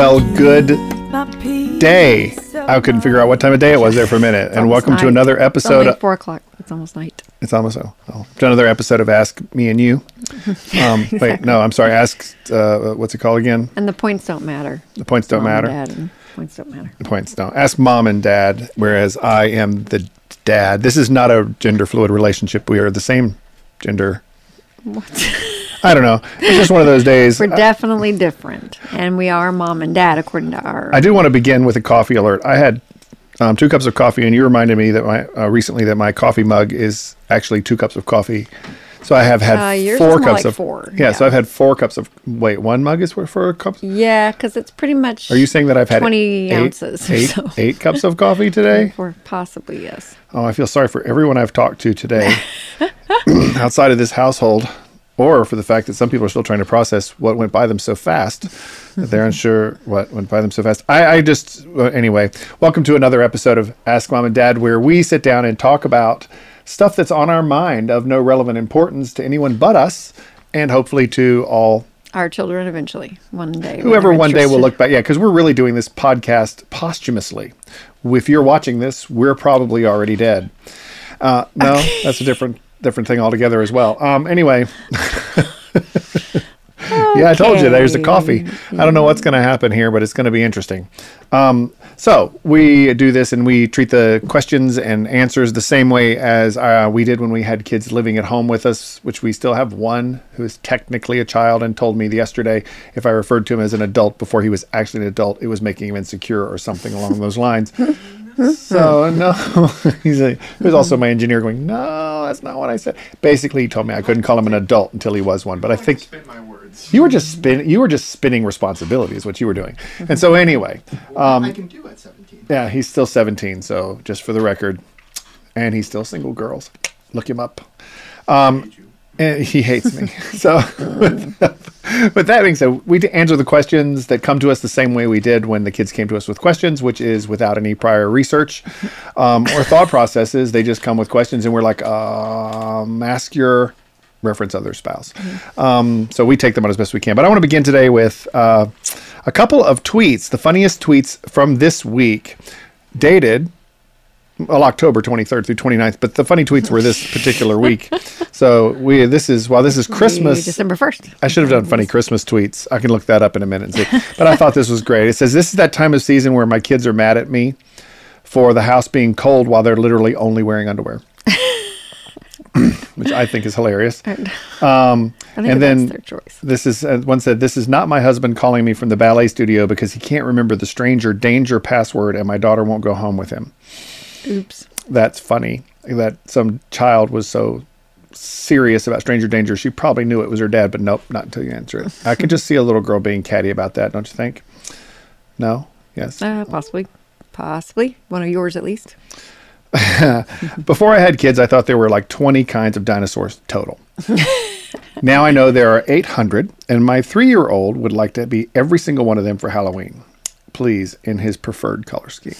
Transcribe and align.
Well, 0.00 0.20
good 0.34 0.68
day. 1.78 2.34
I 2.54 2.80
couldn't 2.80 3.02
figure 3.02 3.20
out 3.20 3.28
what 3.28 3.38
time 3.38 3.52
of 3.52 3.60
day 3.60 3.74
it 3.74 3.80
was 3.80 3.94
there 3.94 4.06
for 4.06 4.16
a 4.16 4.18
minute. 4.18 4.50
And 4.52 4.70
welcome 4.70 4.96
to 4.96 5.02
night. 5.02 5.08
another 5.10 5.34
It's 5.34 5.42
episode. 5.42 5.86
only 5.88 6.00
four 6.00 6.14
o'clock. 6.14 6.42
It's 6.58 6.72
almost 6.72 6.96
night. 6.96 7.22
It's 7.42 7.52
almost 7.52 7.76
oh, 7.76 7.94
oh, 8.10 8.26
to 8.38 8.46
another 8.46 8.66
episode 8.66 9.00
of 9.00 9.10
Ask 9.10 9.42
Me 9.54 9.68
and 9.68 9.78
You. 9.78 10.02
Um, 10.80 11.06
Wait, 11.12 11.42
no, 11.42 11.60
I'm 11.60 11.70
sorry. 11.70 11.92
Ask 11.92 12.34
uh, 12.50 12.94
what's 12.94 13.14
it 13.14 13.18
called 13.18 13.40
again? 13.40 13.68
And 13.76 13.86
the 13.86 13.92
points 13.92 14.24
don't 14.24 14.42
matter. 14.42 14.82
The 14.94 15.04
points 15.04 15.28
don't 15.28 15.42
Mom 15.42 15.64
matter. 15.64 16.10
Points 16.34 16.56
don't 16.56 16.70
matter. 16.70 16.90
The 16.96 17.04
points 17.04 17.34
don't. 17.34 17.54
Ask 17.54 17.78
mom 17.78 18.06
and 18.06 18.22
dad. 18.22 18.70
Whereas 18.76 19.18
I 19.18 19.48
am 19.48 19.84
the 19.84 20.08
dad. 20.46 20.80
This 20.80 20.96
is 20.96 21.10
not 21.10 21.30
a 21.30 21.54
gender 21.60 21.84
fluid 21.84 22.10
relationship. 22.10 22.70
We 22.70 22.78
are 22.78 22.90
the 22.90 23.00
same 23.00 23.36
gender. 23.80 24.22
What? 24.82 25.30
I 25.82 25.94
don't 25.94 26.02
know. 26.02 26.20
It's 26.40 26.56
just 26.58 26.70
one 26.70 26.80
of 26.80 26.86
those 26.86 27.04
days. 27.04 27.40
We're 27.40 27.46
definitely 27.48 28.12
different, 28.16 28.78
and 28.92 29.16
we 29.16 29.28
are 29.28 29.50
mom 29.52 29.82
and 29.82 29.94
dad 29.94 30.18
according 30.18 30.50
to 30.52 30.60
our. 30.62 30.90
I 30.94 31.00
do 31.00 31.14
want 31.14 31.26
to 31.26 31.30
begin 31.30 31.64
with 31.64 31.76
a 31.76 31.80
coffee 31.80 32.14
alert. 32.16 32.42
I 32.44 32.56
had 32.56 32.80
um, 33.40 33.56
two 33.56 33.68
cups 33.68 33.86
of 33.86 33.94
coffee, 33.94 34.26
and 34.26 34.34
you 34.34 34.44
reminded 34.44 34.76
me 34.76 34.90
that 34.90 35.04
my 35.04 35.24
uh, 35.36 35.48
recently 35.48 35.84
that 35.84 35.96
my 35.96 36.12
coffee 36.12 36.44
mug 36.44 36.72
is 36.72 37.16
actually 37.30 37.62
two 37.62 37.76
cups 37.76 37.96
of 37.96 38.04
coffee. 38.06 38.46
So 39.02 39.14
I 39.16 39.22
have 39.22 39.40
had 39.40 39.58
Uh, 39.58 39.96
four 39.96 40.20
cups 40.20 40.32
like 40.32 40.44
of 40.44 40.56
four, 40.56 40.92
Yeah, 40.94 41.12
so. 41.12 41.24
I've 41.24 41.32
had 41.32 41.48
four 41.48 41.74
cups 41.74 41.96
of. 41.96 42.10
Wait, 42.26 42.58
one 42.58 42.84
mug 42.84 43.00
is 43.00 43.12
for 43.12 43.26
four 43.26 43.54
cups. 43.54 43.82
yeah, 43.82 44.30
because 44.30 44.58
it's 44.58 44.70
pretty 44.70 44.92
much. 44.92 45.30
Are 45.30 45.38
you 45.38 45.46
saying 45.46 45.68
that 45.68 45.78
I've 45.78 45.88
had 45.88 46.00
20 46.00 46.52
ounces 46.52 47.10
eight, 47.10 47.28
so. 47.28 47.48
eight 47.56 47.80
cups 47.80 48.04
of 48.04 48.18
coffee 48.18 48.50
today? 48.60 48.92
Or 48.98 49.14
possibly 49.24 49.82
yes. 49.84 50.16
Oh, 50.34 50.44
I 50.44 50.52
feel 50.52 50.66
sorry 50.66 50.86
for 50.88 51.02
everyone 51.04 51.38
I've 51.38 51.54
talked 51.54 51.80
to 51.80 51.94
today 51.94 52.30
outside 53.56 53.90
of 53.90 53.96
this 53.96 54.10
household, 54.12 54.68
or 55.20 55.44
for 55.44 55.54
the 55.54 55.62
fact 55.62 55.86
that 55.86 55.92
some 55.92 56.08
people 56.08 56.24
are 56.24 56.30
still 56.30 56.42
trying 56.42 56.60
to 56.60 56.64
process 56.64 57.10
what 57.18 57.36
went 57.36 57.52
by 57.52 57.66
them 57.66 57.78
so 57.78 57.94
fast 57.94 58.42
that 58.96 59.10
they're 59.10 59.26
unsure 59.26 59.72
what 59.84 60.10
went 60.12 60.30
by 60.30 60.40
them 60.40 60.50
so 60.50 60.62
fast. 60.62 60.82
I, 60.88 61.04
I 61.06 61.20
just, 61.20 61.66
anyway, 61.76 62.30
welcome 62.58 62.82
to 62.84 62.96
another 62.96 63.20
episode 63.20 63.58
of 63.58 63.74
Ask 63.86 64.10
Mom 64.10 64.24
and 64.24 64.34
Dad, 64.34 64.56
where 64.58 64.80
we 64.80 65.02
sit 65.02 65.22
down 65.22 65.44
and 65.44 65.58
talk 65.58 65.84
about 65.84 66.26
stuff 66.64 66.96
that's 66.96 67.10
on 67.10 67.28
our 67.28 67.42
mind 67.42 67.90
of 67.90 68.06
no 68.06 68.18
relevant 68.18 68.56
importance 68.56 69.12
to 69.14 69.22
anyone 69.24 69.58
but 69.58 69.76
us, 69.76 70.14
and 70.54 70.70
hopefully 70.70 71.06
to 71.08 71.44
all 71.46 71.84
Our 72.14 72.30
children 72.30 72.66
eventually 72.66 73.18
one 73.30 73.52
day. 73.52 73.82
whoever 73.82 74.14
one 74.14 74.30
day 74.30 74.46
will 74.46 74.58
look 74.58 74.78
back. 74.78 74.90
Yeah, 74.90 75.00
because 75.00 75.18
we're 75.18 75.28
really 75.30 75.52
doing 75.52 75.74
this 75.74 75.88
podcast 75.88 76.68
posthumously. 76.70 77.52
If 78.04 78.26
you're 78.30 78.42
watching 78.42 78.78
this, 78.78 79.10
we're 79.10 79.34
probably 79.34 79.84
already 79.84 80.16
dead. 80.16 80.48
Uh, 81.20 81.44
no, 81.54 81.74
that's 82.02 82.22
a 82.22 82.24
different 82.24 82.56
different 82.82 83.06
thing 83.06 83.20
altogether 83.20 83.60
as 83.60 83.72
well. 83.72 84.02
Um, 84.02 84.26
anyway, 84.26 84.66
yeah, 87.16 87.30
I 87.30 87.34
told 87.34 87.60
you 87.60 87.68
there's 87.68 87.92
the 87.92 88.02
coffee. 88.02 88.46
I 88.72 88.84
don't 88.84 88.94
know 88.94 89.02
what's 89.02 89.20
going 89.20 89.34
to 89.34 89.42
happen 89.42 89.72
here, 89.72 89.90
but 89.90 90.02
it's 90.02 90.12
going 90.12 90.24
to 90.24 90.30
be 90.30 90.42
interesting. 90.42 90.88
Um, 91.32 91.72
so 91.96 92.38
we 92.44 92.94
do 92.94 93.12
this 93.12 93.32
and 93.32 93.44
we 93.44 93.68
treat 93.68 93.90
the 93.90 94.22
questions 94.26 94.78
and 94.78 95.06
answers 95.06 95.52
the 95.52 95.60
same 95.60 95.90
way 95.90 96.16
as 96.16 96.56
uh, 96.56 96.88
we 96.90 97.04
did 97.04 97.20
when 97.20 97.30
we 97.30 97.42
had 97.42 97.64
kids 97.66 97.92
living 97.92 98.16
at 98.16 98.24
home 98.24 98.48
with 98.48 98.64
us, 98.64 99.00
which 99.04 99.22
we 99.22 99.32
still 99.32 99.52
have 99.52 99.74
one 99.74 100.22
who 100.32 100.44
is 100.44 100.56
technically 100.58 101.20
a 101.20 101.24
child 101.24 101.62
and 101.62 101.76
told 101.76 101.96
me 101.98 102.08
yesterday 102.08 102.64
if 102.94 103.04
I 103.04 103.10
referred 103.10 103.46
to 103.48 103.54
him 103.54 103.60
as 103.60 103.74
an 103.74 103.82
adult 103.82 104.16
before 104.18 104.40
he 104.40 104.48
was 104.48 104.64
actually 104.72 105.02
an 105.02 105.08
adult, 105.08 105.42
it 105.42 105.48
was 105.48 105.60
making 105.60 105.88
him 105.88 105.96
insecure 105.96 106.48
or 106.48 106.56
something 106.56 106.94
along 106.94 107.20
those 107.20 107.36
lines. 107.36 107.72
So 108.54 109.10
no, 109.10 109.32
he's 110.02 110.20
a. 110.20 110.34
He 110.34 110.64
was 110.64 110.74
also 110.74 110.96
my 110.96 111.08
engineer 111.08 111.40
going. 111.40 111.66
No, 111.66 112.24
that's 112.26 112.42
not 112.42 112.56
what 112.58 112.70
I 112.70 112.76
said. 112.76 112.96
Basically, 113.20 113.62
he 113.62 113.68
told 113.68 113.86
me 113.86 113.94
I 113.94 114.02
couldn't 114.02 114.22
call 114.22 114.38
him 114.38 114.46
an 114.46 114.54
adult 114.54 114.92
until 114.92 115.14
he 115.14 115.20
was 115.20 115.44
one. 115.44 115.60
But 115.60 115.70
I 115.70 115.76
think 115.76 116.00
spit 116.00 116.26
my 116.26 116.40
words. 116.40 116.92
you 116.92 117.02
were 117.02 117.08
just 117.08 117.32
spin. 117.32 117.68
You 117.68 117.80
were 117.80 117.88
just 117.88 118.10
spinning 118.10 118.44
responsibility 118.44 119.16
is 119.16 119.26
what 119.26 119.40
you 119.40 119.46
were 119.46 119.54
doing. 119.54 119.76
And 120.08 120.18
so 120.18 120.34
anyway, 120.34 120.82
um, 121.16 121.44
I 121.44 121.52
can 121.52 121.66
do 121.66 121.86
at 121.88 121.98
17. 121.98 122.46
yeah, 122.48 122.68
he's 122.68 122.88
still 122.88 123.06
17. 123.06 123.62
So 123.62 124.00
just 124.04 124.22
for 124.22 124.32
the 124.32 124.40
record, 124.40 124.80
and 125.56 125.74
he's 125.74 125.86
still 125.86 126.04
single. 126.04 126.32
Girls, 126.32 126.70
look 127.12 127.28
him 127.28 127.40
up. 127.40 127.60
Um, 128.28 128.72
and 129.20 129.44
he 129.44 129.62
hates 129.62 130.00
me. 130.00 130.06
so, 130.32 130.56
with 132.14 132.26
that 132.26 132.40
being 132.42 132.56
said, 132.56 132.84
we 132.86 132.98
answer 133.10 133.36
the 133.36 133.44
questions 133.44 134.06
that 134.06 134.22
come 134.22 134.38
to 134.38 134.50
us 134.50 134.60
the 134.60 134.68
same 134.68 134.94
way 134.94 135.06
we 135.06 135.20
did 135.20 135.46
when 135.46 135.64
the 135.64 135.70
kids 135.70 135.92
came 135.92 136.08
to 136.08 136.16
us 136.16 136.26
with 136.26 136.40
questions, 136.40 136.82
which 136.82 137.00
is 137.00 137.28
without 137.28 137.58
any 137.58 137.74
prior 137.74 138.08
research 138.08 138.64
um, 139.16 139.44
or 139.48 139.62
thought 139.62 139.88
processes. 139.88 140.52
They 140.52 140.62
just 140.62 140.82
come 140.82 140.96
with 140.96 141.10
questions, 141.10 141.44
and 141.44 141.52
we're 141.52 141.62
like, 141.62 141.82
um, 141.82 143.02
ask 143.02 143.34
your 143.34 143.74
reference 144.22 144.54
other 144.54 144.74
spouse. 144.74 145.14
Um, 145.56 146.10
so 146.10 146.24
we 146.24 146.36
take 146.36 146.54
them 146.54 146.64
on 146.64 146.70
as 146.70 146.76
best 146.76 146.92
we 146.92 147.00
can. 147.00 147.16
But 147.16 147.24
I 147.24 147.28
want 147.28 147.38
to 147.38 147.42
begin 147.42 147.62
today 147.62 147.88
with 147.88 148.26
uh, 148.34 148.66
a 149.26 149.32
couple 149.32 149.62
of 149.62 149.82
tweets, 149.82 150.30
the 150.30 150.38
funniest 150.38 150.82
tweets 150.82 151.18
from 151.30 151.56
this 151.56 151.84
week, 151.84 152.36
dated 152.96 153.50
well, 154.46 154.64
October 154.64 155.02
23rd 155.02 155.46
through 155.46 155.54
29th, 155.54 155.98
but 156.00 156.14
the 156.14 156.24
funny 156.24 156.44
tweets 156.44 156.70
were 156.70 156.82
this 156.82 157.10
particular 157.12 157.58
week. 157.58 157.90
So 158.32 158.72
we 158.72 159.06
this 159.06 159.28
is 159.28 159.48
while 159.48 159.62
this 159.62 159.76
is 159.76 159.86
Christmas. 159.86 160.44
December 160.44 160.76
first. 160.76 161.02
I 161.22 161.28
should 161.28 161.42
have 161.42 161.50
done 161.50 161.64
funny 161.64 161.86
Christmas 161.86 162.24
tweets. 162.24 162.66
I 162.70 162.78
can 162.78 162.90
look 162.90 163.06
that 163.06 163.22
up 163.22 163.36
in 163.36 163.42
a 163.42 163.46
minute 163.46 163.74
and 163.74 163.74
see. 163.74 163.98
But 164.16 164.26
I 164.26 164.36
thought 164.36 164.54
this 164.54 164.68
was 164.68 164.82
great. 164.82 165.08
It 165.08 165.14
says 165.14 165.32
this 165.32 165.48
is 165.48 165.52
that 165.54 165.72
time 165.72 165.94
of 165.94 166.02
season 166.02 166.34
where 166.34 166.46
my 166.46 166.60
kids 166.60 166.86
are 166.86 166.92
mad 166.92 167.16
at 167.16 167.28
me 167.28 167.54
for 168.24 168.54
the 168.54 168.62
house 168.62 168.88
being 168.88 169.14
cold 169.14 169.48
while 169.48 169.62
they're 169.62 169.76
literally 169.76 170.14
only 170.14 170.42
wearing 170.42 170.68
underwear. 170.68 171.00
Which 172.94 173.12
I 173.12 173.26
think 173.26 173.46
is 173.46 173.54
hilarious. 173.54 174.02
Um, 174.62 175.14
think 175.34 175.48
and 175.48 175.62
then 175.62 176.02
this 176.42 176.66
is 176.66 176.84
uh, 176.84 176.98
one 177.04 177.20
said 177.20 177.40
this 177.40 177.56
is 177.56 177.68
not 177.68 177.88
my 177.88 178.00
husband 178.00 178.36
calling 178.36 178.64
me 178.64 178.72
from 178.72 178.88
the 178.88 178.96
ballet 178.96 179.28
studio 179.28 179.66
because 179.66 179.92
he 179.92 180.00
can't 180.00 180.24
remember 180.24 180.56
the 180.56 180.66
stranger 180.66 181.12
danger 181.12 181.60
password 181.60 182.16
and 182.16 182.26
my 182.26 182.38
daughter 182.38 182.64
won't 182.64 182.82
go 182.82 182.94
home 182.94 183.16
with 183.16 183.30
him 183.30 183.52
Oops. 184.26 184.66
that's 184.88 185.18
funny 185.20 185.62
that 185.84 186.16
some 186.28 186.60
child 186.70 187.10
was 187.10 187.26
so 187.28 187.62
serious 188.12 188.86
about 188.86 189.00
stranger 189.00 189.28
danger 189.28 189.56
she 189.56 189.70
probably 189.70 190.04
knew 190.04 190.20
it 190.20 190.28
was 190.28 190.40
her 190.40 190.48
dad 190.48 190.70
but 190.72 190.80
nope 190.80 191.02
not 191.10 191.24
until 191.24 191.42
you 191.44 191.50
answer 191.52 191.80
it 191.80 191.98
i 192.06 192.14
could 192.14 192.28
just 192.30 192.44
see 192.46 192.56
a 192.56 192.62
little 192.62 192.80
girl 192.80 193.00
being 193.00 193.22
catty 193.22 193.50
about 193.50 193.74
that 193.74 193.92
don't 193.92 194.08
you 194.10 194.14
think 194.16 194.42
no 195.38 195.66
yes 195.96 196.20
Uh, 196.22 196.44
possibly. 196.44 196.86
Possibly. 197.32 197.96
One 198.08 198.22
of 198.22 198.28
yours 198.28 198.56
at 198.56 198.64
least. 198.64 198.96
before 200.64 200.92
i 200.92 200.98
had 200.98 201.16
kids 201.16 201.38
i 201.38 201.46
thought 201.46 201.66
there 201.66 201.78
were 201.78 201.88
like 201.88 202.08
20 202.08 202.42
kinds 202.44 202.76
of 202.76 202.84
dinosaurs 202.84 203.40
total 203.46 203.78
now 205.02 205.24
i 205.24 205.30
know 205.30 205.52
there 205.52 205.70
are 205.70 205.84
800 205.86 206.50
and 206.68 206.84
my 206.84 207.00
three-year-old 207.00 207.76
would 207.76 207.92
like 207.92 208.12
to 208.14 208.26
be 208.26 208.48
every 208.56 208.80
single 208.80 209.04
one 209.04 209.16
of 209.16 209.22
them 209.22 209.38
for 209.38 209.48
halloween 209.50 210.02
please 210.52 210.98
in 211.04 211.18
his 211.18 211.36
preferred 211.36 211.86
color 211.86 212.08
scheme 212.10 212.34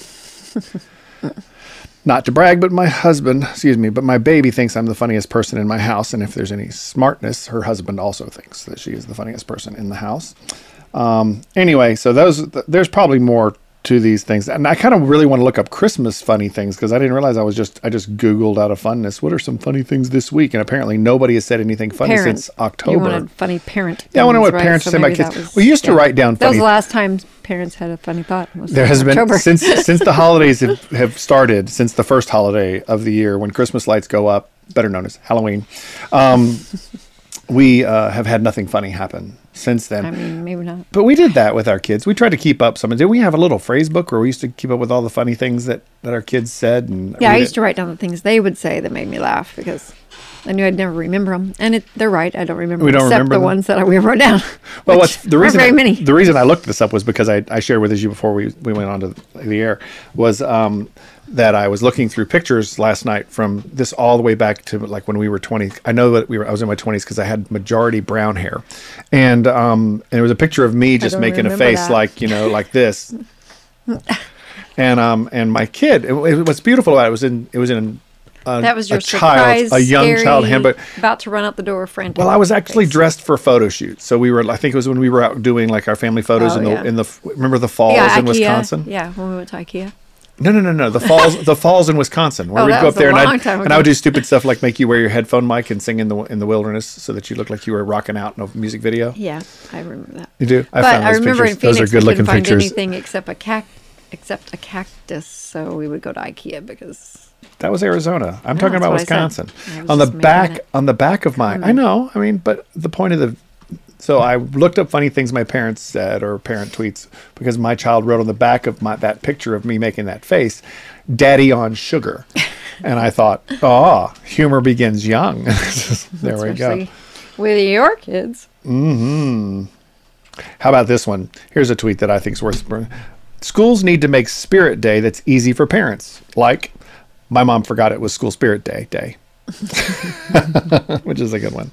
Not 2.05 2.25
to 2.25 2.33
brag, 2.33 2.61
but 2.61 2.73
my 2.73 2.87
husband, 2.87 3.43
excuse 3.43 3.77
me, 3.77 3.91
but 3.91 4.05
my 4.05 4.17
baby 4.19 4.51
thinks 4.51 4.77
I'm 4.77 4.87
the 4.87 4.95
funniest 4.95 5.29
person 5.29 5.59
in 5.59 5.69
my 5.69 5.79
house. 5.79 6.15
And 6.15 6.23
if 6.23 6.35
there's 6.35 6.53
any 6.53 6.71
smartness, 6.71 7.49
her 7.49 7.63
husband 7.63 8.01
also 8.01 8.27
thinks 8.27 8.65
that 8.65 8.79
she 8.79 8.93
is 8.93 9.07
the 9.07 9.15
funniest 9.15 9.47
person 9.47 9.75
in 9.77 9.89
the 9.91 9.97
house. 9.97 10.35
Um, 10.95 11.43
anyway, 11.55 11.95
so 11.95 12.13
those, 12.13 12.49
there's 12.51 12.89
probably 12.89 13.19
more 13.19 13.55
to 13.83 13.99
these 14.01 14.25
things. 14.25 14.49
And 14.49 14.67
I 14.67 14.75
kind 14.75 14.95
of 14.95 15.09
really 15.09 15.25
want 15.25 15.41
to 15.41 15.45
look 15.45 15.59
up 15.59 15.71
Christmas 15.71 16.21
funny 16.21 16.49
things 16.49 16.77
because 16.77 16.93
I 16.93 16.99
didn't 16.99 17.15
realize 17.15 17.37
I 17.37 17.43
was 17.43 17.57
just, 17.57 17.81
I 17.83 17.89
just 17.89 18.15
Googled 18.17 18.59
out 18.59 18.71
of 18.71 18.81
funness. 18.81 19.23
What 19.23 19.33
are 19.33 19.39
some 19.39 19.57
funny 19.59 19.83
things 19.83 20.11
this 20.11 20.31
week? 20.31 20.53
And 20.53 20.61
apparently 20.61 20.99
nobody 20.99 21.35
has 21.35 21.45
said 21.47 21.61
anything 21.61 21.91
funny 21.91 22.15
Parent. 22.15 22.39
since 22.39 22.51
October. 22.59 22.93
You 22.97 22.99
wanted 23.13 23.31
funny 23.31 23.59
parent. 23.59 24.07
Yeah, 24.13 24.23
I 24.23 24.25
wonder 24.25 24.41
what 24.41 24.53
right? 24.53 24.63
parents 24.63 24.85
So 24.85 24.91
say 24.91 24.99
about 24.99 25.15
kids. 25.15 25.35
was- 25.35 25.57
We 25.57 25.67
used 25.67 25.85
to 25.87 25.95
write 25.95 26.15
down 26.15 26.35
That 26.37 26.49
was 26.49 26.59
the 26.59 26.65
last 26.65 26.91
time 26.91 27.21
parents 27.51 27.75
had 27.75 27.91
a 27.91 27.97
funny 27.97 28.23
thought. 28.23 28.49
There 28.55 28.87
has 28.87 29.03
October. 29.03 29.35
been 29.35 29.39
since 29.41 29.63
since 29.85 29.99
the 30.05 30.13
holidays 30.13 30.61
have, 30.61 30.81
have 30.91 31.19
started, 31.19 31.69
since 31.69 31.95
the 31.95 32.05
first 32.05 32.31
holiday 32.31 32.81
of 32.83 33.03
the 33.05 33.13
year 33.13 33.37
when 33.39 33.51
Christmas 33.51 33.89
lights 33.89 34.07
go 34.07 34.29
up, 34.29 34.51
better 34.73 34.89
known 34.89 35.05
as 35.05 35.17
Halloween. 35.17 35.67
Um, 36.13 36.59
we 37.49 37.85
uh, 37.85 38.11
have 38.11 38.27
had 38.27 38.41
nothing 38.41 38.69
funny 38.69 38.91
happen 38.91 39.37
since 39.53 39.89
then. 39.89 40.07
I 40.07 40.13
mean, 40.13 40.45
maybe 40.45 40.63
not. 40.63 40.87
but 40.93 41.03
we 41.03 41.17
did 41.17 41.35
that 41.35 41.57
with 41.57 41.67
our 41.67 41.81
kids. 41.81 42.07
We 42.07 42.15
tried 42.15 42.29
to 42.31 42.37
keep 42.37 42.63
up 42.63 42.79
some. 42.79 42.91
Did 42.91 43.07
we 43.07 43.19
have 43.19 43.35
a 43.35 43.37
little 43.37 43.59
phrase 43.59 43.89
book 43.89 44.13
where 44.13 44.21
we 44.21 44.29
used 44.29 44.41
to 44.43 44.49
keep 44.49 44.71
up 44.71 44.79
with 44.79 44.93
all 44.93 45.03
the 45.03 45.11
funny 45.11 45.35
things 45.35 45.65
that, 45.65 45.83
that 46.03 46.13
our 46.15 46.23
kids 46.23 46.53
said? 46.53 46.89
And 46.89 47.17
Yeah, 47.21 47.33
I 47.33 47.37
used 47.39 47.51
it? 47.51 47.55
to 47.55 47.61
write 47.63 47.75
down 47.75 47.89
the 47.89 47.97
things 47.97 48.23
they 48.23 48.39
would 48.39 48.57
say 48.57 48.79
that 48.79 48.93
made 48.93 49.09
me 49.09 49.19
laugh 49.19 49.57
because 49.57 49.93
I 50.47 50.53
knew 50.53 50.65
I'd 50.67 50.77
never 50.77 50.93
remember 50.93 51.33
them. 51.33 51.53
And 51.59 51.75
it, 51.75 51.85
they're 51.97 52.11
right. 52.11 52.35
I 52.35 52.45
don't 52.45 52.57
remember 52.57 52.85
We 52.85 52.93
don't 52.93 53.03
except 53.03 53.13
remember 53.13 53.35
the 53.35 53.39
them? 53.41 53.45
ones 53.45 53.67
that 53.67 53.87
we 53.87 53.99
wrote 53.99 54.19
down. 54.19 54.41
Well, 54.87 54.99
what's 54.99 55.17
the 55.23 55.37
reason? 55.39 55.59
Very 55.59 55.71
I, 55.71 55.73
many. 55.73 55.95
The 55.95 56.15
reason 56.15 56.37
I 56.37 56.43
looked 56.43 56.65
this 56.65 56.81
up 56.81 56.93
was 56.93 57.05
because 57.05 57.29
I, 57.29 57.45
I 57.51 57.61
shared 57.61 57.81
with 57.81 57.93
you 57.99 58.09
before 58.09 58.33
we, 58.33 58.49
we 58.63 58.73
went 58.73 58.89
on 58.89 59.01
to 59.01 59.09
the 59.35 59.61
air 59.61 59.79
was 60.15 60.41
um, 60.41 60.89
that 61.29 61.55
I 61.55 61.69
was 61.69 61.83
looking 61.83 62.09
through 62.09 62.27
pictures 62.27 62.79
last 62.79 63.05
night 63.05 63.29
from 63.29 63.63
this 63.73 63.93
all 63.93 64.17
the 64.17 64.23
way 64.23 64.35
back 64.35 64.65
to 64.67 64.79
like 64.79 65.07
when 65.07 65.19
we 65.19 65.29
were 65.29 65.39
20. 65.39 65.71
I 65.85 65.93
know 65.93 66.13
that 66.13 66.29
we 66.31 66.39
were 66.39 66.49
I 66.49 66.51
was 66.51 66.63
in 66.63 66.69
my 66.69 66.75
20s 66.77 67.03
because 67.05 67.19
I 67.19 67.25
had 67.25 67.51
majority 67.51 68.01
brown 68.01 68.37
hair, 68.37 68.63
and 69.13 69.47
um, 69.47 70.03
and 70.11 70.19
it 70.19 70.23
was 70.23 70.31
a 70.31 70.37
picture 70.37 70.65
of 70.65 70.75
me 70.75 70.97
just 70.99 71.19
making 71.19 71.45
a 71.47 71.57
face 71.57 71.79
that. 71.81 71.93
like 71.93 72.21
you 72.23 72.29
know 72.29 72.49
like 72.49 72.73
this. 72.73 73.15
And 74.77 74.99
um 75.01 75.29
and 75.33 75.53
my 75.53 75.67
kid, 75.67 76.05
it, 76.05 76.13
it- 76.15 76.47
what's 76.47 76.61
beautiful 76.61 76.95
about 76.95 77.07
it 77.09 77.11
was 77.11 77.23
in 77.25 77.49
it 77.53 77.59
was 77.59 77.71
in 77.71 78.01
a, 78.47 78.61
That 78.63 78.75
was 78.77 78.89
your 78.91 78.99
a 78.99 79.03
child, 79.03 79.69
surprise, 79.69 79.73
a 79.73 79.83
young 79.83 80.17
child 80.23 80.47
handbook. 80.47 80.79
About 80.99 81.21
to 81.21 81.31
run 81.31 81.45
out 81.45 81.57
the 81.57 81.63
door, 81.63 81.87
friend. 81.87 82.17
Well, 82.17 82.29
I 82.29 82.37
was 82.37 82.51
actually 82.51 82.85
face. 82.87 82.93
dressed 82.93 83.21
for 83.23 83.37
photo 83.39 83.69
shoots. 83.69 84.05
So 84.05 84.19
we 84.19 84.31
were, 84.31 84.49
I 84.51 84.57
think 84.57 84.75
it 84.75 84.77
was 84.77 84.89
when 84.89 84.99
we 84.99 85.09
were 85.11 85.23
out 85.23 85.43
doing 85.43 85.69
like 85.69 85.89
our 85.89 85.97
family 85.97 86.23
photos 86.23 86.55
Oh, 86.57 86.59
in 86.59 86.65
the 86.65 86.71
yeah. 86.71 86.85
in 86.85 86.97
the 86.97 87.19
remember 87.25 87.59
the 87.59 87.69
falls 87.69 87.97
yeah, 87.97 88.19
in 88.19 88.25
IKEA. 88.25 88.29
Wisconsin. 88.29 88.85
Yeah, 88.87 89.13
when 89.13 89.31
we 89.31 89.37
went 89.37 89.49
to 89.51 89.57
IKEA. 89.57 89.93
No, 90.43 90.51
no, 90.53 90.61
no, 90.61 90.73
no. 90.73 90.89
The 90.89 91.01
falls, 91.01 91.45
the 91.45 91.55
falls 91.55 91.91
in 91.91 91.99
Wisconsin, 91.99 92.51
where 92.51 92.63
Oh, 92.63 92.65
we'd 92.67 92.73
that 92.73 92.81
go 92.81 92.87
was 92.87 92.95
up 92.95 92.99
there 92.99 93.11
a 93.11 93.15
and 93.15 93.29
I'd, 93.43 93.47
and 93.47 93.73
I 93.75 93.77
would 93.77 93.85
do 93.85 93.93
stupid 93.93 94.25
stuff 94.25 94.43
like 94.43 94.63
make 94.63 94.81
you 94.81 94.89
wear 94.89 94.99
your 94.99 95.11
headphone 95.11 95.47
mic 95.47 95.69
and 95.71 95.83
sing 95.83 96.01
in 96.01 96.09
the 96.09 96.17
in 96.25 96.39
the 96.39 96.47
wilderness 96.47 96.87
so 96.87 97.13
that 97.13 97.29
you 97.29 97.37
look 97.37 97.51
like 97.51 97.67
you 97.67 97.75
were 97.75 97.85
rocking 97.85 98.17
out 98.17 98.39
in 98.39 98.45
a 98.45 98.49
music 98.57 98.81
video. 98.81 99.13
Yeah, 99.17 99.43
I 99.71 99.81
remember 99.81 100.13
that. 100.13 100.31
You 100.39 100.47
do. 100.47 100.61
I 100.73 100.81
but 100.81 100.91
found 100.93 101.05
I 101.05 101.11
remember 101.11 101.45
pictures. 101.45 101.51
in 101.51 101.57
Phoenix, 101.61 101.79
those 101.79 101.81
are 101.81 101.93
good 101.93 102.05
looking 102.05 102.25
find 102.25 102.43
pictures. 102.43 102.63
anything 102.65 102.95
except 102.95 103.29
a 103.29 103.35
cac- 103.35 103.67
except 104.13 104.55
a 104.55 104.57
cactus, 104.57 105.27
so 105.27 105.77
we 105.77 105.87
would 105.89 106.01
go 106.01 106.11
to 106.15 106.21
IKEA 106.21 106.65
because 106.65 107.30
That 107.61 107.71
was 107.71 107.83
Arizona. 107.83 108.41
I'm 108.45 108.57
No, 108.57 108.61
talking 108.61 108.77
about 108.77 108.93
what 108.93 109.01
I 109.01 109.05
said. 109.05 109.25
Wisconsin. 109.25 109.87
On 109.91 109.99
the 109.99 110.07
back, 110.07 110.51
it. 110.57 110.67
on 110.73 110.87
the 110.87 110.95
back 110.95 111.27
of 111.27 111.37
mine. 111.37 111.63
I 111.63 111.73
know. 111.73 112.11
I 112.15 112.19
mean, 112.19 112.39
but 112.39 112.67
the 112.75 112.89
point 112.89 113.13
of 113.13 113.21
the. 113.21 113.37
So 113.99 114.21
I 114.21 114.37
looked 114.37 114.79
up 114.79 114.89
funny 114.89 115.11
things 115.11 115.31
my 115.31 115.45
parents 115.45 115.83
said 115.83 116.23
or 116.23 116.39
parent 116.39 116.73
tweets 116.73 117.07
because 117.35 117.59
my 117.59 117.75
child 117.75 118.07
wrote 118.07 118.19
on 118.21 118.27
the 118.27 118.33
back 118.33 118.67
of 118.67 118.81
my 118.81 118.97
that 118.97 119.21
picture 119.21 119.55
of 119.55 119.67
me 119.67 119.77
making 119.77 120.07
that 120.07 120.25
face, 120.25 120.63
"Daddy 121.15 121.53
on 121.53 121.75
sugar," 121.75 122.25
and 122.83 122.99
I 122.99 123.11
thought, 123.11 123.43
oh, 123.63 124.15
humor 124.25 124.63
begins 124.63 125.07
young. 125.07 125.45
there 126.15 126.39
we 126.41 126.55
go. 126.55 126.87
with 127.37 127.69
your 127.69 127.97
kids. 127.97 128.49
Hmm. 128.63 129.65
How 130.61 130.71
about 130.71 130.87
this 130.87 131.07
one? 131.07 131.29
Here's 131.53 131.69
a 131.69 131.77
tweet 131.77 131.99
that 131.99 132.11
I 132.11 132.19
think 132.19 132.37
is 132.37 132.43
worth. 132.43 132.65
Schools 133.43 133.85
need 133.85 134.01
to 134.01 134.09
make 134.09 134.29
Spirit 134.31 134.81
Day 134.81 135.01
that's 135.01 135.21
easy 135.27 135.53
for 135.53 135.67
parents. 135.67 136.23
Like, 136.37 136.73
my 137.31 137.45
mom 137.45 137.63
forgot 137.63 137.93
it 137.93 138.01
was 138.01 138.13
School 138.13 138.31
Spirit 138.31 138.65
Day 138.65 138.87
day, 138.91 139.17
which 141.05 141.21
is 141.21 141.33
a 141.33 141.39
good 141.41 141.53
one. 141.53 141.71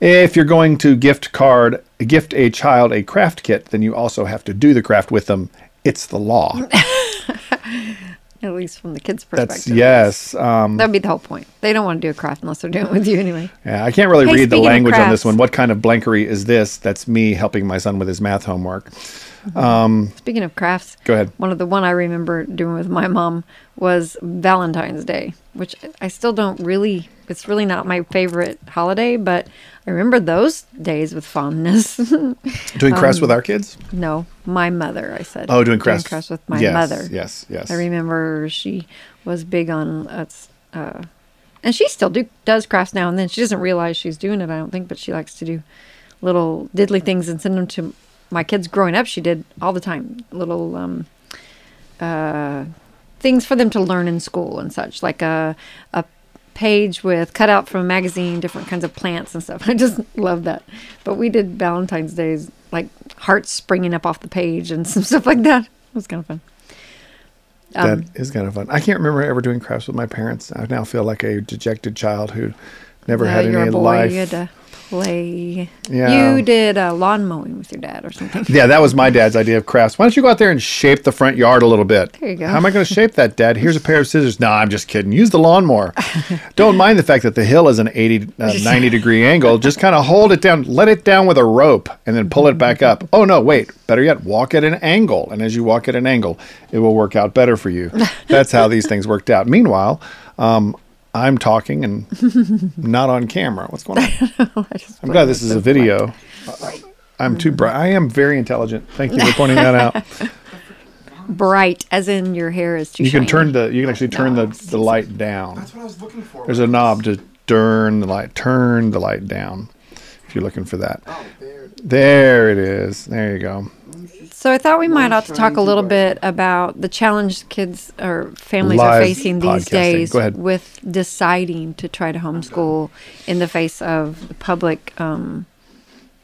If 0.00 0.36
you're 0.36 0.44
going 0.44 0.78
to 0.78 0.96
gift 0.96 1.32
card 1.32 1.82
gift 1.98 2.32
a 2.34 2.50
child 2.50 2.92
a 2.92 3.02
craft 3.02 3.42
kit, 3.42 3.66
then 3.66 3.82
you 3.82 3.94
also 3.94 4.24
have 4.24 4.44
to 4.44 4.54
do 4.54 4.72
the 4.74 4.82
craft 4.82 5.10
with 5.10 5.26
them. 5.26 5.50
It's 5.84 6.06
the 6.06 6.18
law. 6.18 6.60
At 8.40 8.52
least 8.52 8.78
from 8.78 8.94
the 8.94 9.00
kids' 9.00 9.24
perspective. 9.24 9.64
That's 9.64 9.66
yes. 9.66 10.34
Um, 10.36 10.76
That'd 10.76 10.92
be 10.92 11.00
the 11.00 11.08
whole 11.08 11.18
point. 11.18 11.48
They 11.60 11.72
don't 11.72 11.84
want 11.84 12.00
to 12.00 12.06
do 12.06 12.10
a 12.10 12.14
craft 12.14 12.42
unless 12.42 12.60
they're 12.60 12.70
doing 12.70 12.86
it 12.86 12.92
with 12.92 13.08
you 13.08 13.18
anyway. 13.18 13.50
yeah, 13.66 13.84
I 13.84 13.90
can't 13.90 14.08
really 14.08 14.26
Hey, 14.28 14.34
read 14.34 14.50
the 14.50 14.58
language 14.58 14.94
on 14.94 15.10
this 15.10 15.24
one. 15.24 15.36
What 15.36 15.50
kind 15.50 15.72
of 15.72 15.82
blankery 15.82 16.24
is 16.24 16.44
this? 16.44 16.76
That's 16.76 17.08
me 17.08 17.34
helping 17.34 17.66
my 17.66 17.78
son 17.78 17.98
with 17.98 18.06
his 18.06 18.20
math 18.20 18.44
homework. 18.44 18.92
Speaking 20.16 20.42
of 20.42 20.54
crafts, 20.54 20.96
Go 21.04 21.14
ahead. 21.14 21.32
One 21.36 21.50
of 21.50 21.58
the 21.58 21.66
one 21.66 21.84
I 21.84 21.90
remember 21.90 22.44
doing 22.44 22.74
with 22.74 22.88
my 22.88 23.08
mom 23.08 23.44
was 23.76 24.16
Valentine's 24.22 25.04
Day, 25.04 25.34
which 25.54 25.74
I 26.00 26.08
still 26.08 26.32
don't 26.32 26.58
really. 26.60 27.08
It's 27.28 27.46
really 27.46 27.66
not 27.66 27.86
my 27.86 28.02
favorite 28.04 28.58
holiday, 28.68 29.16
but 29.16 29.48
I 29.86 29.90
remember 29.90 30.18
those 30.18 30.62
days 30.80 31.14
with 31.14 31.26
fondness. 31.26 31.96
Doing 32.78 32.94
crafts 32.94 33.20
with 33.20 33.30
our 33.30 33.42
kids? 33.42 33.76
no, 33.92 34.24
my 34.46 34.70
mother. 34.70 35.14
I 35.18 35.22
said. 35.22 35.46
Oh, 35.50 35.62
doing 35.62 35.78
crafts. 35.78 36.30
with 36.30 36.46
my 36.48 36.58
yes, 36.58 36.72
mother. 36.72 37.06
Yes, 37.10 37.44
yes. 37.50 37.70
I 37.70 37.74
remember 37.74 38.48
she 38.48 38.86
was 39.26 39.44
big 39.44 39.68
on 39.68 40.06
uh, 40.08 40.24
uh, 40.72 41.02
and 41.62 41.74
she 41.74 41.88
still 41.88 42.10
do 42.10 42.26
does 42.44 42.66
crafts 42.66 42.94
now 42.94 43.08
and 43.08 43.18
then. 43.18 43.28
She 43.28 43.40
doesn't 43.40 43.60
realize 43.60 43.96
she's 43.96 44.16
doing 44.16 44.40
it, 44.40 44.50
I 44.50 44.58
don't 44.58 44.70
think, 44.70 44.88
but 44.88 44.98
she 44.98 45.12
likes 45.12 45.34
to 45.34 45.44
do 45.44 45.62
little 46.20 46.68
diddly 46.74 47.02
things 47.02 47.28
and 47.28 47.40
send 47.40 47.56
them 47.56 47.66
to 47.68 47.94
my 48.30 48.44
kids. 48.44 48.68
Growing 48.68 48.94
up, 48.94 49.06
she 49.06 49.20
did 49.20 49.44
all 49.60 49.72
the 49.72 49.80
time 49.80 50.24
little 50.30 50.76
um, 50.76 51.06
uh, 52.00 52.64
things 53.20 53.44
for 53.44 53.56
them 53.56 53.70
to 53.70 53.80
learn 53.80 54.08
in 54.08 54.20
school 54.20 54.58
and 54.58 54.72
such, 54.72 55.02
like 55.02 55.22
a 55.22 55.56
a 55.92 56.04
page 56.54 57.04
with 57.04 57.34
cut 57.34 57.48
out 57.48 57.68
from 57.68 57.82
a 57.82 57.84
magazine, 57.84 58.40
different 58.40 58.66
kinds 58.68 58.82
of 58.84 58.94
plants 58.94 59.34
and 59.34 59.42
stuff. 59.42 59.62
I 59.68 59.74
just 59.74 60.00
love 60.16 60.44
that. 60.44 60.62
But 61.04 61.14
we 61.14 61.28
did 61.28 61.58
Valentine's 61.58 62.14
days, 62.14 62.50
like 62.72 62.88
hearts 63.18 63.50
springing 63.50 63.94
up 63.94 64.04
off 64.06 64.20
the 64.20 64.28
page 64.28 64.70
and 64.70 64.86
some 64.94 65.02
stuff 65.02 65.26
like 65.26 65.42
that. 65.42 65.64
It 65.64 65.94
was 65.94 66.06
kind 66.06 66.20
of 66.20 66.26
fun. 66.26 66.40
Um, 67.74 68.02
that 68.02 68.20
is 68.20 68.30
kind 68.30 68.46
of 68.46 68.54
fun. 68.54 68.66
I 68.70 68.80
can't 68.80 68.98
remember 68.98 69.22
ever 69.22 69.40
doing 69.42 69.60
crafts 69.60 69.86
with 69.88 69.96
my 69.96 70.06
parents. 70.06 70.50
I 70.56 70.66
now 70.70 70.84
feel 70.84 71.04
like 71.04 71.22
a 71.22 71.40
dejected 71.42 71.96
child 71.96 72.30
who 72.30 72.54
never 73.06 73.24
No, 73.26 73.30
had 73.30 73.44
any 73.46 73.70
boy. 73.70 73.78
life. 73.80 74.10
Play. 74.88 75.68
Yeah. 75.90 76.34
You 76.34 76.42
did 76.42 76.78
uh, 76.78 76.94
lawn 76.94 77.26
mowing 77.26 77.58
with 77.58 77.70
your 77.70 77.80
dad 77.82 78.06
or 78.06 78.10
something. 78.10 78.46
Yeah, 78.48 78.66
that 78.68 78.80
was 78.80 78.94
my 78.94 79.10
dad's 79.10 79.36
idea 79.36 79.58
of 79.58 79.66
crafts. 79.66 79.98
Why 79.98 80.06
don't 80.06 80.16
you 80.16 80.22
go 80.22 80.28
out 80.28 80.38
there 80.38 80.50
and 80.50 80.62
shape 80.62 81.02
the 81.02 81.12
front 81.12 81.36
yard 81.36 81.62
a 81.62 81.66
little 81.66 81.84
bit? 81.84 82.14
There 82.14 82.30
you 82.30 82.36
go. 82.36 82.46
How 82.46 82.56
am 82.56 82.64
I 82.64 82.70
going 82.70 82.86
to 82.86 82.94
shape 82.94 83.12
that, 83.12 83.36
Dad? 83.36 83.58
Here's 83.58 83.76
a 83.76 83.80
pair 83.80 84.00
of 84.00 84.06
scissors. 84.06 84.40
No, 84.40 84.50
I'm 84.50 84.70
just 84.70 84.88
kidding. 84.88 85.12
Use 85.12 85.28
the 85.28 85.38
lawnmower. 85.38 85.92
Don't 86.56 86.78
mind 86.78 86.98
the 86.98 87.02
fact 87.02 87.22
that 87.24 87.34
the 87.34 87.44
hill 87.44 87.68
is 87.68 87.78
an 87.78 87.90
80, 87.92 88.32
uh, 88.38 88.52
90 88.64 88.88
degree 88.88 89.26
angle. 89.26 89.58
Just 89.58 89.78
kind 89.78 89.94
of 89.94 90.06
hold 90.06 90.32
it 90.32 90.40
down, 90.40 90.62
let 90.62 90.88
it 90.88 91.04
down 91.04 91.26
with 91.26 91.36
a 91.36 91.44
rope, 91.44 91.90
and 92.06 92.16
then 92.16 92.30
pull 92.30 92.46
it 92.46 92.56
back 92.56 92.80
up. 92.80 93.06
Oh, 93.12 93.26
no, 93.26 93.42
wait. 93.42 93.70
Better 93.86 94.02
yet, 94.02 94.24
walk 94.24 94.54
at 94.54 94.64
an 94.64 94.74
angle. 94.76 95.30
And 95.30 95.42
as 95.42 95.54
you 95.54 95.64
walk 95.64 95.86
at 95.88 95.96
an 95.96 96.06
angle, 96.06 96.38
it 96.72 96.78
will 96.78 96.94
work 96.94 97.14
out 97.14 97.34
better 97.34 97.58
for 97.58 97.68
you. 97.68 97.90
That's 98.26 98.52
how 98.52 98.68
these 98.68 98.88
things 98.88 99.06
worked 99.06 99.28
out. 99.28 99.46
Meanwhile, 99.46 100.00
um, 100.38 100.74
I'm 101.18 101.38
talking 101.38 101.84
and 101.84 102.76
not 102.78 103.10
on 103.10 103.26
camera. 103.26 103.66
What's 103.68 103.84
going 103.84 103.98
on? 103.98 104.06
I 104.72 104.78
just 104.78 105.02
I'm 105.02 105.10
glad 105.10 105.26
this 105.26 105.42
is 105.42 105.50
a 105.50 105.60
video. 105.60 106.12
I'm 107.18 107.36
too 107.36 107.52
bright. 107.52 107.74
I 107.74 107.88
am 107.88 108.08
very 108.08 108.38
intelligent. 108.38 108.88
Thank 108.90 109.12
you 109.12 109.20
for 109.26 109.32
pointing 109.36 109.56
that 109.56 109.74
out. 109.74 110.04
bright, 111.28 111.84
as 111.90 112.08
in 112.08 112.34
your 112.34 112.50
hair 112.50 112.76
is 112.76 112.92
too. 112.92 113.04
You 113.04 113.10
can 113.10 113.22
shiny. 113.22 113.30
turn 113.30 113.52
the 113.52 113.66
you 113.72 113.82
can 113.82 113.90
actually 113.90 114.08
turn 114.08 114.34
the, 114.34 114.46
the 114.46 114.78
light 114.78 115.18
down. 115.18 115.56
That's 115.56 115.74
what 115.74 115.82
I 115.82 115.84
was 115.84 116.00
looking 116.00 116.22
for. 116.22 116.46
There's 116.46 116.60
a 116.60 116.66
knob 116.66 117.04
to 117.04 117.20
turn 117.46 118.00
the 118.00 118.06
light 118.06 118.34
turn 118.34 118.90
the 118.90 119.00
light 119.00 119.26
down. 119.26 119.68
If 120.26 120.34
you're 120.34 120.44
looking 120.44 120.66
for 120.66 120.76
that. 120.76 121.02
Oh, 121.06 121.24
there. 121.40 121.68
There 121.82 122.50
it 122.50 122.58
is. 122.58 123.06
There 123.06 123.32
you 123.32 123.38
go. 123.38 123.70
So 124.38 124.52
I 124.52 124.58
thought 124.58 124.78
we 124.78 124.86
might 124.86 125.10
ought 125.10 125.24
to 125.24 125.32
talk 125.32 125.56
a 125.56 125.60
little 125.60 125.82
too 125.82 125.88
bit 125.88 126.20
about 126.22 126.80
the 126.80 126.88
challenge 126.88 127.48
kids 127.48 127.92
or 127.98 128.30
families 128.36 128.78
Live 128.78 129.02
are 129.02 129.04
facing 129.04 129.40
these 129.40 129.64
days 129.64 130.14
with 130.14 130.78
deciding 130.88 131.74
to 131.74 131.88
try 131.88 132.12
to 132.12 132.20
homeschool 132.20 132.90
in 133.26 133.40
the 133.40 133.48
face 133.48 133.82
of 133.82 134.28
the 134.28 134.34
public 134.34 134.94
um, 135.00 135.46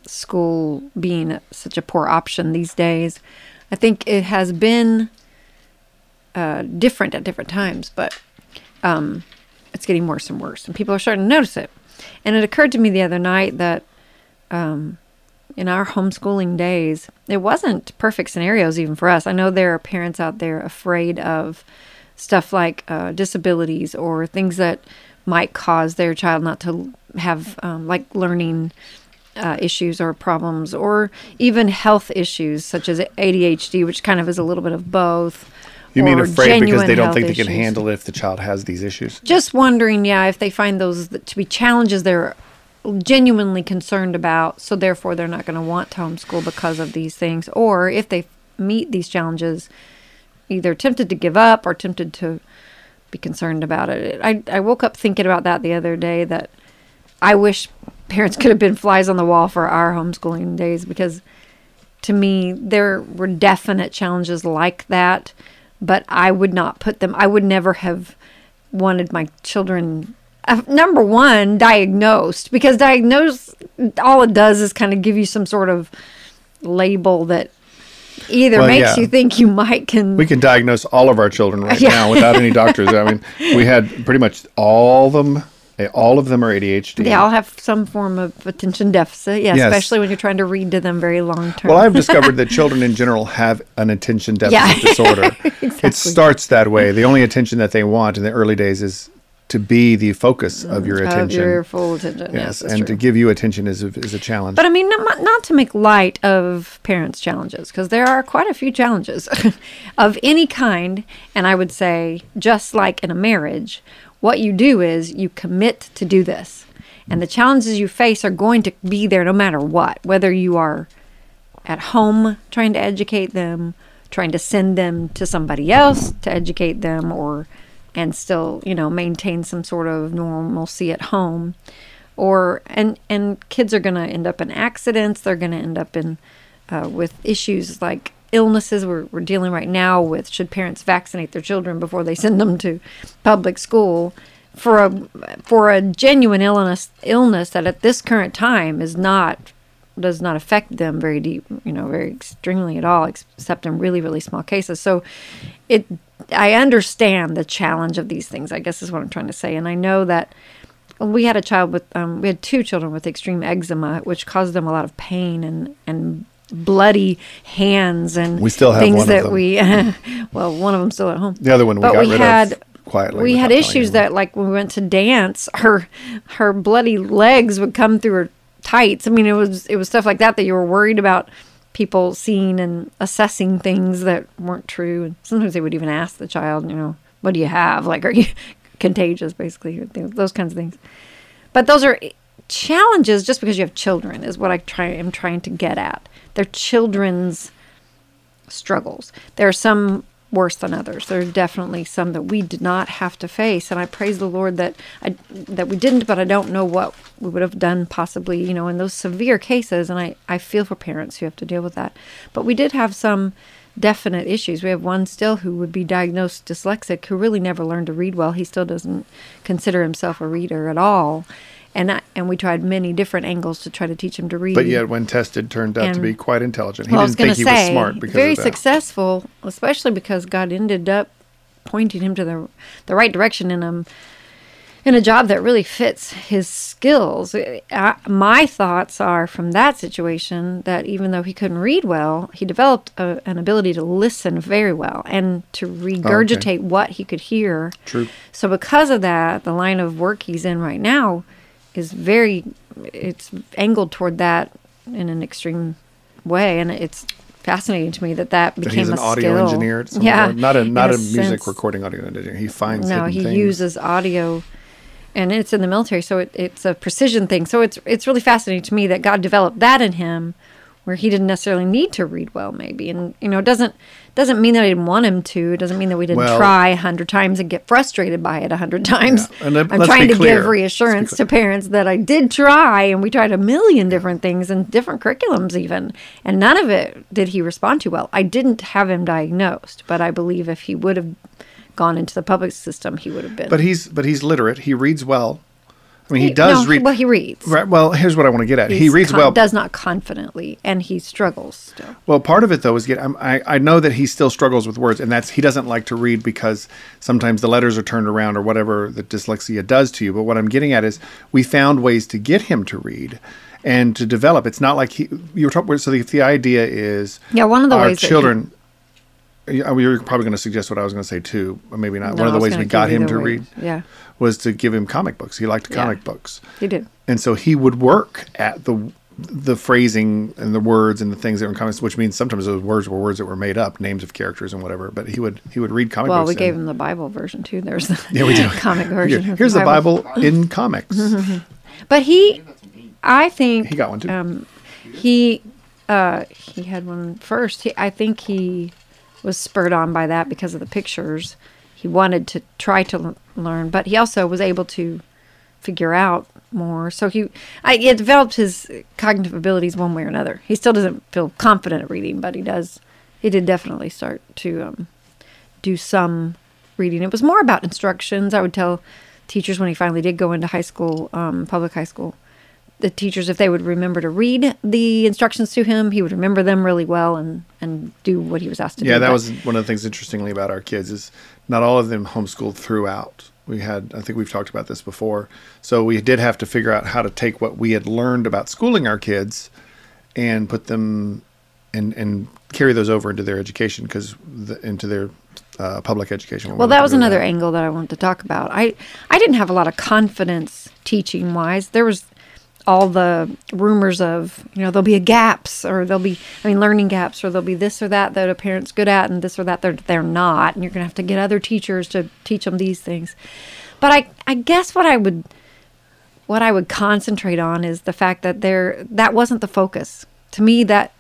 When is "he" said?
218.32-218.44, 226.88-226.92, 227.48-227.56, 241.22-241.32, 242.34-242.44, 246.90-247.04, 262.34-262.48, 263.06-263.22, 270.96-271.10, 287.28-287.40, 290.62-290.74, 292.98-293.10, 294.58-294.74, 296.22-296.28, 296.28-296.34, 296.92-297.06, 298.70-298.90, 300.82-300.98, 303.94-304.06, 305.30-305.40, 314.92-315.08, 318.08-318.12, 325.38-325.46, 326.60-326.66, 327.34-327.54, 335.08-335.20, 335.52-335.60, 342.02-342.42, 343.68-343.76, 344.92-345.42, 346.30-346.62, 347.62-347.72, 348.20-348.72, 351.74-351.88, 353.86-353.96, 357.08-357.30, 357.76-357.92, 360.46-360.54, 362.34-362.42, 363.20-363.30, 369.68-369.74, 375.90-376.02, 378.42-378.48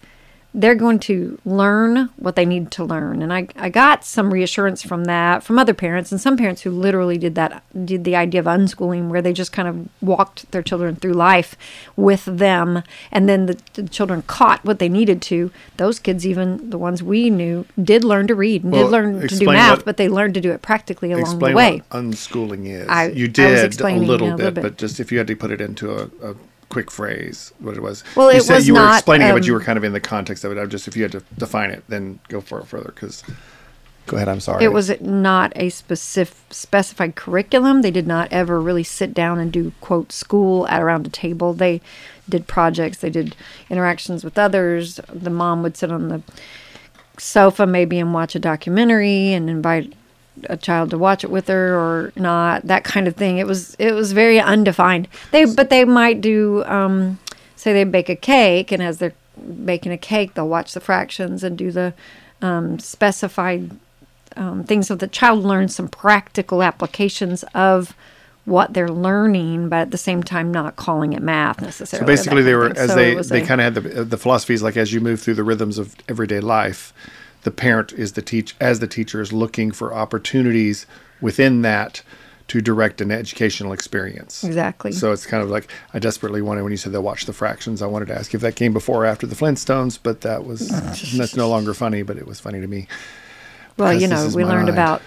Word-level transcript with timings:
they're 0.56 0.76
going 0.76 1.00
to 1.00 1.36
learn 1.44 2.08
what 2.16 2.36
they 2.36 2.46
need 2.46 2.70
to 2.70 2.84
learn. 2.84 3.22
And 3.22 3.32
I, 3.32 3.48
I 3.56 3.68
got 3.70 4.04
some 4.04 4.32
reassurance 4.32 4.82
from 4.84 5.04
that 5.06 5.42
from 5.42 5.58
other 5.58 5.74
parents 5.74 6.12
and 6.12 6.20
some 6.20 6.36
parents 6.36 6.62
who 6.62 6.70
literally 6.70 7.18
did 7.18 7.34
that, 7.34 7.64
did 7.84 8.04
the 8.04 8.14
idea 8.14 8.38
of 8.38 8.46
unschooling 8.46 9.08
where 9.08 9.20
they 9.20 9.32
just 9.32 9.50
kind 9.52 9.66
of 9.66 9.88
walked 10.00 10.48
their 10.52 10.62
children 10.62 10.94
through 10.94 11.14
life 11.14 11.56
with 11.96 12.24
them. 12.26 12.84
And 13.10 13.28
then 13.28 13.46
the, 13.46 13.58
the 13.72 13.82
children 13.88 14.22
caught 14.22 14.64
what 14.64 14.78
they 14.78 14.88
needed 14.88 15.20
to. 15.22 15.50
Those 15.76 15.98
kids, 15.98 16.24
even 16.24 16.70
the 16.70 16.78
ones 16.78 17.02
we 17.02 17.30
knew, 17.30 17.66
did 17.82 18.04
learn 18.04 18.28
to 18.28 18.36
read 18.36 18.62
and 18.62 18.72
Well, 18.72 18.84
did 18.84 18.90
learn 18.92 19.20
to 19.28 19.36
do 19.36 19.46
math, 19.46 19.78
what- 19.78 19.84
but 19.84 19.96
they 19.96 20.08
learned 20.08 20.34
to 20.34 20.40
do 20.40 20.52
it 20.52 20.62
practically 20.62 21.10
along 21.10 21.40
the 21.40 21.52
way. 21.52 21.82
what 21.88 21.88
unschooling 21.90 22.66
is. 22.68 22.86
I- 22.88 23.08
you 23.08 23.24
was 23.24 23.32
did 23.32 23.80
a 23.80 23.96
little, 23.96 24.28
a 24.28 24.36
little 24.36 24.50
bit. 24.52 24.62
but 24.62 24.76
just 24.78 25.00
if 25.00 25.10
you 25.10 25.18
had 25.18 25.26
to 25.26 25.34
put 25.34 25.50
it 25.50 25.60
into 25.60 25.90
a, 25.92 26.04
a 26.30 26.34
quick 26.68 26.90
phrase, 26.90 27.52
what 27.58 27.76
it 27.76 27.82
was. 27.82 28.04
Well, 28.16 28.32
you 28.32 28.38
it 28.38 28.48
was 28.48 28.66
you 28.66 28.74
were 28.74 28.80
not, 28.80 28.96
explaining 28.96 29.28
it, 29.28 29.32
but 29.32 29.46
you 29.46 29.54
um, 29.54 29.60
were 29.60 29.64
kind 29.64 29.76
of 29.76 29.84
in 29.84 29.92
the 29.92 30.00
context 30.00 30.44
of 30.44 30.52
it. 30.52 30.58
I'm 30.58 30.70
just 30.70 30.88
if 30.88 30.96
you 30.96 31.02
had 31.02 31.12
to 31.12 31.22
define 31.38 31.70
it, 31.70 31.84
then 31.88 32.20
go 32.28 32.40
for 32.40 32.60
it 32.60 32.66
further. 32.66 32.92
Because 32.94 33.22
go 34.06 34.16
ahead. 34.16 34.28
I'm 34.28 34.40
sorry. 34.40 34.64
It 34.64 34.72
was 34.72 34.92
not 35.00 35.52
a 35.56 35.68
specific 35.70 36.36
specified 36.50 37.14
curriculum. 37.14 37.82
They 37.82 37.90
did 37.90 38.06
not 38.06 38.32
ever 38.32 38.60
really 38.60 38.84
sit 38.84 39.14
down 39.14 39.38
and 39.38 39.52
do 39.52 39.72
quote 39.80 40.12
school 40.12 40.66
at 40.68 40.82
around 40.82 41.06
a 41.06 41.10
table. 41.10 41.52
They 41.52 41.80
did 42.28 42.46
projects. 42.46 42.98
They 42.98 43.10
did 43.10 43.36
interactions 43.70 44.24
with 44.24 44.38
others. 44.38 45.00
The 45.12 45.30
mom 45.30 45.62
would 45.62 45.76
sit 45.76 45.92
on 45.92 46.08
the 46.08 46.22
sofa 47.18 47.66
maybe 47.66 47.98
and 47.98 48.12
watch 48.12 48.34
a 48.34 48.40
documentary 48.40 49.32
and 49.32 49.48
invite 49.48 49.92
a 50.44 50.56
child 50.56 50.90
to 50.90 50.98
watch 50.98 51.24
it 51.24 51.30
with 51.30 51.48
her 51.48 51.74
or 51.74 52.12
not 52.16 52.62
that 52.66 52.84
kind 52.84 53.06
of 53.06 53.14
thing 53.16 53.38
it 53.38 53.46
was 53.46 53.74
it 53.78 53.92
was 53.92 54.12
very 54.12 54.40
undefined 54.40 55.08
they 55.30 55.44
but 55.44 55.70
they 55.70 55.84
might 55.84 56.20
do 56.20 56.64
um 56.64 57.18
say 57.56 57.72
they 57.72 57.84
bake 57.84 58.08
a 58.08 58.16
cake 58.16 58.72
and 58.72 58.82
as 58.82 58.98
they're 58.98 59.14
baking 59.64 59.92
a 59.92 59.98
cake 59.98 60.34
they'll 60.34 60.48
watch 60.48 60.74
the 60.74 60.80
fractions 60.80 61.44
and 61.44 61.56
do 61.56 61.70
the 61.70 61.94
um, 62.42 62.78
specified 62.78 63.70
um, 64.36 64.64
things 64.64 64.88
so 64.88 64.94
the 64.94 65.08
child 65.08 65.44
learns 65.44 65.74
some 65.74 65.88
practical 65.88 66.62
applications 66.62 67.42
of 67.54 67.94
what 68.44 68.74
they're 68.74 68.88
learning, 68.88 69.68
but 69.68 69.76
at 69.76 69.90
the 69.90 69.98
same 69.98 70.22
time 70.22 70.52
not 70.52 70.76
calling 70.76 71.12
it 71.12 71.22
math 71.22 71.60
necessarily. 71.60 72.04
So 72.04 72.06
basically, 72.06 72.42
they 72.42 72.54
were 72.54 72.68
thing. 72.68 72.78
as 72.78 72.90
So 72.90 72.96
they 72.96 73.40
they 73.40 73.46
kind 73.46 73.60
of 73.60 73.74
had 73.74 73.74
the 73.74 74.04
the 74.04 74.18
philosophies 74.18 74.62
like 74.62 74.76
as 74.76 74.92
you 74.92 75.00
move 75.00 75.20
through 75.20 75.34
the 75.34 75.44
rhythms 75.44 75.78
of 75.78 75.94
everyday 76.08 76.40
life, 76.40 76.92
the 77.44 77.50
parent 77.50 77.92
is 77.92 78.12
the 78.12 78.22
teach 78.22 78.56
as 78.60 78.80
the 78.80 78.86
teacher 78.86 79.20
is 79.20 79.32
looking 79.32 79.70
for 79.70 79.94
opportunities 79.94 80.86
within 81.20 81.62
that 81.62 82.02
to 82.48 82.60
direct 82.60 83.00
an 83.00 83.10
educational 83.10 83.72
experience. 83.72 84.44
Exactly. 84.44 84.92
So 84.92 85.12
it's 85.12 85.24
kind 85.24 85.42
of 85.42 85.48
like 85.48 85.70
I 85.94 85.98
desperately 85.98 86.42
wanted 86.42 86.62
when 86.62 86.72
you 86.72 86.76
said 86.76 86.92
they'll 86.92 87.02
watch 87.02 87.24
the 87.24 87.32
fractions. 87.32 87.80
I 87.80 87.86
wanted 87.86 88.08
to 88.08 88.14
ask 88.14 88.34
if 88.34 88.42
that 88.42 88.56
came 88.56 88.72
before 88.72 89.04
or 89.04 89.06
after 89.06 89.26
the 89.26 89.34
Flintstones, 89.34 89.98
but 90.02 90.20
that 90.22 90.44
was 90.44 90.68
mm. 90.68 91.16
that's 91.16 91.36
no 91.36 91.48
longer 91.48 91.72
funny. 91.72 92.02
But 92.02 92.18
it 92.18 92.26
was 92.26 92.40
funny 92.40 92.60
to 92.60 92.66
me. 92.66 92.86
well, 93.78 93.94
you 93.94 94.06
know, 94.06 94.28
we 94.34 94.44
learned 94.44 94.66
mind. 94.66 94.70
about 94.70 95.02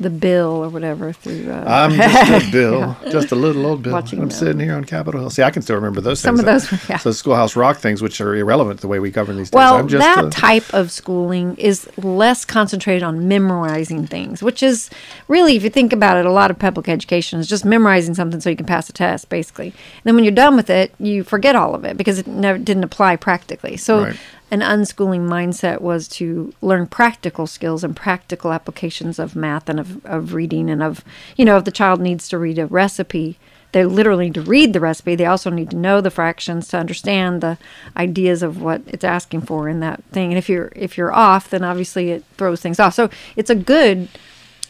the 0.00 0.10
bill 0.10 0.64
or 0.64 0.68
whatever 0.68 1.12
through. 1.12 1.50
Uh, 1.50 1.64
I'm 1.66 1.92
just 1.92 2.48
a 2.48 2.50
Bill, 2.52 2.96
just 3.10 3.32
a 3.32 3.34
little 3.34 3.66
old 3.66 3.82
Bill. 3.82 3.92
Watching 3.92 4.20
I'm 4.20 4.30
sitting 4.30 4.60
here 4.60 4.74
on 4.74 4.84
Capitol 4.84 5.20
Hill. 5.20 5.30
See, 5.30 5.42
I 5.42 5.50
can 5.50 5.62
still 5.62 5.76
remember 5.76 6.00
those 6.00 6.22
things. 6.22 6.38
Some 6.38 6.44
things. 6.46 6.64
of 6.64 6.70
those, 6.70 6.88
yeah. 6.88 6.98
So 6.98 7.10
Schoolhouse 7.12 7.56
Rock 7.56 7.78
things, 7.78 8.00
which 8.00 8.20
are 8.20 8.34
irrelevant 8.34 8.80
the 8.80 8.88
way 8.88 8.98
we 9.00 9.10
govern 9.10 9.36
these 9.36 9.50
days. 9.50 9.56
Well, 9.56 9.84
that 9.86 10.24
a- 10.26 10.30
type 10.30 10.72
of 10.72 10.90
schooling 10.92 11.56
is 11.56 11.88
less 11.98 12.44
concentrated 12.44 13.02
on 13.02 13.26
memorizing 13.28 14.06
things, 14.06 14.42
which 14.42 14.62
is 14.62 14.88
really, 15.26 15.56
if 15.56 15.64
you 15.64 15.70
think 15.70 15.92
about 15.92 16.16
it, 16.16 16.26
a 16.26 16.32
lot 16.32 16.50
of 16.50 16.58
public 16.58 16.88
education 16.88 17.40
is 17.40 17.48
just 17.48 17.64
memorizing 17.64 18.14
something 18.14 18.40
so 18.40 18.50
you 18.50 18.56
can 18.56 18.66
pass 18.66 18.88
a 18.88 18.92
test, 18.92 19.28
basically. 19.28 19.68
And 19.68 20.04
then 20.04 20.14
when 20.14 20.24
you're 20.24 20.32
done 20.32 20.56
with 20.56 20.70
it, 20.70 20.94
you 20.98 21.24
forget 21.24 21.56
all 21.56 21.74
of 21.74 21.84
it 21.84 21.96
because 21.96 22.18
it 22.18 22.26
never 22.26 22.58
didn't 22.58 22.84
apply 22.84 23.16
practically. 23.16 23.76
So, 23.76 24.04
Right. 24.04 24.16
An 24.50 24.60
unschooling 24.60 25.28
mindset 25.28 25.80
was 25.80 26.08
to 26.08 26.54
learn 26.62 26.86
practical 26.86 27.46
skills 27.46 27.84
and 27.84 27.94
practical 27.94 28.52
applications 28.52 29.18
of 29.18 29.36
math 29.36 29.68
and 29.68 29.78
of, 29.78 30.04
of 30.06 30.34
reading 30.34 30.70
and 30.70 30.82
of, 30.82 31.04
you 31.36 31.44
know, 31.44 31.58
if 31.58 31.64
the 31.64 31.70
child 31.70 32.00
needs 32.00 32.28
to 32.28 32.38
read 32.38 32.58
a 32.58 32.66
recipe, 32.66 33.38
they 33.72 33.84
literally 33.84 34.26
need 34.26 34.34
to 34.34 34.42
read 34.42 34.72
the 34.72 34.80
recipe. 34.80 35.14
They 35.14 35.26
also 35.26 35.50
need 35.50 35.70
to 35.70 35.76
know 35.76 36.00
the 36.00 36.10
fractions 36.10 36.68
to 36.68 36.78
understand 36.78 37.42
the 37.42 37.58
ideas 37.96 38.42
of 38.42 38.62
what 38.62 38.80
it's 38.86 39.04
asking 39.04 39.42
for 39.42 39.68
in 39.68 39.80
that 39.80 40.02
thing. 40.04 40.30
And 40.30 40.38
if 40.38 40.48
you're 40.48 40.72
if 40.74 40.96
you're 40.96 41.12
off, 41.12 41.50
then 41.50 41.62
obviously 41.62 42.10
it 42.10 42.24
throws 42.38 42.60
things 42.60 42.80
off. 42.80 42.94
So 42.94 43.10
it's 43.36 43.50
a 43.50 43.54
good 43.54 44.08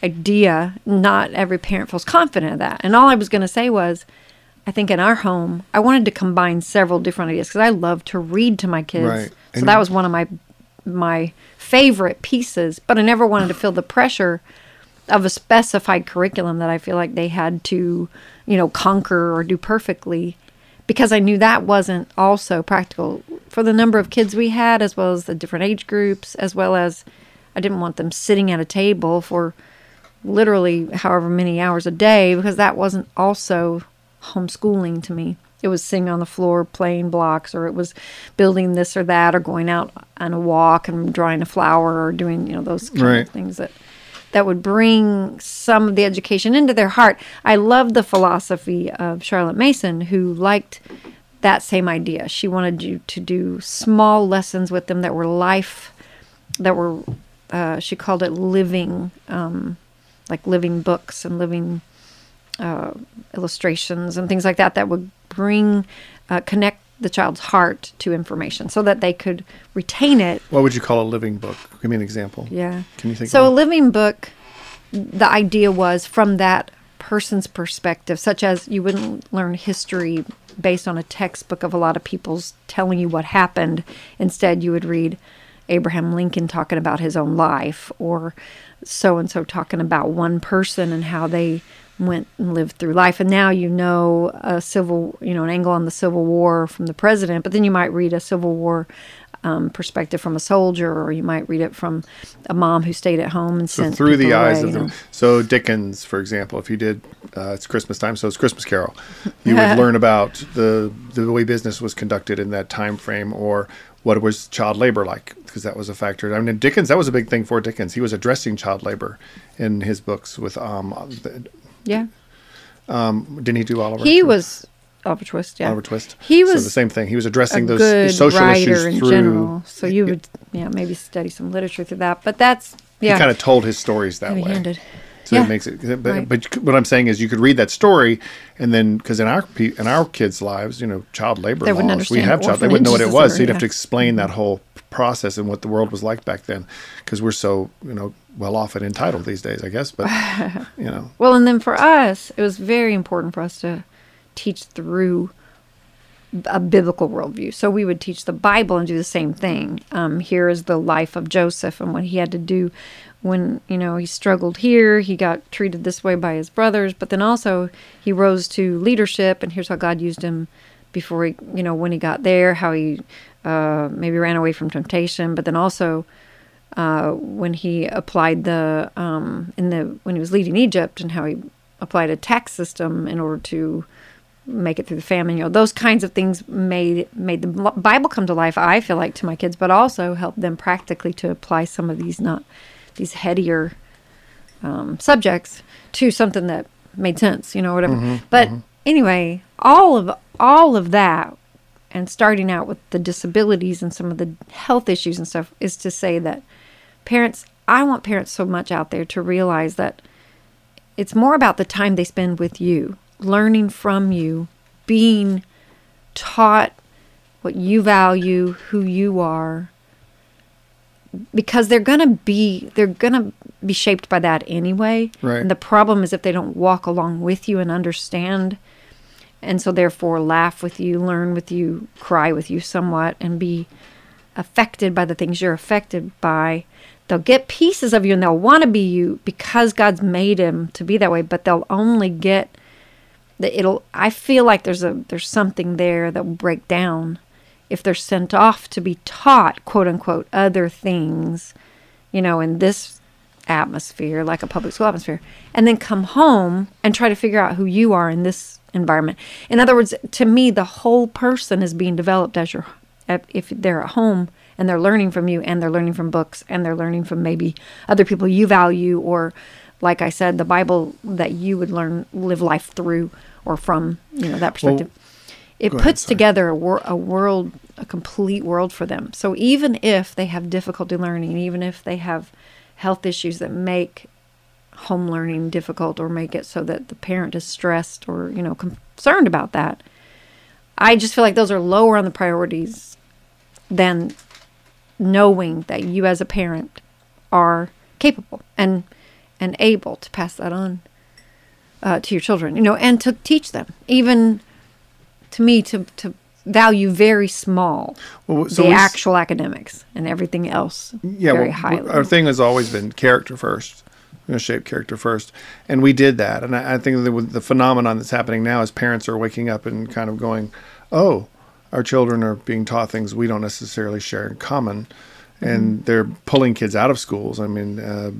idea. 0.03 0.75
Not 0.85 1.31
every 1.31 1.57
parent 1.57 1.89
feels 1.89 2.03
confident 2.03 2.53
of 2.53 2.59
that. 2.59 2.81
And 2.83 2.95
all 2.95 3.07
I 3.07 3.15
was 3.15 3.29
going 3.29 3.41
to 3.41 3.47
say 3.47 3.69
was, 3.69 4.05
I 4.67 4.71
think 4.71 4.91
in 4.91 4.99
our 4.99 5.15
home, 5.15 5.63
I 5.73 5.79
wanted 5.79 6.03
to 6.05 6.11
combine 6.11 6.61
several 6.61 6.99
different 6.99 7.31
ideas 7.31 7.47
because 7.47 7.61
I 7.61 7.69
love 7.69 8.03
to 8.05 8.19
read 8.19 8.59
to 8.59 8.67
my 8.67 8.83
kids. 8.83 9.07
Right. 9.07 9.31
So 9.59 9.65
that 9.65 9.79
was 9.79 9.89
one 9.89 10.05
of 10.05 10.11
my 10.11 10.27
my 10.85 11.33
favorite 11.57 12.21
pieces. 12.21 12.79
But 12.79 12.97
I 12.97 13.01
never 13.01 13.25
wanted 13.27 13.47
to 13.49 13.53
feel 13.53 13.71
the 13.71 13.81
pressure 13.81 14.41
of 15.07 15.25
a 15.25 15.29
specified 15.29 16.05
curriculum 16.05 16.59
that 16.59 16.69
I 16.69 16.77
feel 16.77 16.95
like 16.95 17.15
they 17.15 17.27
had 17.27 17.63
to, 17.65 18.09
you 18.45 18.57
know, 18.57 18.69
conquer 18.69 19.33
or 19.35 19.43
do 19.43 19.57
perfectly 19.57 20.37
because 20.87 21.11
I 21.11 21.19
knew 21.19 21.37
that 21.37 21.63
wasn't 21.63 22.09
also 22.17 22.63
practical 22.63 23.23
for 23.47 23.61
the 23.61 23.73
number 23.73 23.99
of 23.99 24.09
kids 24.09 24.35
we 24.35 24.49
had, 24.49 24.81
as 24.81 24.97
well 24.97 25.13
as 25.13 25.25
the 25.25 25.35
different 25.35 25.65
age 25.65 25.85
groups, 25.85 26.33
as 26.35 26.55
well 26.55 26.75
as 26.75 27.05
I 27.55 27.59
didn't 27.59 27.79
want 27.79 27.97
them 27.97 28.11
sitting 28.11 28.49
at 28.49 28.59
a 28.59 28.65
table 28.65 29.21
for 29.21 29.53
literally 30.23 30.87
however 30.87 31.29
many 31.29 31.59
hours 31.59 31.85
a 31.85 31.91
day 31.91 32.33
because 32.33 32.55
that 32.55 32.75
wasn't 32.75 33.07
also 33.15 33.83
homeschooling 34.23 35.03
to 35.03 35.13
me. 35.13 35.37
It 35.61 35.67
was 35.67 35.83
sitting 35.83 36.07
on 36.09 36.19
the 36.19 36.25
floor 36.25 36.63
playing 36.65 37.09
blocks, 37.09 37.53
or 37.53 37.67
it 37.67 37.73
was 37.73 37.93
building 38.37 38.73
this 38.73 38.95
or 38.95 39.03
that, 39.03 39.35
or 39.35 39.39
going 39.39 39.69
out 39.69 39.91
on 40.17 40.33
a 40.33 40.39
walk 40.39 40.87
and 40.87 41.13
drawing 41.13 41.41
a 41.41 41.45
flower, 41.45 42.05
or 42.05 42.11
doing 42.11 42.47
you 42.47 42.53
know 42.53 42.61
those 42.61 42.89
kind 42.89 43.01
Right. 43.01 43.27
of 43.27 43.29
things 43.29 43.57
that 43.57 43.71
that 44.31 44.45
would 44.45 44.61
bring 44.61 45.39
some 45.39 45.87
of 45.89 45.95
the 45.95 46.05
education 46.05 46.53
into 46.55 46.73
their 46.73 46.89
heart. 46.89 47.19
I 47.43 47.55
love 47.55 47.93
the 47.93 48.03
philosophy 48.03 48.91
of 48.91 49.23
Charlotte 49.23 49.57
Mason, 49.57 50.01
who 50.01 50.33
liked 50.33 50.79
that 51.41 51.63
same 51.63 51.87
idea. 51.89 52.29
She 52.29 52.47
wanted 52.47 52.83
you 52.83 52.99
to 53.07 53.19
do 53.19 53.59
small 53.59 54.27
lessons 54.27 54.69
with 54.71 54.85
them 54.87 55.01
that 55.01 55.15
were 55.15 55.25
life, 55.25 55.91
that 56.59 56.75
were, 56.75 56.99
uh, 57.49 57.79
she 57.79 57.95
called 57.95 58.21
it 58.21 58.31
living, 58.31 59.09
um, 59.29 59.77
like 60.29 60.45
living 60.45 60.81
books 60.83 61.25
and 61.25 61.39
living 61.39 61.81
uh, 62.59 62.91
illustrations 63.35 64.15
and 64.15 64.29
things 64.29 64.45
like 64.45 64.57
that, 64.57 64.75
that 64.75 64.89
would 64.89 65.09
bring, 65.39 65.85
uh, 66.29 66.41
connect 66.41 66.81
the 66.99 67.09
child's 67.09 67.39
heart 67.39 67.93
to 67.97 68.11
information 68.11 68.67
so 68.67 68.81
that 68.81 68.99
they 68.99 69.13
could 69.13 69.45
retain 69.73 70.19
it 70.19 70.41
what 70.49 70.63
would 70.63 70.75
you 70.75 70.81
call 70.81 71.01
a 71.01 71.07
living 71.15 71.37
book? 71.37 71.55
Give 71.81 71.89
me 71.89 71.95
an 71.95 72.01
example. 72.01 72.45
yeah. 72.51 72.83
Can 72.97 73.09
you 73.09 73.15
think 73.15 73.29
So 73.29 73.47
a 73.47 73.53
living 73.61 73.89
book, 73.89 74.31
the 74.91 75.29
idea 75.29 75.71
was 75.71 76.05
from 76.05 76.35
that 76.37 76.71
person's 76.97 77.47
perspective, 77.47 78.19
such 78.19 78.43
as 78.43 78.67
you 78.67 78.83
wouldn't 78.83 79.31
learn 79.31 79.53
history 79.53 80.25
based 80.59 80.89
on 80.89 80.97
a 80.97 81.03
textbook 81.03 81.63
of 81.63 81.73
a 81.73 81.77
lot 81.77 81.95
of 81.95 82.03
people's 82.03 82.53
telling 82.67 82.99
you 82.99 83.07
what 83.07 83.23
happened. 83.25 83.85
Instead, 84.19 84.61
you 84.61 84.73
would 84.73 84.83
read 84.83 85.17
Abraham 85.69 86.11
Lincoln 86.13 86.49
talking 86.49 86.77
about 86.77 86.99
his 86.99 87.15
own 87.15 87.37
life, 87.37 87.93
or 87.97 88.35
so 88.83 89.17
and 89.17 89.31
so 89.31 89.45
talking 89.45 89.79
about 89.79 90.09
one 90.09 90.41
person 90.41 90.91
and 90.91 91.05
how 91.05 91.27
they 91.27 91.61
went 91.99 92.27
and 92.37 92.53
lived 92.53 92.77
through 92.77 92.93
life. 92.93 93.19
And 93.19 93.29
now 93.29 93.49
you 93.49 93.69
know 93.69 94.31
a 94.35 94.61
civil, 94.61 95.17
you 95.21 95.33
know, 95.33 95.43
an 95.43 95.49
angle 95.49 95.71
on 95.71 95.85
the 95.85 95.91
Civil 95.91 96.25
War 96.25 96.67
from 96.67 96.85
the 96.85 96.93
president, 96.93 97.43
but 97.43 97.51
then 97.51 97.63
you 97.63 97.71
might 97.71 97.93
read 97.93 98.13
a 98.13 98.19
Civil 98.19 98.55
War 98.55 98.87
um, 99.43 99.69
perspective 99.69 100.19
from 100.19 100.35
a 100.35 100.39
soldier, 100.39 100.91
or 100.91 101.11
you 101.11 101.23
might 101.23 101.47
read 101.47 101.61
it 101.61 101.75
from 101.75 102.03
a 102.49 102.53
mom 102.53 102.83
who 102.83 102.93
stayed 102.93 103.19
at 103.19 103.29
home 103.29 103.59
and 103.59 103.69
So 103.69 103.83
sent 103.83 103.95
through 103.95 104.17
the 104.17 104.33
eyes 104.33 104.61
away, 104.61 104.69
of 104.69 104.75
you 104.75 104.81
the 104.81 104.87
know. 104.87 104.93
so 105.11 105.41
Dickens, 105.41 106.03
for 106.03 106.19
example, 106.19 106.59
if 106.59 106.69
you 106.69 106.77
did, 106.77 107.01
uh, 107.37 107.51
it's 107.51 107.65
Christmas 107.65 107.97
time, 107.97 108.15
so 108.15 108.27
it's 108.27 108.37
Christmas 108.37 108.65
Carol. 108.65 108.95
You 109.45 109.55
would 109.55 109.77
learn 109.77 109.95
about 109.95 110.35
the 110.53 110.91
the 111.13 111.31
way 111.31 111.43
business 111.43 111.81
was 111.81 111.93
conducted 111.93 112.39
in 112.39 112.51
that 112.51 112.69
time 112.69 112.97
frame, 112.97 113.33
or 113.33 113.67
what 114.03 114.21
was 114.21 114.47
child 114.47 114.77
labor 114.77 115.05
like, 115.05 115.33
because 115.45 115.63
that 115.63 115.75
was 115.75 115.89
a 115.89 115.95
factor. 115.95 116.35
I 116.35 116.39
mean, 116.39 116.57
Dickens, 116.57 116.89
that 116.89 116.97
was 116.97 117.07
a 117.07 117.11
big 117.11 117.29
thing 117.29 117.45
for 117.45 117.59
Dickens. 117.61 117.93
He 117.93 118.01
was 118.01 118.13
addressing 118.13 118.55
child 118.55 118.83
labor 118.83 119.17
in 119.57 119.81
his 119.81 120.01
books 120.01 120.37
with 120.37 120.57
um, 120.57 120.93
Yeah, 121.85 122.07
um, 122.87 123.39
didn't 123.43 123.57
he 123.57 123.63
do 123.63 123.81
Oliver? 123.81 124.03
he 124.03 124.19
too? 124.21 124.25
was 124.27 124.67
Oliver 125.05 125.25
Twist. 125.25 125.59
Yeah, 125.59 125.67
Oliver 125.67 125.81
Twist. 125.81 126.15
He 126.19 126.43
was 126.43 126.55
so 126.55 126.59
the 126.61 126.69
same 126.69 126.89
thing. 126.89 127.07
He 127.07 127.15
was 127.15 127.25
addressing 127.25 127.65
those 127.67 128.15
social 128.17 128.47
issues 128.49 128.85
in 128.85 128.99
through. 128.99 129.09
general. 129.11 129.63
So 129.65 129.87
you 129.87 130.05
would, 130.05 130.27
yeah, 130.51 130.69
maybe 130.69 130.93
study 130.93 131.29
some 131.29 131.51
literature 131.51 131.83
through 131.83 131.97
that. 131.97 132.23
But 132.23 132.37
that's 132.37 132.75
yeah, 132.99 133.13
He 133.13 133.19
kind 133.19 133.31
of 133.31 133.37
told 133.37 133.63
his 133.65 133.77
stories 133.77 134.19
that 134.19 134.35
way. 134.35 134.75
So 135.25 135.35
Yeah. 135.35 135.43
it 135.43 135.47
makes 135.47 135.67
it. 135.67 136.01
But, 136.01 136.09
Right. 136.11 136.27
but 136.27 136.57
what 136.63 136.75
I'm 136.75 136.85
saying 136.85 137.05
is, 137.05 137.21
you 137.21 137.29
could 137.29 137.39
read 137.39 137.55
that 137.57 137.69
story, 137.69 138.19
and 138.57 138.73
then 138.73 138.97
because 138.97 139.19
in 139.19 139.27
our 139.27 139.43
pe- 139.43 139.73
in 139.77 139.85
our 139.85 140.05
kids' 140.05 140.41
lives, 140.41 140.81
you 140.81 140.87
know, 140.87 141.03
child 141.13 141.37
labor 141.37 141.65
They 141.65 141.71
laws, 141.71 142.09
we 142.09 142.19
have 142.21 142.41
child. 142.41 142.59
They 142.59 142.67
wouldn't 142.67 142.85
know 142.85 142.91
what 142.91 143.01
it 143.01 143.09
was. 143.11 143.33
or- 143.33 143.35
So 143.35 143.41
you'd 143.43 143.49
have 143.49 143.59
to 143.59 143.65
explain 143.65 144.15
that 144.15 144.31
whole 144.31 144.59
process 144.89 145.37
and 145.37 145.47
what 145.47 145.61
the 145.61 145.67
world 145.67 145.91
was 145.91 146.03
like 146.03 146.25
back 146.25 146.43
then, 146.43 146.65
because 147.03 147.21
we're 147.21 147.31
so 147.31 147.69
you 147.83 147.93
know 147.93 148.13
well 148.37 148.55
off 148.55 148.75
and 148.75 148.85
entitled 148.85 149.25
these 149.25 149.41
days, 149.41 149.63
I 149.63 149.69
guess. 149.69 149.91
But 149.91 150.09
you 150.77 150.85
know, 150.85 151.11
Well, 151.17 151.33
and 151.33 151.45
then 151.47 151.59
for 151.59 151.79
us, 151.79 152.31
it 152.37 152.41
was 152.41 152.57
very 152.57 152.93
important 152.93 153.33
for 153.33 153.41
us 153.41 153.61
to 153.61 153.83
teach 154.35 154.63
through 154.63 155.31
a 156.45 156.59
biblical 156.59 157.09
worldview. 157.09 157.53
So 157.53 157.69
we 157.69 157.85
would 157.85 157.99
teach 157.99 158.25
the 158.25 158.33
Bible 158.33 158.77
and 158.77 158.87
do 158.87 158.95
the 158.95 159.03
same 159.03 159.33
thing. 159.33 159.79
Um, 159.91 160.19
here 160.19 160.47
is 160.47 160.63
the 160.63 160.77
life 160.77 161.15
of 161.15 161.27
Joseph 161.27 161.81
and 161.81 161.91
what 161.91 162.03
he 162.03 162.17
had 162.17 162.31
to 162.31 162.37
do 162.37 162.71
when 163.21 163.61
you 163.67 163.77
know 163.77 163.97
he 163.97 164.05
struggled 164.05 164.57
here. 164.57 164.99
He 164.99 165.15
got 165.15 165.49
treated 165.51 165.83
this 165.83 166.03
way 166.03 166.15
by 166.15 166.35
his 166.35 166.49
brothers, 166.49 166.93
but 166.93 167.09
then 167.09 167.21
also 167.21 167.69
he 167.99 168.11
rose 168.11 168.47
to 168.49 168.79
leadership, 168.79 169.43
and 169.43 169.53
here's 169.53 169.67
how 169.67 169.75
God 169.75 170.01
used 170.01 170.21
him 170.21 170.47
before 170.91 171.25
he, 171.25 171.35
you 171.53 171.63
know, 171.63 171.75
when 171.75 171.91
he 171.91 171.97
got 171.97 172.23
there, 172.23 172.53
how 172.53 172.71
he 172.71 172.99
uh, 173.45 173.89
maybe 173.91 174.17
ran 174.17 174.35
away 174.35 174.51
from 174.51 174.69
temptation, 174.69 175.35
but 175.35 175.45
then 175.45 175.55
also 175.55 176.05
uh, 176.77 177.11
when 177.11 177.53
he 177.53 177.85
applied 177.87 178.43
the 178.43 178.91
um, 178.95 179.53
in 179.57 179.69
the 179.69 179.97
when 180.03 180.15
he 180.15 180.19
was 180.19 180.31
leading 180.31 180.55
Egypt 180.55 181.01
and 181.01 181.11
how 181.11 181.25
he 181.25 181.41
applied 181.81 182.09
a 182.09 182.15
tax 182.15 182.51
system 182.51 183.07
in 183.07 183.19
order 183.19 183.41
to 183.41 183.85
make 184.45 184.79
it 184.79 184.87
through 184.87 184.97
the 184.97 185.01
famine. 185.01 185.37
You 185.37 185.43
know, 185.43 185.49
those 185.49 185.71
kinds 185.71 186.03
of 186.03 186.13
things 186.13 186.47
made 186.47 187.07
made 187.15 187.41
the 187.41 187.47
Bible 187.47 188.09
come 188.09 188.25
to 188.27 188.33
life. 188.33 188.57
I 188.57 188.81
feel 188.81 188.97
like 188.97 189.13
to 189.15 189.25
my 189.25 189.35
kids, 189.35 189.55
but 189.55 189.71
also 189.71 190.13
helped 190.13 190.41
them 190.41 190.57
practically 190.57 191.13
to 191.13 191.29
apply 191.29 191.65
some 191.65 191.89
of 191.89 191.97
these 191.97 192.19
not 192.19 192.43
these 192.95 193.13
headier 193.13 193.73
um, 194.61 194.99
subjects 194.99 195.63
to 195.93 196.11
something 196.11 196.47
that 196.47 196.65
made 196.95 197.19
sense. 197.19 197.55
You 197.55 197.61
know, 197.61 197.73
whatever. 197.73 198.19
but 198.29 198.49
anyway, 198.85 199.41
all 199.59 199.97
of 199.97 200.11
all 200.39 200.75
of 200.75 200.91
that 200.91 201.35
and 201.91 202.09
starting 202.09 202.51
out 202.51 202.67
with 202.67 202.77
the 202.91 202.99
disabilities 202.99 203.81
and 203.81 203.93
some 203.93 204.11
of 204.11 204.17
the 204.17 204.29
health 204.51 204.87
issues 204.89 205.17
and 205.17 205.27
stuff 205.27 205.53
is 205.59 205.75
to 205.77 205.89
say 205.91 206.17
that 206.19 206.41
parents 207.05 207.45
i 207.67 207.83
want 207.83 208.03
parents 208.03 208.31
so 208.31 208.45
much 208.45 208.71
out 208.71 208.91
there 208.91 209.03
to 209.05 209.21
realize 209.21 209.75
that 209.75 210.01
it's 210.97 211.15
more 211.15 211.33
about 211.33 211.57
the 211.57 211.65
time 211.65 211.95
they 211.95 212.03
spend 212.03 212.39
with 212.39 212.61
you 212.61 212.97
learning 213.19 213.69
from 213.69 214.11
you 214.11 214.47
being 214.85 215.43
taught 216.15 216.71
what 217.41 217.55
you 217.55 217.81
value 217.81 218.51
who 218.69 218.81
you 218.81 219.19
are 219.19 219.69
because 221.33 221.67
they're 221.69 221.79
going 221.79 221.99
to 221.99 222.07
be 222.23 222.69
they're 222.75 222.85
going 222.87 223.13
to 223.13 223.33
be 223.65 223.73
shaped 223.73 224.07
by 224.09 224.19
that 224.19 224.43
anyway 224.47 225.09
Right. 225.21 225.39
and 225.41 225.49
the 225.49 225.55
problem 225.55 226.03
is 226.03 226.13
if 226.13 226.21
they 226.21 226.31
don't 226.31 226.55
walk 226.55 226.85
along 226.85 227.21
with 227.21 227.49
you 227.49 227.59
and 227.59 227.71
understand 227.71 228.57
and 229.41 229.61
so 229.61 229.71
therefore 229.71 230.19
laugh 230.19 230.61
with 230.61 230.79
you, 230.79 230.99
learn 230.99 231.33
with 231.33 231.51
you, 231.51 231.87
cry 231.97 232.31
with 232.31 232.49
you 232.49 232.59
somewhat, 232.59 233.15
and 233.19 233.39
be 233.39 233.67
affected 234.35 234.93
by 234.93 235.05
the 235.05 235.15
things 235.15 235.41
you're 235.41 235.53
affected 235.53 236.11
by. 236.21 236.65
They'll 237.07 237.19
get 237.19 237.47
pieces 237.47 237.93
of 237.93 238.05
you 238.05 238.13
and 238.13 238.21
they'll 238.21 238.37
want 238.37 238.63
to 238.63 238.69
be 238.69 238.85
you 238.85 239.19
because 239.25 239.73
God's 239.73 240.01
made 240.01 240.39
him 240.39 240.69
to 240.73 240.83
be 240.83 240.97
that 240.97 241.11
way, 241.11 241.21
but 241.21 241.43
they'll 241.43 241.65
only 241.69 242.09
get 242.09 242.55
the 243.39 243.57
it'll 243.57 243.83
I 243.93 244.09
feel 244.09 244.43
like 244.43 244.63
there's 244.63 244.83
a 244.83 245.03
there's 245.07 245.27
something 245.27 245.77
there 245.77 246.11
that 246.11 246.25
will 246.25 246.35
break 246.35 246.67
down 246.67 247.19
if 247.69 247.81
they're 247.81 247.95
sent 247.95 248.33
off 248.33 248.69
to 248.71 248.81
be 248.81 248.95
taught 249.05 249.63
quote 249.65 249.87
unquote 249.87 250.27
other 250.33 250.69
things, 250.69 251.53
you 252.11 252.21
know, 252.21 252.39
in 252.39 252.59
this 252.59 252.99
atmosphere, 253.47 254.23
like 254.23 254.43
a 254.43 254.47
public 254.47 254.73
school 254.73 254.87
atmosphere, 254.87 255.21
and 255.53 255.65
then 255.65 255.77
come 255.77 256.03
home 256.03 256.67
and 256.83 256.93
try 256.93 257.09
to 257.09 257.15
figure 257.15 257.39
out 257.39 257.55
who 257.55 257.65
you 257.65 257.93
are 257.93 258.09
in 258.09 258.23
this 258.23 258.58
environment. 258.73 259.17
In 259.49 259.59
other 259.59 259.75
words, 259.75 259.93
to 260.11 260.25
me, 260.25 260.51
the 260.51 260.63
whole 260.63 261.07
person 261.07 261.61
is 261.61 261.73
being 261.73 261.95
developed 261.95 262.37
as 262.37 262.53
you're, 262.53 262.65
if 263.07 263.49
they're 263.49 263.81
at 263.81 263.91
home 263.91 264.29
and 264.57 264.67
they're 264.67 264.79
learning 264.79 265.11
from 265.11 265.27
you 265.27 265.41
and 265.41 265.61
they're 265.61 265.71
learning 265.71 265.93
from 265.93 266.11
books 266.11 266.43
and 266.49 266.65
they're 266.65 266.75
learning 266.75 267.05
from 267.05 267.23
maybe 267.23 267.55
other 267.87 268.05
people 268.05 268.27
you 268.27 268.45
value 268.45 268.99
or, 268.99 269.33
like 269.81 270.01
I 270.01 270.09
said, 270.09 270.37
the 270.37 270.45
Bible 270.45 270.95
that 271.03 271.31
you 271.31 271.57
would 271.57 271.71
learn, 271.71 272.05
live 272.13 272.41
life 272.41 272.71
through 272.73 273.09
or 273.45 273.57
from, 273.57 273.97
you 274.13 274.29
know, 274.29 274.37
that 274.37 274.53
perspective. 274.53 274.91
it 275.59 275.69
go 275.69 275.77
ahead, 275.77 275.83
puts 275.83 276.03
together 276.03 276.49
a, 276.49 276.55
wor- 276.55 276.81
a 276.85 276.95
world, 276.95 277.51
a 277.77 277.85
complete 277.85 278.43
world 278.43 278.73
for 278.73 278.85
them. 278.85 279.13
So 279.13 279.35
even 279.37 279.79
if 279.81 280.13
they 280.13 280.25
have 280.25 280.49
difficulty 280.49 280.97
learning, 280.97 281.37
even 281.37 281.63
if 281.63 281.83
they 281.83 281.97
have 281.97 282.31
health 282.75 283.05
issues 283.05 283.39
that 283.39 283.51
make 283.51 284.05
home 284.87 285.09
learning 285.09 285.49
difficult 285.49 285.99
or 285.99 286.09
make 286.09 286.33
it 286.35 286.45
so 286.45 286.63
that 286.63 286.87
the 286.87 286.95
parent 286.95 287.35
is 287.35 287.43
stressed 287.43 288.07
or 288.07 288.29
you 288.29 288.41
know 288.41 288.55
concerned 288.55 289.27
about 289.27 289.51
that. 289.51 289.81
I 290.77 290.95
just 290.95 291.13
feel 291.13 291.23
like 291.23 291.35
those 291.35 291.51
are 291.51 291.59
lower 291.59 291.97
on 291.97 292.05
the 292.05 292.11
priorities 292.11 292.97
than 293.69 294.13
knowing 294.97 295.61
that 295.67 295.83
you 295.83 296.05
as 296.05 296.21
a 296.21 296.25
parent 296.25 296.81
are 297.31 297.69
capable 297.99 298.41
and 298.57 298.83
and 299.39 299.55
able 299.59 299.95
to 299.97 300.09
pass 300.11 300.35
that 300.35 300.51
on 300.53 300.79
uh, 301.83 301.99
to 302.01 302.15
your 302.15 302.21
children 302.21 302.55
you 302.55 302.61
know 302.61 302.75
and 302.75 302.99
to 303.01 303.13
teach 303.23 303.51
them. 303.51 303.67
Even 303.87 304.39
to 305.31 305.41
me 305.41 305.61
to 305.61 305.85
to 305.97 306.13
value 306.45 306.89
very 306.89 307.27
small 307.27 307.95
Well, 308.25 308.49
so 308.49 308.63
the 308.63 308.69
s- 308.69 308.79
actual 308.79 309.15
academics 309.17 309.85
and 309.93 310.07
everything 310.07 310.49
else 310.49 310.95
yeah, 311.03 311.33
very 311.33 311.49
well, 311.49 311.57
highly. 311.57 311.89
our 311.91 312.03
thing 312.03 312.25
has 312.25 312.39
always 312.39 312.71
been 312.71 312.91
character 312.93 313.37
first. 313.37 313.83
Going 314.29 314.37
to 314.37 314.45
shape 314.45 314.63
character 314.63 314.95
first, 314.95 315.31
and 315.67 315.81
we 315.81 315.91
did 315.91 316.19
that. 316.19 316.43
And 316.43 316.55
I, 316.55 316.75
I 316.75 316.77
think 316.77 317.03
the, 317.03 317.09
the 317.09 317.41
phenomenon 317.41 317.97
that's 317.97 318.11
happening 318.11 318.43
now 318.43 318.61
is 318.61 318.69
parents 318.69 319.09
are 319.09 319.17
waking 319.17 319.49
up 319.49 319.65
and 319.65 319.89
kind 319.89 320.07
of 320.07 320.17
going, 320.17 320.51
"Oh, 320.91 321.27
our 321.71 321.81
children 321.81 322.21
are 322.23 322.35
being 322.35 322.63
taught 322.63 322.91
things 322.91 323.15
we 323.15 323.25
don't 323.25 323.41
necessarily 323.41 323.99
share 323.99 324.27
in 324.27 324.35
common," 324.35 324.85
and 325.41 325.83
they're 325.85 326.05
pulling 326.27 326.53
kids 326.53 326.75
out 326.75 326.91
of 326.91 326.99
schools. 326.99 327.39
I 327.39 327.47
mean. 327.47 327.79
Uh, 327.79 328.11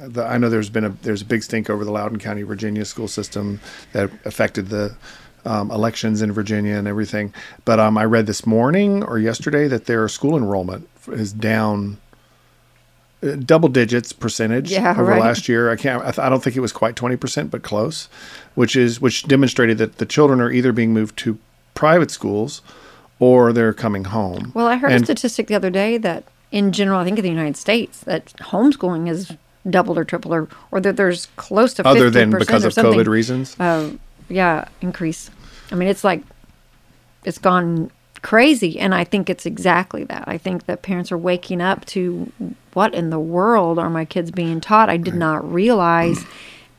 the, 0.00 0.24
I 0.24 0.36
know 0.36 0.48
there's 0.48 0.70
been 0.70 0.84
a 0.84 0.88
there's 0.88 1.22
a 1.22 1.24
big 1.24 1.44
stink 1.44 1.70
over 1.70 1.84
the 1.84 1.92
Loudoun 1.92 2.18
County, 2.18 2.42
Virginia 2.42 2.84
school 2.84 3.06
system 3.06 3.60
that 3.92 4.10
affected 4.24 4.68
the 4.68 4.96
um, 5.44 5.70
elections 5.70 6.22
in 6.22 6.32
Virginia 6.32 6.74
and 6.74 6.88
everything. 6.88 7.32
But 7.64 7.78
um, 7.78 7.96
I 7.96 8.04
read 8.04 8.26
this 8.26 8.44
morning 8.44 9.04
or 9.04 9.20
yesterday 9.20 9.68
that 9.68 9.84
their 9.84 10.08
school 10.08 10.36
enrollment 10.36 10.88
is 11.06 11.32
down 11.32 11.98
double 13.44 13.68
digits 13.68 14.12
percentage 14.12 14.70
Yeah, 14.70 14.90
over 14.92 15.04
right. 15.04 15.20
last 15.20 15.48
year. 15.48 15.70
I 15.70 15.76
can't. 15.76 16.02
I, 16.02 16.06
th- 16.06 16.18
I 16.18 16.28
don't 16.28 16.42
think 16.42 16.56
it 16.56 16.60
was 16.60 16.72
quite 16.72 16.96
twenty 16.96 17.16
percent, 17.16 17.50
but 17.50 17.62
close, 17.62 18.08
which 18.54 18.74
is 18.76 19.00
which 19.00 19.24
demonstrated 19.24 19.78
that 19.78 19.98
the 19.98 20.06
children 20.06 20.40
are 20.40 20.50
either 20.50 20.72
being 20.72 20.92
moved 20.92 21.16
to 21.20 21.38
private 21.74 22.10
schools 22.10 22.62
or 23.18 23.52
they're 23.52 23.72
coming 23.72 24.04
home. 24.04 24.50
Well, 24.54 24.66
I 24.66 24.76
heard 24.76 24.92
a 24.92 24.98
statistic 25.04 25.46
the 25.46 25.54
other 25.54 25.70
day 25.70 25.96
that 25.98 26.24
in 26.50 26.72
general, 26.72 26.98
I 26.98 27.04
think 27.04 27.18
in 27.18 27.22
the 27.22 27.30
United 27.30 27.56
States, 27.56 28.00
that 28.00 28.32
homeschooling 28.38 29.08
is 29.08 29.32
doubled 29.70 29.96
or 29.96 30.04
tripled, 30.04 30.34
or, 30.34 30.48
or 30.72 30.80
that 30.80 30.96
there's 30.96 31.26
close 31.36 31.72
to 31.74 31.84
50% 31.84 31.86
other 31.86 32.10
than 32.10 32.30
because 32.30 32.64
of 32.64 32.72
COVID 32.74 33.06
reasons. 33.06 33.58
Uh, 33.60 33.92
yeah, 34.28 34.66
increase. 34.80 35.30
I 35.70 35.76
mean, 35.76 35.88
it's 35.88 36.02
like 36.02 36.22
it's 37.24 37.38
gone 37.38 37.90
crazy, 38.22 38.78
and 38.78 38.94
I 38.94 39.04
think 39.04 39.28
it's 39.28 39.44
exactly 39.44 40.04
that. 40.04 40.24
I 40.26 40.38
think 40.38 40.66
that 40.66 40.82
parents 40.82 41.12
are 41.12 41.18
waking 41.18 41.60
up 41.60 41.84
to 41.86 42.32
what 42.72 42.94
in 42.94 43.10
the 43.10 43.20
world 43.20 43.78
are 43.78 43.90
my 43.90 44.04
kids 44.04 44.30
being 44.30 44.60
taught? 44.60 44.88
I 44.88 44.96
did 44.96 45.14
not 45.14 45.50
realize, 45.50 46.24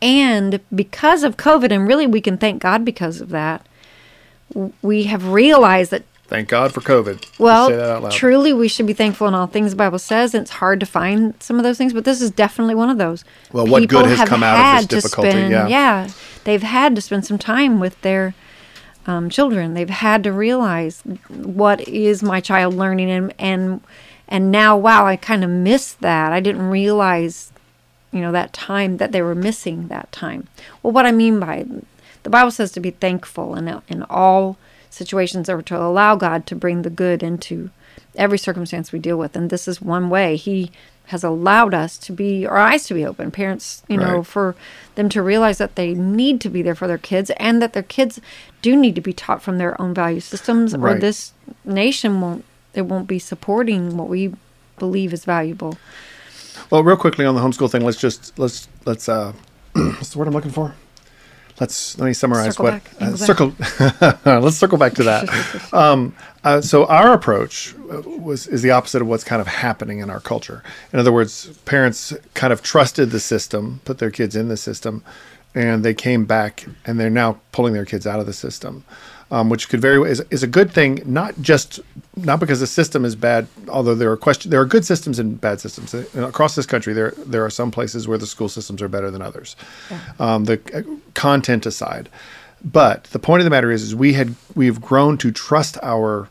and 0.01 0.59
because 0.73 1.23
of 1.23 1.37
COVID, 1.37 1.71
and 1.71 1.87
really 1.87 2.07
we 2.07 2.21
can 2.21 2.37
thank 2.37 2.61
God 2.61 2.83
because 2.83 3.21
of 3.21 3.29
that. 3.29 3.65
We 4.81 5.03
have 5.03 5.29
realized 5.29 5.91
that 5.91 6.03
Thank 6.27 6.49
God 6.49 6.73
for 6.73 6.81
COVID. 6.81 7.37
Well, 7.37 7.67
say 7.67 7.75
that 7.75 7.89
out 7.89 8.03
loud. 8.03 8.11
truly, 8.11 8.53
we 8.53 8.67
should 8.67 8.87
be 8.87 8.93
thankful 8.93 9.27
in 9.27 9.35
all 9.35 9.45
things 9.45 9.71
the 9.71 9.75
Bible 9.75 9.99
says. 9.99 10.33
And 10.33 10.41
it's 10.41 10.51
hard 10.51 10.79
to 10.79 10.85
find 10.85 11.35
some 11.39 11.57
of 11.57 11.63
those 11.63 11.77
things, 11.77 11.93
but 11.93 12.05
this 12.05 12.21
is 12.21 12.31
definitely 12.31 12.75
one 12.75 12.89
of 12.89 12.97
those. 12.97 13.23
Well, 13.51 13.67
what 13.67 13.87
good 13.87 14.05
has 14.07 14.27
come 14.27 14.41
out 14.41 14.81
of 14.81 14.87
this 14.87 15.03
difficulty, 15.03 15.31
spend- 15.31 15.69
yeah. 15.69 16.09
they've 16.43 16.63
had 16.63 16.95
to 16.95 17.01
spend 17.01 17.25
some 17.25 17.37
time 17.37 17.79
with 17.79 18.01
their 18.01 18.33
um, 19.05 19.29
children. 19.29 19.73
They've 19.73 19.89
had 19.89 20.23
to 20.23 20.31
realize 20.31 21.01
what 21.29 21.87
is 21.87 22.23
my 22.23 22.39
child 22.39 22.73
learning, 22.73 23.09
and 23.09 23.33
and 23.39 23.81
and 24.27 24.51
now, 24.51 24.77
wow, 24.77 25.05
I 25.05 25.15
kind 25.15 25.43
of 25.43 25.49
missed 25.49 25.99
that. 26.01 26.31
I 26.31 26.39
didn't 26.39 26.69
realize, 26.69 27.51
you 28.11 28.21
know, 28.21 28.31
that 28.31 28.53
time 28.53 28.97
that 28.97 29.11
they 29.11 29.21
were 29.21 29.35
missing 29.35 29.87
that 29.89 30.11
time. 30.11 30.47
Well, 30.81 30.93
what 30.93 31.05
I 31.05 31.11
mean 31.11 31.39
by 31.39 31.65
the 32.23 32.29
Bible 32.29 32.51
says 32.51 32.71
to 32.73 32.79
be 32.79 32.91
thankful 32.91 33.55
in 33.55 33.81
in 33.87 34.03
all 34.09 34.57
situations, 34.89 35.49
or 35.49 35.61
to 35.63 35.77
allow 35.77 36.15
God 36.15 36.45
to 36.47 36.55
bring 36.55 36.81
the 36.81 36.89
good 36.89 37.23
into 37.23 37.69
every 38.15 38.37
circumstance 38.37 38.91
we 38.91 38.99
deal 38.99 39.17
with, 39.17 39.35
and 39.35 39.49
this 39.49 39.67
is 39.67 39.81
one 39.81 40.09
way. 40.09 40.35
He 40.35 40.71
has 41.07 41.23
allowed 41.23 41.73
us 41.73 41.97
to 41.97 42.13
be 42.13 42.45
our 42.45 42.57
eyes 42.57 42.85
to 42.87 42.93
be 42.93 43.05
open. 43.05 43.29
Parents, 43.29 43.83
you 43.89 43.97
know, 43.97 44.23
for 44.23 44.55
them 44.95 45.09
to 45.09 45.21
realize 45.21 45.57
that 45.57 45.75
they 45.75 45.93
need 45.93 46.39
to 46.41 46.49
be 46.49 46.61
there 46.61 46.75
for 46.75 46.87
their 46.87 46.97
kids 46.97 47.29
and 47.37 47.61
that 47.61 47.73
their 47.73 47.83
kids 47.83 48.19
do 48.61 48.75
need 48.75 48.95
to 48.95 49.01
be 49.01 49.13
taught 49.13 49.41
from 49.41 49.57
their 49.57 49.79
own 49.81 49.93
value 49.93 50.19
systems, 50.21 50.73
or 50.73 50.77
Right. 50.79 51.01
this 51.01 51.33
nation 51.65 52.21
won't 52.21 52.45
it 52.73 52.83
won't 52.87 53.07
be 53.07 53.19
supporting 53.19 53.97
what 53.97 54.09
we 54.09 54.33
believe 54.79 55.13
is 55.13 55.25
valuable. 55.25 55.77
Well, 56.71 56.83
real 56.83 56.97
quickly 56.97 57.25
on 57.25 57.35
the 57.35 57.41
homeschool 57.41 57.69
thing, 57.69 57.83
let's 57.85 57.99
just 57.99 58.37
let's 58.39 58.67
let's 58.85 59.07
uh, 59.09 59.33
what's 59.73 60.09
the 60.09 60.19
word 60.19 60.27
I'm 60.27 60.33
looking 60.33 60.51
for? 60.51 60.73
Let's 61.59 61.97
let 61.99 62.07
me 62.07 62.13
summarize 62.13 62.55
Circle 62.55 62.65
what 62.65 63.01
uh, 63.01 63.15
circle. 63.15 63.55
let's 64.25 64.57
circle 64.57 64.77
back 64.77 64.93
to 64.93 65.03
that. 65.03 65.69
um, 65.73 66.15
uh, 66.43 66.61
so 66.61 66.85
our 66.85 67.13
approach 67.13 67.75
uh, 67.91 68.01
was 68.01 68.47
is 68.47 68.61
the 68.61 68.71
opposite 68.71 69.01
of 69.01 69.07
what's 69.07 69.23
kind 69.23 69.39
of 69.39 69.47
happening 69.47 69.99
in 69.99 70.09
our 70.09 70.19
culture. 70.19 70.63
In 70.91 70.99
other 70.99 71.11
words, 71.11 71.55
parents 71.65 72.13
kind 72.33 72.51
of 72.51 72.63
trusted 72.63 73.11
the 73.11 73.19
system, 73.19 73.81
put 73.85 73.99
their 73.99 74.11
kids 74.11 74.35
in 74.35 74.47
the 74.47 74.57
system, 74.57 75.03
and 75.53 75.85
they 75.85 75.93
came 75.93 76.25
back 76.25 76.65
and 76.85 76.99
they're 76.99 77.09
now 77.09 77.39
pulling 77.51 77.73
their 77.73 77.85
kids 77.85 78.07
out 78.07 78.19
of 78.19 78.25
the 78.25 78.33
system. 78.33 78.83
Um, 79.33 79.49
which 79.49 79.67
could 79.67 79.81
very 79.81 79.97
is, 80.11 80.21
is 80.29 80.43
a 80.43 80.47
good 80.47 80.69
thing, 80.71 81.01
not 81.05 81.33
just 81.41 81.79
not 82.15 82.39
because 82.39 82.59
the 82.59 82.67
system 82.67 83.03
is 83.03 83.15
bad. 83.15 83.47
Although 83.67 83.95
there 83.95 84.11
are 84.11 84.17
question, 84.17 84.51
there 84.51 84.61
are 84.61 84.69
good 84.75 84.85
systems 84.85 85.17
and 85.17 85.41
bad 85.41 85.59
systems 85.59 85.95
Uh, 85.95 86.27
across 86.27 86.53
this 86.53 86.67
country. 86.67 86.93
There 86.93 87.13
there 87.31 87.43
are 87.43 87.49
some 87.49 87.71
places 87.71 88.07
where 88.07 88.19
the 88.19 88.27
school 88.27 88.49
systems 88.49 88.79
are 88.83 88.89
better 88.89 89.09
than 89.09 89.23
others. 89.23 89.55
Um, 90.19 90.45
the 90.45 90.57
uh, 90.71 90.83
content 91.15 91.65
aside, 91.65 92.09
but 92.63 93.05
the 93.05 93.17
point 93.17 93.41
of 93.41 93.45
the 93.45 93.55
matter 93.55 93.71
is, 93.71 93.81
is 93.81 93.95
we 93.95 94.13
had 94.13 94.35
we've 94.55 94.79
grown 94.79 95.17
to 95.17 95.31
trust 95.31 95.77
our 95.81 96.29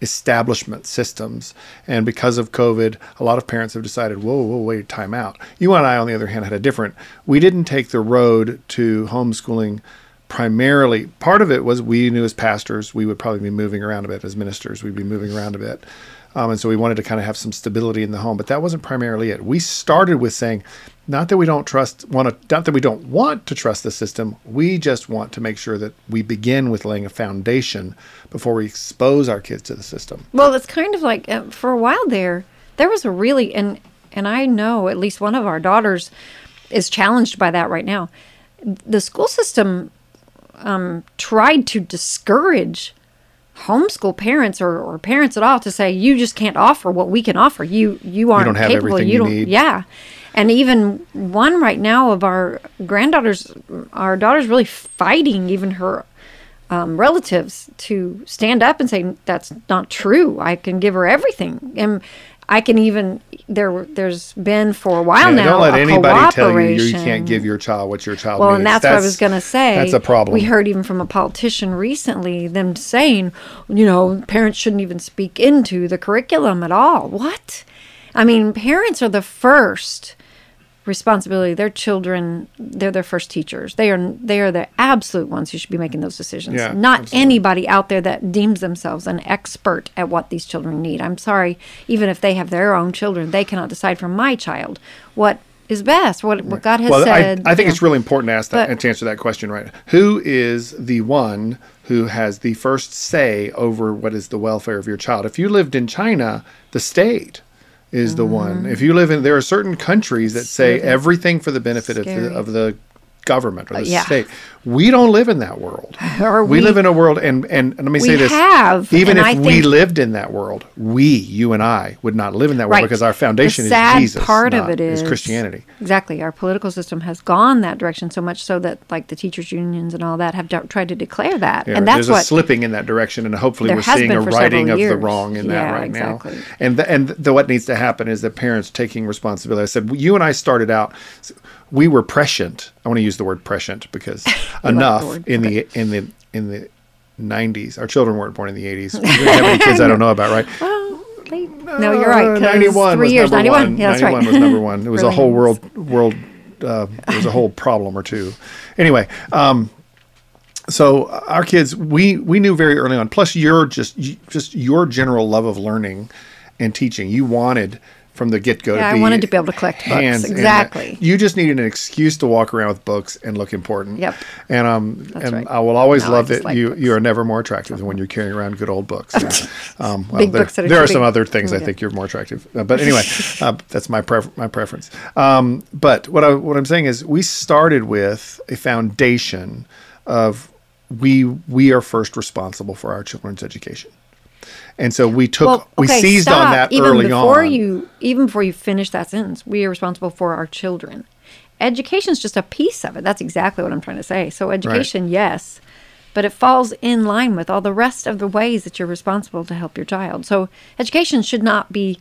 establishment 0.00 0.86
systems. 0.86 1.54
And 1.86 2.06
because 2.06 2.40
of 2.40 2.52
COVID, 2.52 2.96
a 3.20 3.24
lot 3.24 3.38
of 3.38 3.46
parents 3.46 3.74
have 3.74 3.82
decided, 3.82 4.22
whoa, 4.22 4.42
whoa, 4.42 4.62
wait, 4.62 4.88
time 4.88 5.12
out. 5.12 5.36
You 5.58 5.74
and 5.74 5.86
I, 5.86 5.96
on 5.98 6.06
the 6.06 6.14
other 6.14 6.28
hand, 6.28 6.44
had 6.44 6.54
a 6.54 6.58
different, 6.58 6.94
we 7.26 7.40
didn't 7.40 7.64
take 7.64 7.88
the 7.88 8.00
road 8.00 8.60
to 8.68 9.06
homeschooling 9.10 9.80
primarily. 10.28 11.06
Part 11.20 11.42
of 11.42 11.50
it 11.50 11.64
was 11.64 11.82
we 11.82 12.10
knew 12.10 12.24
as 12.24 12.32
pastors, 12.32 12.94
we 12.94 13.06
would 13.06 13.18
probably 13.18 13.40
be 13.40 13.50
moving 13.50 13.82
around 13.82 14.04
a 14.04 14.08
bit. 14.08 14.24
As 14.24 14.36
ministers, 14.36 14.82
we'd 14.82 14.94
be 14.94 15.04
moving 15.04 15.36
around 15.36 15.54
a 15.54 15.58
bit. 15.58 15.84
Um, 16.34 16.50
and 16.50 16.60
so 16.60 16.68
we 16.68 16.76
wanted 16.76 16.96
to 16.96 17.02
kind 17.02 17.18
of 17.18 17.26
have 17.26 17.36
some 17.36 17.52
stability 17.52 18.02
in 18.02 18.10
the 18.10 18.18
home, 18.18 18.36
but 18.36 18.46
that 18.48 18.62
wasn't 18.62 18.82
primarily 18.82 19.30
it. 19.30 19.44
We 19.44 19.58
started 19.58 20.18
with 20.18 20.34
saying, 20.34 20.62
not 21.06 21.30
that 21.30 21.38
we 21.38 21.46
don't 21.46 21.66
trust, 21.66 22.06
want 22.10 22.28
to, 22.28 22.54
not 22.54 22.66
that 22.66 22.72
we 22.72 22.82
don't 22.82 23.06
want 23.06 23.46
to 23.46 23.54
trust 23.54 23.82
the 23.82 23.90
system. 23.90 24.36
We 24.44 24.78
just 24.78 25.08
want 25.08 25.32
to 25.32 25.40
make 25.40 25.56
sure 25.56 25.78
that 25.78 25.94
we 26.08 26.20
begin 26.20 26.70
with 26.70 26.84
laying 26.84 27.06
a 27.06 27.10
foundation 27.10 27.96
before 28.30 28.54
we 28.54 28.66
expose 28.66 29.28
our 29.28 29.40
kids 29.40 29.62
to 29.62 29.74
the 29.74 29.82
system. 29.82 30.26
Well, 30.32 30.52
it's 30.52 30.66
kind 30.66 30.94
of 30.94 31.00
like 31.00 31.28
uh, 31.28 31.44
for 31.44 31.70
a 31.70 31.78
while 31.78 32.06
there, 32.08 32.44
there 32.76 32.90
was 32.90 33.04
a 33.04 33.10
really 33.10 33.54
and 33.54 33.80
and 34.12 34.28
I 34.28 34.46
know 34.46 34.88
at 34.88 34.96
least 34.96 35.20
one 35.20 35.34
of 35.34 35.46
our 35.46 35.60
daughters 35.60 36.10
is 36.70 36.90
challenged 36.90 37.38
by 37.38 37.50
that 37.50 37.70
right 37.70 37.84
now. 37.84 38.10
The 38.62 39.00
school 39.00 39.28
system 39.28 39.90
um, 40.58 41.04
tried 41.16 41.66
to 41.68 41.80
discourage 41.80 42.94
homeschool 43.62 44.16
parents 44.16 44.60
or, 44.60 44.78
or 44.78 44.98
parents 44.98 45.36
at 45.36 45.42
all 45.42 45.58
to 45.60 45.70
say 45.70 45.90
you 45.90 46.16
just 46.16 46.36
can't 46.36 46.56
offer 46.56 46.90
what 46.90 47.10
we 47.10 47.22
can 47.22 47.36
offer. 47.36 47.64
You 47.64 47.98
you 48.02 48.32
aren't 48.32 48.46
don't 48.46 48.54
have 48.54 48.70
capable. 48.70 49.00
you 49.00 49.12
you 49.12 49.18
don't. 49.18 49.30
need. 49.30 49.48
Yeah. 49.48 49.82
And 50.34 50.50
even 50.50 51.04
one 51.14 51.60
right 51.60 51.80
now 51.80 52.12
of 52.12 52.22
our 52.22 52.60
granddaughters, 52.86 53.52
our 53.92 54.16
daughter's 54.16 54.46
really 54.46 54.64
fighting 54.64 55.48
even 55.48 55.72
her 55.72 56.04
um, 56.70 57.00
relatives 57.00 57.70
to 57.78 58.22
stand 58.26 58.62
up 58.62 58.78
and 58.78 58.88
say 58.88 59.14
that's 59.24 59.52
not 59.68 59.90
true. 59.90 60.38
I 60.38 60.54
can 60.54 60.78
give 60.78 60.94
her 60.94 61.06
everything, 61.08 61.72
and 61.76 62.02
I 62.50 62.60
can 62.62 62.78
even 62.78 63.20
there. 63.48 63.84
There's 63.84 64.32
been 64.32 64.72
for 64.72 64.98
a 64.98 65.02
while 65.02 65.28
Yeah, 65.28 65.34
now. 65.36 65.44
don't 65.44 65.60
let 65.60 65.74
a 65.74 65.80
anybody 65.80 66.32
tell 66.32 66.58
you 66.58 66.82
you 66.82 66.92
can't 66.92 67.26
give 67.26 67.44
your 67.44 67.58
child 67.58 67.90
what 67.90 68.06
your 68.06 68.16
child 68.16 68.40
Well, 68.40 68.50
needs. 68.50 68.58
and 68.58 68.66
that's, 68.66 68.84
what 68.84 68.92
I 68.94 69.00
was 69.00 69.16
going 69.18 69.32
to 69.32 69.40
say. 69.40 69.74
That's 69.76 69.92
a 69.92 70.00
problem. 70.00 70.32
We 70.32 70.44
heard 70.44 70.66
even 70.66 70.82
from 70.82 71.00
a 71.00 71.06
politician 71.06 71.74
recently 71.74 72.48
them 72.48 72.74
saying, 72.74 73.32
you 73.68 73.84
know, 73.84 74.22
parents 74.26 74.58
shouldn't 74.58 74.80
even 74.80 74.98
speak 74.98 75.38
into 75.38 75.88
the 75.88 75.98
curriculum 75.98 76.62
at 76.62 76.72
all. 76.72 77.08
What? 77.08 77.64
I 78.14 78.24
mean, 78.24 78.52
parents 78.54 79.02
are 79.02 79.08
the 79.10 79.22
first 79.22 80.16
responsibility. 80.88 81.54
Their 81.54 81.70
children, 81.70 82.48
they're 82.58 82.90
their 82.90 83.02
first 83.02 83.30
teachers. 83.30 83.76
They 83.76 83.90
are 83.90 84.12
they 84.12 84.40
are 84.40 84.50
the 84.50 84.66
absolute 84.78 85.28
ones 85.28 85.50
who 85.50 85.58
should 85.58 85.70
be 85.70 85.78
making 85.78 86.00
those 86.00 86.16
decisions. 86.16 86.56
Yeah, 86.56 86.72
Not 86.72 87.00
absolutely. 87.00 87.22
anybody 87.22 87.68
out 87.68 87.88
there 87.88 88.00
that 88.00 88.32
deems 88.32 88.60
themselves 88.60 89.06
an 89.06 89.20
expert 89.26 89.90
at 89.96 90.08
what 90.08 90.30
these 90.30 90.44
children 90.46 90.82
need. 90.82 91.00
I'm 91.00 91.18
sorry, 91.18 91.58
even 91.86 92.08
if 92.08 92.20
they 92.20 92.34
have 92.34 92.50
their 92.50 92.74
own 92.74 92.92
children, 92.92 93.30
they 93.30 93.44
cannot 93.44 93.68
decide 93.68 93.98
for 93.98 94.08
my 94.08 94.34
child 94.34 94.80
what 95.14 95.38
is 95.68 95.82
best, 95.82 96.24
what 96.24 96.42
what 96.44 96.62
God 96.62 96.80
has 96.80 96.90
well, 96.90 97.04
said. 97.04 97.42
I, 97.46 97.52
I 97.52 97.54
think 97.54 97.66
you 97.66 97.72
it's 97.72 97.82
really 97.82 97.96
important 97.96 98.28
to 98.28 98.32
ask 98.32 98.50
that 98.50 98.64
But- 98.64 98.70
and 98.70 98.80
to 98.80 98.88
answer 98.88 99.04
that 99.04 99.18
question 99.18 99.52
right. 99.52 99.68
Who 99.88 100.20
is 100.24 100.74
the 100.78 101.02
one 101.02 101.58
who 101.84 102.06
has 102.06 102.40
the 102.40 102.54
first 102.54 102.92
say 102.94 103.50
over 103.52 103.92
what 103.94 104.14
is 104.14 104.28
the 104.28 104.38
welfare 104.38 104.78
of 104.78 104.86
your 104.86 104.96
child? 104.96 105.26
If 105.26 105.38
you 105.38 105.48
lived 105.48 105.74
in 105.74 105.86
China, 105.86 106.44
the 106.72 106.80
state 106.80 107.42
is 107.90 108.16
the 108.16 108.26
one. 108.26 108.58
Mm-hmm. 108.58 108.66
If 108.68 108.80
you 108.80 108.94
live 108.94 109.10
in, 109.10 109.22
there 109.22 109.36
are 109.36 109.40
certain 109.40 109.76
countries 109.76 110.34
that 110.34 110.44
say 110.44 110.80
everything 110.80 111.40
for 111.40 111.50
the 111.50 111.60
benefit 111.60 111.96
of 111.96 112.04
the, 112.04 112.34
of 112.34 112.52
the 112.52 112.76
government 113.28 113.70
or 113.70 113.74
the 113.74 113.80
Uh, 113.80 113.84
yeah. 113.84 114.04
state. 114.04 114.26
We 114.64 114.90
don't 114.90 115.12
live 115.12 115.28
in 115.28 115.38
that 115.38 115.60
world. 115.60 115.96
Or 116.20 116.44
we, 116.44 116.58
we- 116.58 116.64
live 116.64 116.76
in 116.76 116.84
a 116.86 116.90
world, 116.92 117.18
and, 117.18 117.46
and, 117.46 117.76
let 117.76 117.92
me 117.92 118.00
say 118.00 118.16
this: 118.16 118.32
have, 118.32 118.92
even 118.92 119.16
if 119.18 119.24
I 119.24 119.34
we 119.34 119.62
lived 119.62 119.98
in 120.00 120.12
that 120.12 120.32
world, 120.32 120.66
we, 120.76 121.04
you 121.38 121.52
and 121.52 121.62
I, 121.62 121.96
would 122.02 122.16
not 122.16 122.34
live 122.34 122.50
in 122.50 122.56
that 122.56 122.68
world 122.68 122.82
because 122.82 123.02
our 123.02 123.12
foundation 123.12 123.64
the 123.64 123.70
sad 123.70 124.02
is 124.02 124.14
Jesus. 124.14 124.24
part 124.24 124.52
of 124.52 124.68
it 124.68 124.80
is 124.80 125.02
Christianity. 125.02 125.62
Exactly, 125.80 126.20
our 126.22 126.32
political 126.32 126.70
system 126.72 127.02
has 127.02 127.20
gone 127.20 127.60
that 127.60 127.78
direction 127.78 128.10
so 128.10 128.20
much 128.20 128.42
so 128.42 128.58
that 128.58 128.78
like 128.90 129.06
the 129.08 129.16
teachers' 129.16 129.52
unions 129.52 129.94
and 129.94 130.02
all 130.02 130.16
that 130.16 130.34
have 130.34 130.48
d- 130.48 130.58
tried 130.68 130.88
to 130.88 130.96
declare 130.96 131.38
that, 131.38 131.68
Yeah, 131.68 131.76
and 131.76 131.86
that's 131.86 131.96
there's 131.98 132.10
what 132.10 132.22
a 132.22 132.24
slipping 132.24 132.64
in 132.64 132.72
that 132.72 132.86
direction, 132.86 133.24
and 133.26 133.34
hopefully 133.36 133.72
we're 133.72 133.82
seeing 133.82 134.10
a 134.10 134.20
righting 134.20 134.70
of 134.70 134.78
the 134.78 134.96
wrong 134.96 135.36
in 135.36 135.46
that 135.48 135.70
right 135.72 135.84
exactly. 135.84 136.34
now. 136.36 136.42
And 136.58 136.76
the, 136.76 136.90
and 136.90 137.08
the, 137.10 137.32
what 137.32 137.48
needs 137.48 137.66
to 137.66 137.76
happen 137.76 138.08
is 138.08 138.22
that 138.22 138.34
parents 138.34 138.70
taking 138.70 139.06
responsibility. 139.06 139.62
I 139.62 139.66
said 139.66 139.88
you 139.94 140.14
and 140.16 140.24
I 140.24 140.32
started 140.32 140.70
out, 140.70 140.92
we 141.70 141.88
were 141.88 142.02
prescient. 142.02 142.72
I 142.84 142.88
want 142.88 142.98
to 142.98 143.02
use 143.02 143.16
the 143.16 143.24
word 143.24 143.44
prescient 143.44 143.90
because 143.92 144.24
the 144.62 144.68
enough 144.70 145.04
word. 145.04 145.28
in 145.28 145.42
the 145.42 145.66
in 145.74 145.90
the 145.90 146.06
in 146.32 146.48
the 146.48 146.68
90s. 147.20 147.78
Our 147.78 147.86
children 147.86 148.16
weren't 148.16 148.34
born 148.34 148.48
in 148.48 148.54
the 148.54 148.64
80s. 148.64 148.94
We 149.02 149.08
didn't 149.08 149.26
have 149.34 149.44
any 149.44 149.58
kids 149.58 149.80
I 149.80 149.88
don't 149.88 149.98
know 149.98 150.10
about, 150.10 150.30
right? 150.30 150.60
Well, 150.60 151.04
they- 151.28 151.46
no, 151.46 151.92
you're 151.92 152.08
right. 152.08 152.26
Uh, 152.28 152.32
'cause 152.34 152.40
91 152.42 152.96
three 152.96 153.04
was 153.06 153.12
years, 153.12 153.30
number 153.30 153.50
91. 153.50 153.62
one. 153.72 153.76
Yeah, 153.76 153.90
91 153.90 154.14
right. 154.14 154.26
was 154.26 154.36
number 154.36 154.60
one. 154.60 154.86
It 154.86 154.90
was 154.90 155.02
a 155.02 155.10
whole 155.18 155.30
world 155.32 155.76
world. 155.76 156.14
Uh, 156.62 156.86
there 157.06 157.16
was 157.16 157.26
a 157.26 157.30
whole 157.30 157.50
problem 157.50 157.96
or 157.96 158.02
two. 158.02 158.32
Anyway, 158.78 159.06
um, 159.32 159.68
so 160.68 161.06
our 161.28 161.44
kids, 161.44 161.74
we 161.76 162.16
we 162.18 162.40
knew 162.40 162.54
very 162.56 162.78
early 162.78 162.96
on. 162.96 163.08
Plus, 163.08 163.34
your 163.36 163.66
just 163.66 163.98
just 164.28 164.54
your 164.54 164.86
general 164.86 165.28
love 165.28 165.44
of 165.44 165.56
learning 165.58 166.10
and 166.60 166.74
teaching. 166.74 167.08
You 167.08 167.24
wanted 167.24 167.80
from 168.18 168.28
the 168.28 168.38
get 168.40 168.62
go. 168.62 168.74
Yeah, 168.74 168.90
I 168.90 168.98
wanted 169.00 169.20
to 169.22 169.26
be 169.28 169.36
able 169.36 169.46
to 169.46 169.52
collect 169.52 169.88
books. 169.88 170.24
Exactly. 170.24 170.98
You 171.00 171.16
just 171.16 171.36
needed 171.36 171.58
an 171.58 171.64
excuse 171.64 172.18
to 172.18 172.26
walk 172.26 172.52
around 172.52 172.68
with 172.68 172.84
books 172.84 173.16
and 173.24 173.38
look 173.38 173.52
important. 173.54 173.98
Yep. 174.00 174.14
And 174.50 174.66
um 174.66 175.10
and 175.14 175.32
right. 175.32 175.46
I 175.48 175.60
will 175.60 175.76
always 175.76 176.04
No, 176.04 176.10
love 176.10 176.28
that 176.28 176.44
like 176.44 176.56
you 176.56 176.68
books. 176.70 176.80
you 176.80 176.92
are 176.92 177.00
never 177.00 177.24
more 177.24 177.40
attractive 177.40 177.78
than 177.78 177.86
when 177.86 177.96
you're 177.96 178.06
carrying 178.08 178.34
around 178.34 178.58
good 178.58 178.68
old 178.68 178.86
books. 178.86 179.14
um, 179.78 180.06
well, 180.10 180.18
Big 180.18 180.32
there, 180.32 180.42
books 180.42 180.56
that 180.56 180.64
are 180.64 180.68
there 180.68 180.82
are 180.82 180.86
some 180.86 181.00
big. 181.02 181.06
other 181.08 181.24
things 181.24 181.52
I 181.52 181.56
Yeah. 181.58 181.64
think 181.64 181.80
you're 181.80 181.90
more 181.92 182.04
attractive. 182.06 182.46
Uh, 182.54 182.64
but 182.64 182.80
anyway, 182.80 183.02
uh, 183.40 183.56
that's 183.68 183.88
my 183.88 184.02
pref- 184.02 184.36
my 184.36 184.48
preference. 184.48 184.90
Um, 185.16 185.62
but 185.72 186.08
what 186.08 186.24
I 186.24 186.34
what 186.34 186.56
I'm 186.56 186.66
saying 186.66 186.86
is 186.86 187.04
we 187.04 187.22
started 187.22 187.84
with 187.84 188.40
a 188.48 188.56
foundation 188.56 189.64
of 190.06 190.50
we 190.98 191.24
we 191.24 191.70
are 191.72 191.80
first 191.80 192.16
responsible 192.16 192.74
for 192.74 192.92
our 192.92 193.04
children's 193.04 193.42
education. 193.42 193.90
And 194.78 194.94
so 194.94 195.08
we 195.08 195.26
took 195.26 195.68
we 195.76 195.88
seized 195.88 196.28
on 196.28 196.52
that 196.52 196.72
even 196.72 196.90
early 196.90 197.06
before 197.08 197.42
on. 197.42 197.52
you 197.52 197.88
even 198.00 198.26
before 198.26 198.42
you 198.42 198.52
finish 198.52 198.90
that 198.90 199.10
sentence 199.10 199.46
we 199.46 199.64
are 199.64 199.70
responsible 199.70 200.10
for 200.10 200.34
our 200.34 200.46
children. 200.46 201.06
Education 201.60 202.12
is 202.12 202.20
just 202.20 202.36
a 202.36 202.42
piece 202.42 202.84
of 202.84 202.96
it. 202.96 203.02
That's 203.02 203.20
exactly 203.20 203.64
what 203.64 203.72
i'm 203.72 203.80
trying 203.80 203.96
to 203.96 204.02
say. 204.02 204.30
So 204.30 204.50
education 204.50 205.08
yes 205.08 205.60
but 206.14 206.24
it 206.24 206.32
falls 206.32 206.72
in 206.80 207.04
line 207.04 207.36
with 207.36 207.50
all 207.50 207.60
the 207.60 207.72
rest 207.72 208.06
of 208.06 208.18
the 208.18 208.26
ways 208.26 208.64
that 208.64 208.78
you're 208.78 208.88
responsible 208.88 209.44
to 209.44 209.54
help 209.54 209.76
your 209.76 209.84
child. 209.84 210.24
So 210.26 210.48
education 210.78 211.22
should 211.22 211.42
not 211.42 211.72
be 211.72 211.98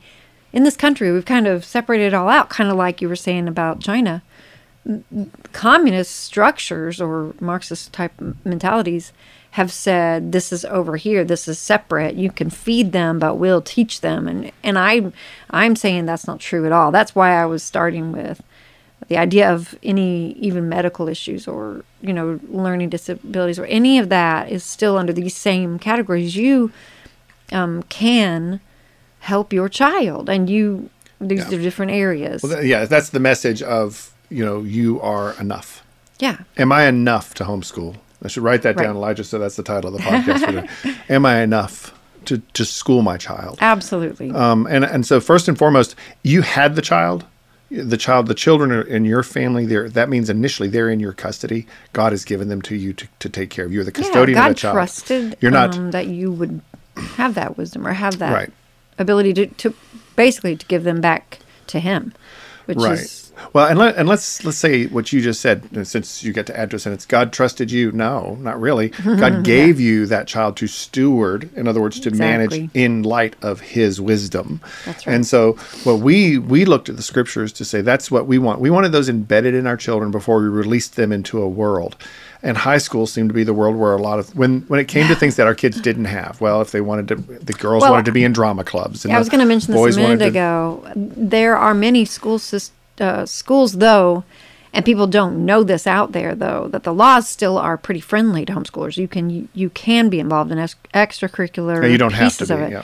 in 0.54 0.64
this 0.64 0.78
country 0.78 1.12
we've 1.12 1.26
kind 1.26 1.48
of 1.48 1.66
separated 1.66 2.08
it 2.08 2.14
all 2.14 2.30
out 2.30 2.50
kind 2.50 2.70
of 2.70 2.76
like 2.76 3.02
you 3.02 3.10
were 3.10 3.16
saying 3.16 3.48
about 3.48 3.80
china 3.80 4.24
communist 5.54 6.16
structures 6.16 7.02
or 7.02 7.34
Marxist 7.40 7.94
type 7.94 8.14
mentalities 8.46 9.12
have 9.52 9.72
said 9.72 10.32
this 10.32 10.52
is 10.54 10.64
over 10.66 10.98
here, 10.98 11.24
this 11.24 11.48
is 11.48 11.58
separate. 11.58 12.16
You 12.16 12.32
can 12.32 12.50
feed 12.50 12.92
them, 12.92 13.18
but 13.20 13.36
we'll 13.36 13.62
teach 13.62 14.02
them. 14.02 14.28
And 14.28 14.52
and 14.64 14.78
I 14.78 15.12
I'm 15.50 15.76
saying 15.76 16.06
that's 16.06 16.28
not 16.28 16.40
true 16.40 16.66
at 16.66 16.72
all. 16.72 16.92
That's 16.92 17.16
why 17.16 17.32
I 17.42 17.46
was 17.46 17.64
starting 17.64 18.12
with 18.12 18.42
the 19.08 19.18
idea 19.18 19.50
of 19.52 19.78
any 19.84 20.34
even 20.34 20.68
medical 20.70 21.08
issues 21.08 21.48
or 21.48 21.84
you 22.02 22.14
know 22.14 22.40
learning 22.50 22.90
disabilities 22.90 23.58
or 23.58 23.66
any 23.66 23.98
of 24.00 24.10
that 24.10 24.50
is 24.52 24.64
still 24.64 24.98
under 24.98 25.14
these 25.14 25.36
same 25.36 25.80
categories. 25.80 26.36
You 26.36 26.72
um, 27.52 27.84
can 27.84 28.60
help 29.20 29.52
your 29.54 29.70
child, 29.70 30.30
and 30.30 30.50
you 30.50 30.90
These 31.20 31.50
Yeah. 31.52 31.58
are 31.58 31.62
different 31.62 31.92
areas. 31.94 32.44
Well, 32.44 32.64
yeah, 32.64 32.86
that's 32.86 33.10
the 33.10 33.20
message 33.20 33.64
of 33.64 34.12
you 34.30 34.44
know 34.46 34.62
you 34.62 35.00
are 35.02 35.34
enough. 35.40 35.84
yeah. 36.20 36.38
Am 36.58 36.72
I 36.72 36.86
enough 36.88 37.34
to 37.36 37.44
homeschool? 37.44 37.96
I 38.24 38.28
should 38.30 38.44
write 38.44 38.64
that 38.64 38.76
Right. 38.76 38.86
down, 38.86 38.96
Elijah. 38.96 39.24
So 39.24 39.38
that's 39.40 39.56
the 39.56 39.64
title 39.64 39.94
of 39.96 40.02
the 40.02 40.08
podcast. 40.10 40.44
for. 40.84 40.96
Am 41.14 41.26
I 41.26 41.42
enough 41.42 41.94
to 42.26 42.40
to 42.54 42.66
school 42.66 43.02
my 43.04 43.18
child? 43.18 43.58
Absolutely. 43.62 44.32
Um, 44.32 44.66
and 44.68 44.84
and 44.84 45.06
so 45.06 45.20
first 45.20 45.48
and 45.48 45.58
foremost, 45.58 45.96
you 46.24 46.42
had 46.42 46.76
the 46.76 46.82
child, 46.82 47.26
the 47.70 47.96
child, 47.98 48.28
the 48.28 48.34
children 48.34 48.72
are 48.72 48.82
in 48.82 49.06
your 49.06 49.22
family. 49.24 49.66
There, 49.68 49.88
that 49.90 50.10
means 50.10 50.30
initially 50.30 50.68
they're 50.68 50.90
in 50.90 51.00
your 51.00 51.14
custody. 51.14 51.68
God 51.94 52.12
has 52.12 52.26
given 52.26 52.50
them 52.50 52.62
to 52.64 52.76
you 52.76 52.94
to, 52.94 53.08
to 53.20 53.30
take 53.30 53.50
care 53.52 53.66
of. 53.66 53.72
You're 53.72 53.84
the 53.84 53.92
yeah, 53.92 54.04
custodian 54.04 54.36
God 54.38 54.50
of 54.50 54.56
the 54.56 54.60
child. 54.60 54.74
trusted 54.74 55.38
You're 55.40 55.52
not 55.52 55.78
um, 55.78 55.92
that 55.92 56.08
you 56.08 56.32
would 56.32 56.62
have 56.96 57.36
that 57.36 57.56
wisdom 57.58 57.86
or 57.88 57.94
have 57.94 58.18
that 58.18 58.34
Right. 58.34 58.52
ability 58.98 59.34
to, 59.36 59.46
to 59.48 59.74
basically 60.16 60.56
to 60.56 60.66
give 60.66 60.84
them 60.84 61.00
back 61.02 61.40
to 61.68 61.80
Him, 61.80 62.14
which 62.66 62.80
right. 62.80 62.94
is 62.98 63.27
well, 63.54 63.68
and 63.68 63.78
let, 63.80 63.96
and 63.96 64.08
let's 64.08 64.44
let's 64.44 64.58
say 64.58 64.86
what 64.88 65.12
you 65.14 65.22
just 65.22 65.42
said. 65.42 65.68
uh, 65.76 65.84
Since 65.84 66.24
you 66.24 66.34
get 66.34 66.46
to 66.48 66.58
add 66.60 66.70
to 66.72 66.76
a 66.76 66.80
sentence, 66.80 67.06
God 67.06 67.32
trusted 67.34 67.72
you. 67.72 67.92
No, 67.92 68.36
not 68.42 68.60
really. 68.60 68.90
God 69.04 69.44
gave 69.44 69.80
you 69.80 70.06
that 70.08 70.28
child 70.28 70.58
to 70.58 70.68
steward. 70.68 71.50
In 71.56 71.68
other 71.68 71.82
words, 71.82 72.00
to 72.02 72.12
manage 72.12 72.70
in 72.74 73.04
light 73.04 73.36
of 73.42 73.62
His 73.62 74.00
wisdom. 74.02 74.62
That's 74.86 75.06
right. 75.08 75.14
And 75.16 75.26
so, 75.26 75.54
what 75.84 76.00
we 76.00 76.38
we 76.38 76.66
looked 76.66 76.90
at 76.90 76.96
the 76.96 77.04
scriptures 77.04 77.52
to 77.54 77.66
say 77.66 77.82
that's 77.82 78.10
what 78.12 78.28
we 78.28 78.38
want. 78.38 78.60
We 78.60 78.70
wanted 78.70 78.92
those 78.92 79.10
embedded 79.10 79.54
in 79.54 79.68
our 79.68 79.78
children 79.78 80.12
before 80.12 80.42
we 80.42 80.48
released 80.48 80.96
them 80.96 81.12
into 81.12 81.42
a 81.42 81.48
world. 81.48 81.96
And 82.44 82.56
high 82.56 82.78
school 82.78 83.08
seemed 83.08 83.30
to 83.30 83.34
be 83.34 83.44
the 83.44 83.54
world 83.54 83.76
where 83.76 83.94
a 83.94 84.02
lot 84.02 84.20
of 84.20 84.36
when 84.36 84.62
when 84.68 84.80
it 84.80 84.88
came 84.88 85.08
to 85.08 85.16
things 85.16 85.38
that 85.38 85.48
our 85.48 85.56
kids 85.56 85.82
didn't 85.82 86.06
have. 86.06 86.40
Well, 86.40 86.62
if 86.62 86.70
they 86.72 86.82
wanted 86.82 87.08
to, 87.08 87.16
the 87.16 87.54
girls 87.54 87.82
Well, 87.82 87.92
wanted 87.94 88.06
to 88.06 88.12
be 88.12 88.24
in 88.24 88.32
drama 88.32 88.64
clubs. 88.64 89.04
And 89.04 89.10
Yeah, 89.12 89.16
I 89.18 89.20
was 89.20 89.28
going 89.28 89.40
to 89.40 89.46
mention 89.48 89.74
this 89.74 89.80
boys 89.82 89.98
a 89.98 90.02
minute 90.02 90.20
wanted 90.20 90.24
to- 90.26 90.30
ago. 90.30 90.84
There 90.96 91.58
are 91.58 91.74
many 91.74 92.06
school 92.06 92.38
sys- 92.38 92.70
uh, 93.00 93.26
schools, 93.26 93.74
though, 93.74 94.24
and 94.74 94.86
people 94.86 95.08
don't 95.08 95.46
know 95.46 95.64
this 95.64 95.88
out 95.88 96.12
there, 96.12 96.36
though, 96.36 96.68
that 96.70 96.84
the 96.84 96.94
laws 96.94 97.28
still 97.28 97.58
are 97.58 97.78
pretty 97.78 98.00
friendly 98.00 98.46
to 98.46 98.54
homeschoolers. 98.54 98.98
You 98.98 99.08
can 99.08 99.30
you, 99.30 99.48
you 99.54 99.70
can 99.70 100.10
be 100.10 100.20
involved 100.20 100.52
in 100.52 100.60
ex- 100.60 100.76
extracurricular. 100.94 101.82
Yeah, 101.82 101.90
you 101.90 101.98
don't 101.98 102.14
have 102.14 102.38
to 102.38 102.46
be. 102.46 102.54
it. 102.54 102.72
Yeah. 102.72 102.84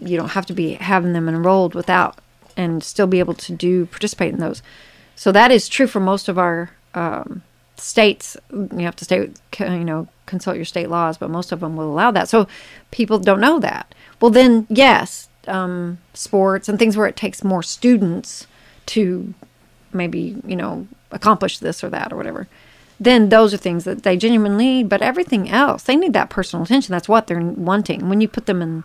You 0.00 0.16
don't 0.16 0.30
have 0.30 0.46
to 0.46 0.52
be 0.52 0.74
having 0.74 1.12
them 1.12 1.28
enrolled 1.28 1.74
without, 1.74 2.18
and 2.56 2.82
still 2.84 3.06
be 3.06 3.18
able 3.18 3.34
to 3.34 3.52
do 3.52 3.86
participate 3.86 4.32
in 4.32 4.40
those. 4.40 4.62
So 5.14 5.32
that 5.32 5.50
is 5.50 5.68
true 5.68 5.86
for 5.86 6.00
most 6.00 6.28
of 6.28 6.38
our 6.38 6.70
um, 6.94 7.42
states. 7.76 8.36
You 8.52 8.80
have 8.80 8.96
to 8.96 9.04
stay, 9.04 9.30
you 9.58 9.84
know, 9.84 10.08
consult 10.26 10.56
your 10.56 10.64
state 10.64 10.90
laws, 10.90 11.16
but 11.16 11.30
most 11.30 11.52
of 11.52 11.60
them 11.60 11.76
will 11.76 11.90
allow 11.90 12.10
that. 12.10 12.28
So 12.28 12.46
people 12.90 13.18
don't 13.18 13.40
know 13.40 13.58
that. 13.60 13.94
Well, 14.20 14.30
then 14.30 14.66
yes, 14.68 15.28
um, 15.46 15.98
sports 16.14 16.68
and 16.68 16.78
things 16.78 16.96
where 16.96 17.06
it 17.06 17.16
takes 17.16 17.42
more 17.44 17.62
students 17.62 18.46
to 18.86 19.34
maybe 19.92 20.36
you 20.46 20.56
know 20.56 20.86
accomplish 21.10 21.58
this 21.58 21.82
or 21.82 21.90
that 21.90 22.12
or 22.12 22.16
whatever. 22.16 22.48
Then 22.98 23.28
those 23.28 23.52
are 23.52 23.58
things 23.58 23.84
that 23.84 24.04
they 24.04 24.16
genuinely 24.16 24.64
need. 24.64 24.88
But 24.88 25.02
everything 25.02 25.50
else, 25.50 25.82
they 25.82 25.96
need 25.96 26.14
that 26.14 26.30
personal 26.30 26.64
attention. 26.64 26.92
That's 26.92 27.08
what 27.08 27.26
they're 27.26 27.40
wanting. 27.40 28.08
When 28.08 28.20
you 28.20 28.28
put 28.28 28.46
them 28.46 28.62
in 28.62 28.84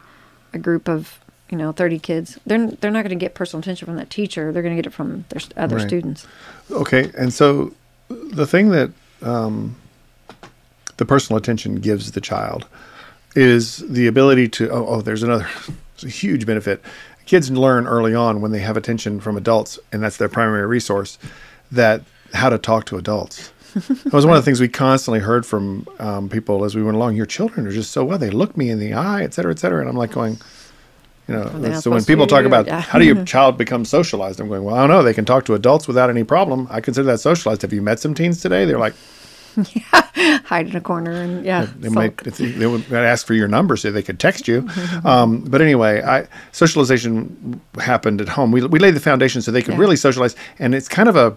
a 0.53 0.59
group 0.59 0.89
of 0.89 1.19
you 1.49 1.57
know 1.57 1.71
30 1.71 1.99
kids, 1.99 2.39
they're 2.45 2.67
they're 2.71 2.91
not 2.91 3.03
going 3.03 3.17
to 3.17 3.23
get 3.23 3.35
personal 3.35 3.61
attention 3.61 3.85
from 3.85 3.95
that 3.97 4.09
teacher. 4.09 4.51
They're 4.51 4.61
going 4.63 4.75
to 4.75 4.81
get 4.81 4.87
it 4.87 4.93
from 4.95 5.25
their 5.29 5.41
other 5.55 5.77
Right. 5.77 5.87
students. 5.87 6.27
Okay, 6.71 7.11
and 7.17 7.33
so 7.33 7.73
the 8.09 8.47
thing 8.47 8.69
that 8.69 8.91
um, 9.21 9.75
the 10.97 11.05
personal 11.05 11.37
attention 11.37 11.75
gives 11.75 12.11
the 12.11 12.21
child 12.21 12.67
is 13.35 13.77
the 13.77 14.07
ability 14.07 14.49
to. 14.49 14.69
Oh, 14.69 14.85
oh 14.87 15.01
there's 15.01 15.23
another 15.23 15.47
it's 15.95 16.03
a 16.03 16.09
huge 16.09 16.45
benefit. 16.45 16.81
Kids 17.32 17.50
learn 17.50 17.88
early 17.88 18.13
on 18.13 18.41
when 18.41 18.52
they 18.52 18.60
have 18.60 18.76
attention 18.76 19.22
from 19.22 19.38
adults, 19.38 19.80
and 19.94 20.04
that's 20.04 20.17
their 20.17 20.28
primary 20.28 20.65
resource. 20.65 21.17
That 21.72 22.02
how 22.34 22.50
to 22.50 22.58
talk 22.58 22.86
to 22.88 22.98
adults. 22.98 23.54
That 23.74 24.12
was 24.12 24.26
one 24.26 24.36
of 24.36 24.44
the 24.44 24.46
things 24.46 24.60
we 24.60 24.67
constantly 24.67 25.22
heard 25.22 25.46
from 25.46 25.88
um, 26.00 26.28
people 26.28 26.65
as 26.65 26.76
we 26.76 26.84
went 26.84 26.98
along. 26.98 27.15
Your 27.15 27.26
children 27.26 27.65
are 27.65 27.72
just 27.72 27.91
so 27.91 28.04
well; 28.04 28.17
they 28.17 28.32
look 28.32 28.58
me 28.58 28.70
in 28.70 28.80
the 28.80 28.94
eye, 28.94 29.24
et 29.24 29.34
cetera, 29.34 29.54
et 29.54 29.60
cetera. 29.60 29.80
And 29.80 29.88
I'm 29.88 29.96
like 29.96 30.12
going, 30.12 30.39
you 31.30 31.36
know, 31.36 31.46
they're 31.46 31.80
so 31.80 31.89
when 31.89 32.04
people 32.04 32.28
talk 32.28 32.44
about 32.44 32.67
how 32.67 33.00
do 33.00 33.06
your 33.06 33.24
child 33.34 33.58
become 33.58 33.86
socialized, 33.86 34.41
I'm 34.41 34.50
going, 34.50 34.65
well, 34.65 34.76
I 34.76 34.80
don't 34.82 34.89
know. 34.89 35.02
They 35.02 35.13
can 35.13 35.24
talk 35.24 35.46
to 35.46 35.54
adults 35.54 35.88
without 35.88 36.10
any 36.10 36.26
problem. 36.26 36.67
I 36.70 36.82
consider 36.82 37.06
that 37.06 37.22
socialized. 37.22 37.62
Have 37.62 37.72
you 37.72 37.82
met 37.82 38.02
some 38.02 38.13
teens 38.13 38.41
today? 38.41 38.65
They're 38.65 38.78
like, 38.78 38.96
Yeah, 39.73 40.37
hide 40.45 40.67
in 40.67 40.75
a 40.75 40.81
corner 40.81 41.11
and 41.21 41.43
yeah, 41.45 41.67
they 41.79 41.89
might 41.89 42.17
they 42.17 42.67
would 42.67 42.91
ask 42.93 43.25
for 43.25 43.33
your 43.33 43.47
number 43.47 43.75
so 43.77 43.91
they 43.91 44.03
could 44.03 44.19
text 44.19 44.47
you. 44.47 44.67
Um, 45.05 45.41
but 45.41 45.61
anyway, 45.61 46.01
I 46.01 46.27
socialization 46.51 47.59
happened 47.79 48.21
at 48.21 48.29
home. 48.29 48.51
We 48.51 48.65
we 48.65 48.79
laid 48.79 48.93
the 48.95 48.99
foundation 48.99 49.41
so 49.41 49.51
they 49.51 49.61
could 49.61 49.73
Yeah. 49.73 49.79
really 49.79 49.95
socialize, 49.95 50.35
and 50.59 50.75
it's 50.75 50.87
kind 50.87 51.09
of 51.09 51.15
a 51.15 51.35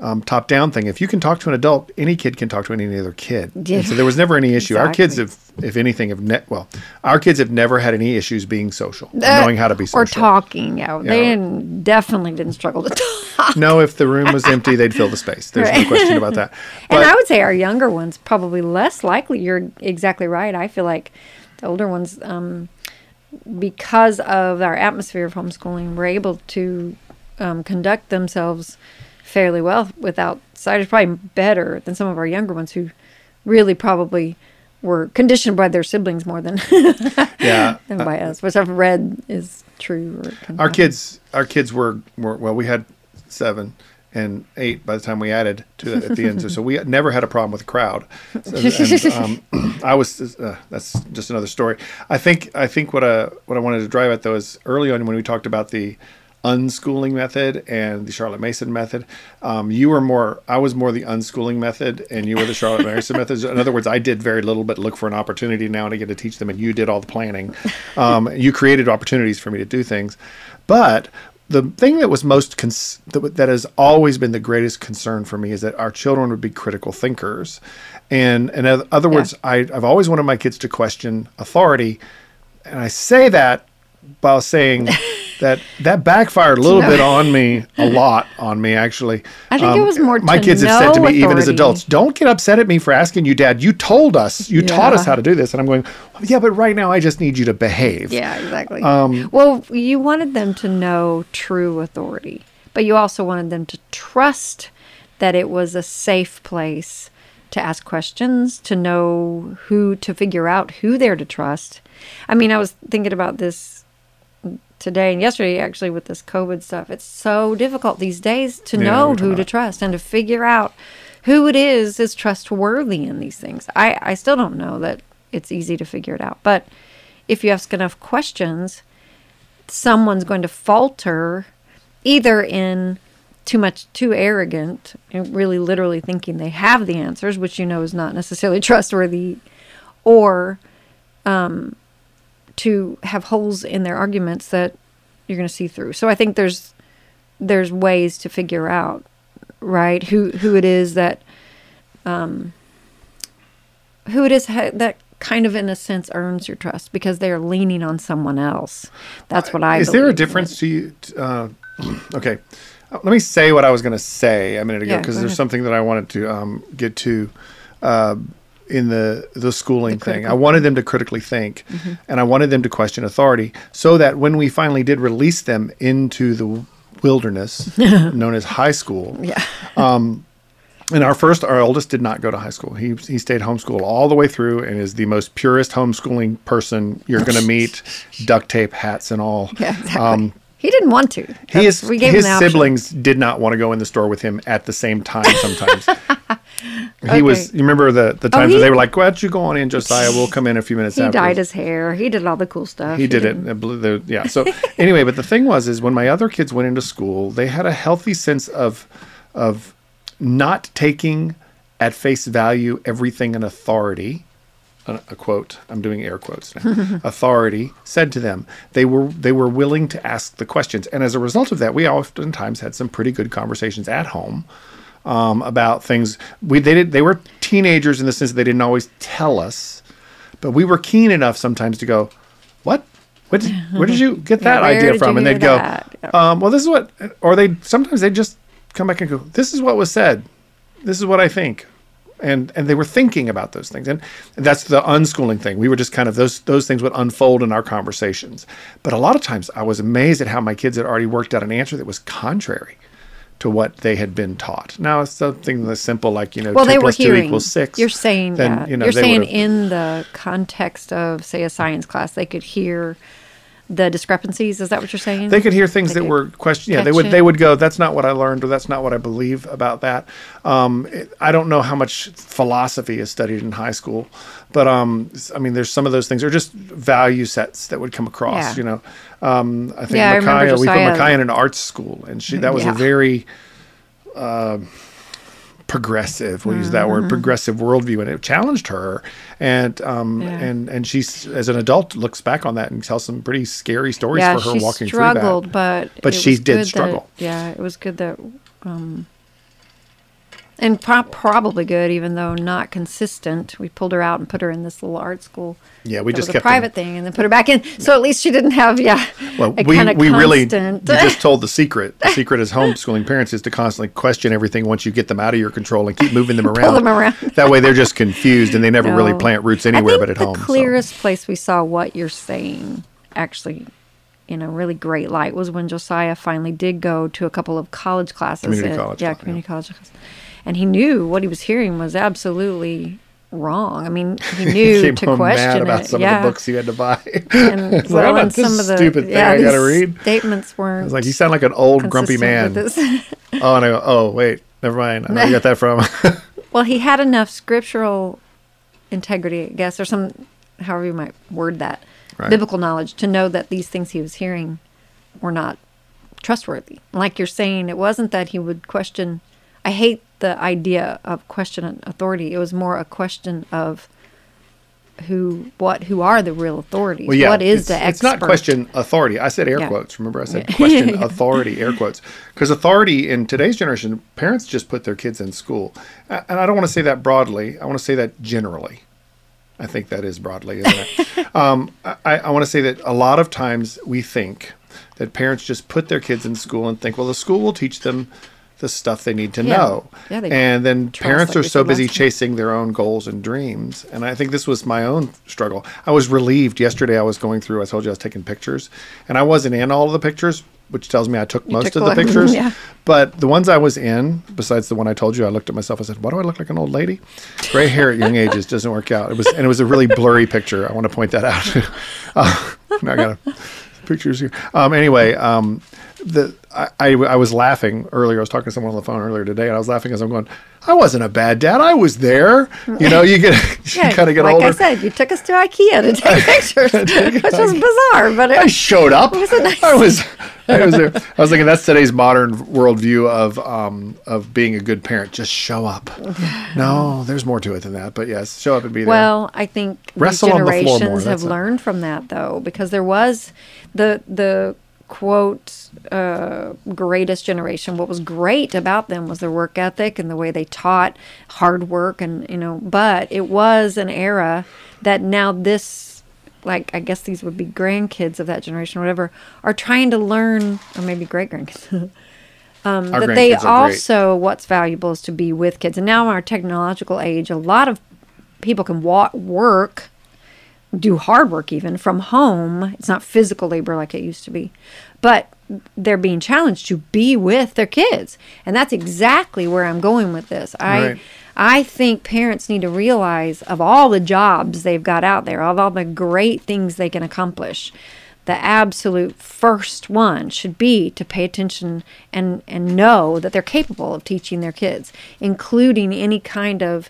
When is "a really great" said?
324.42-325.10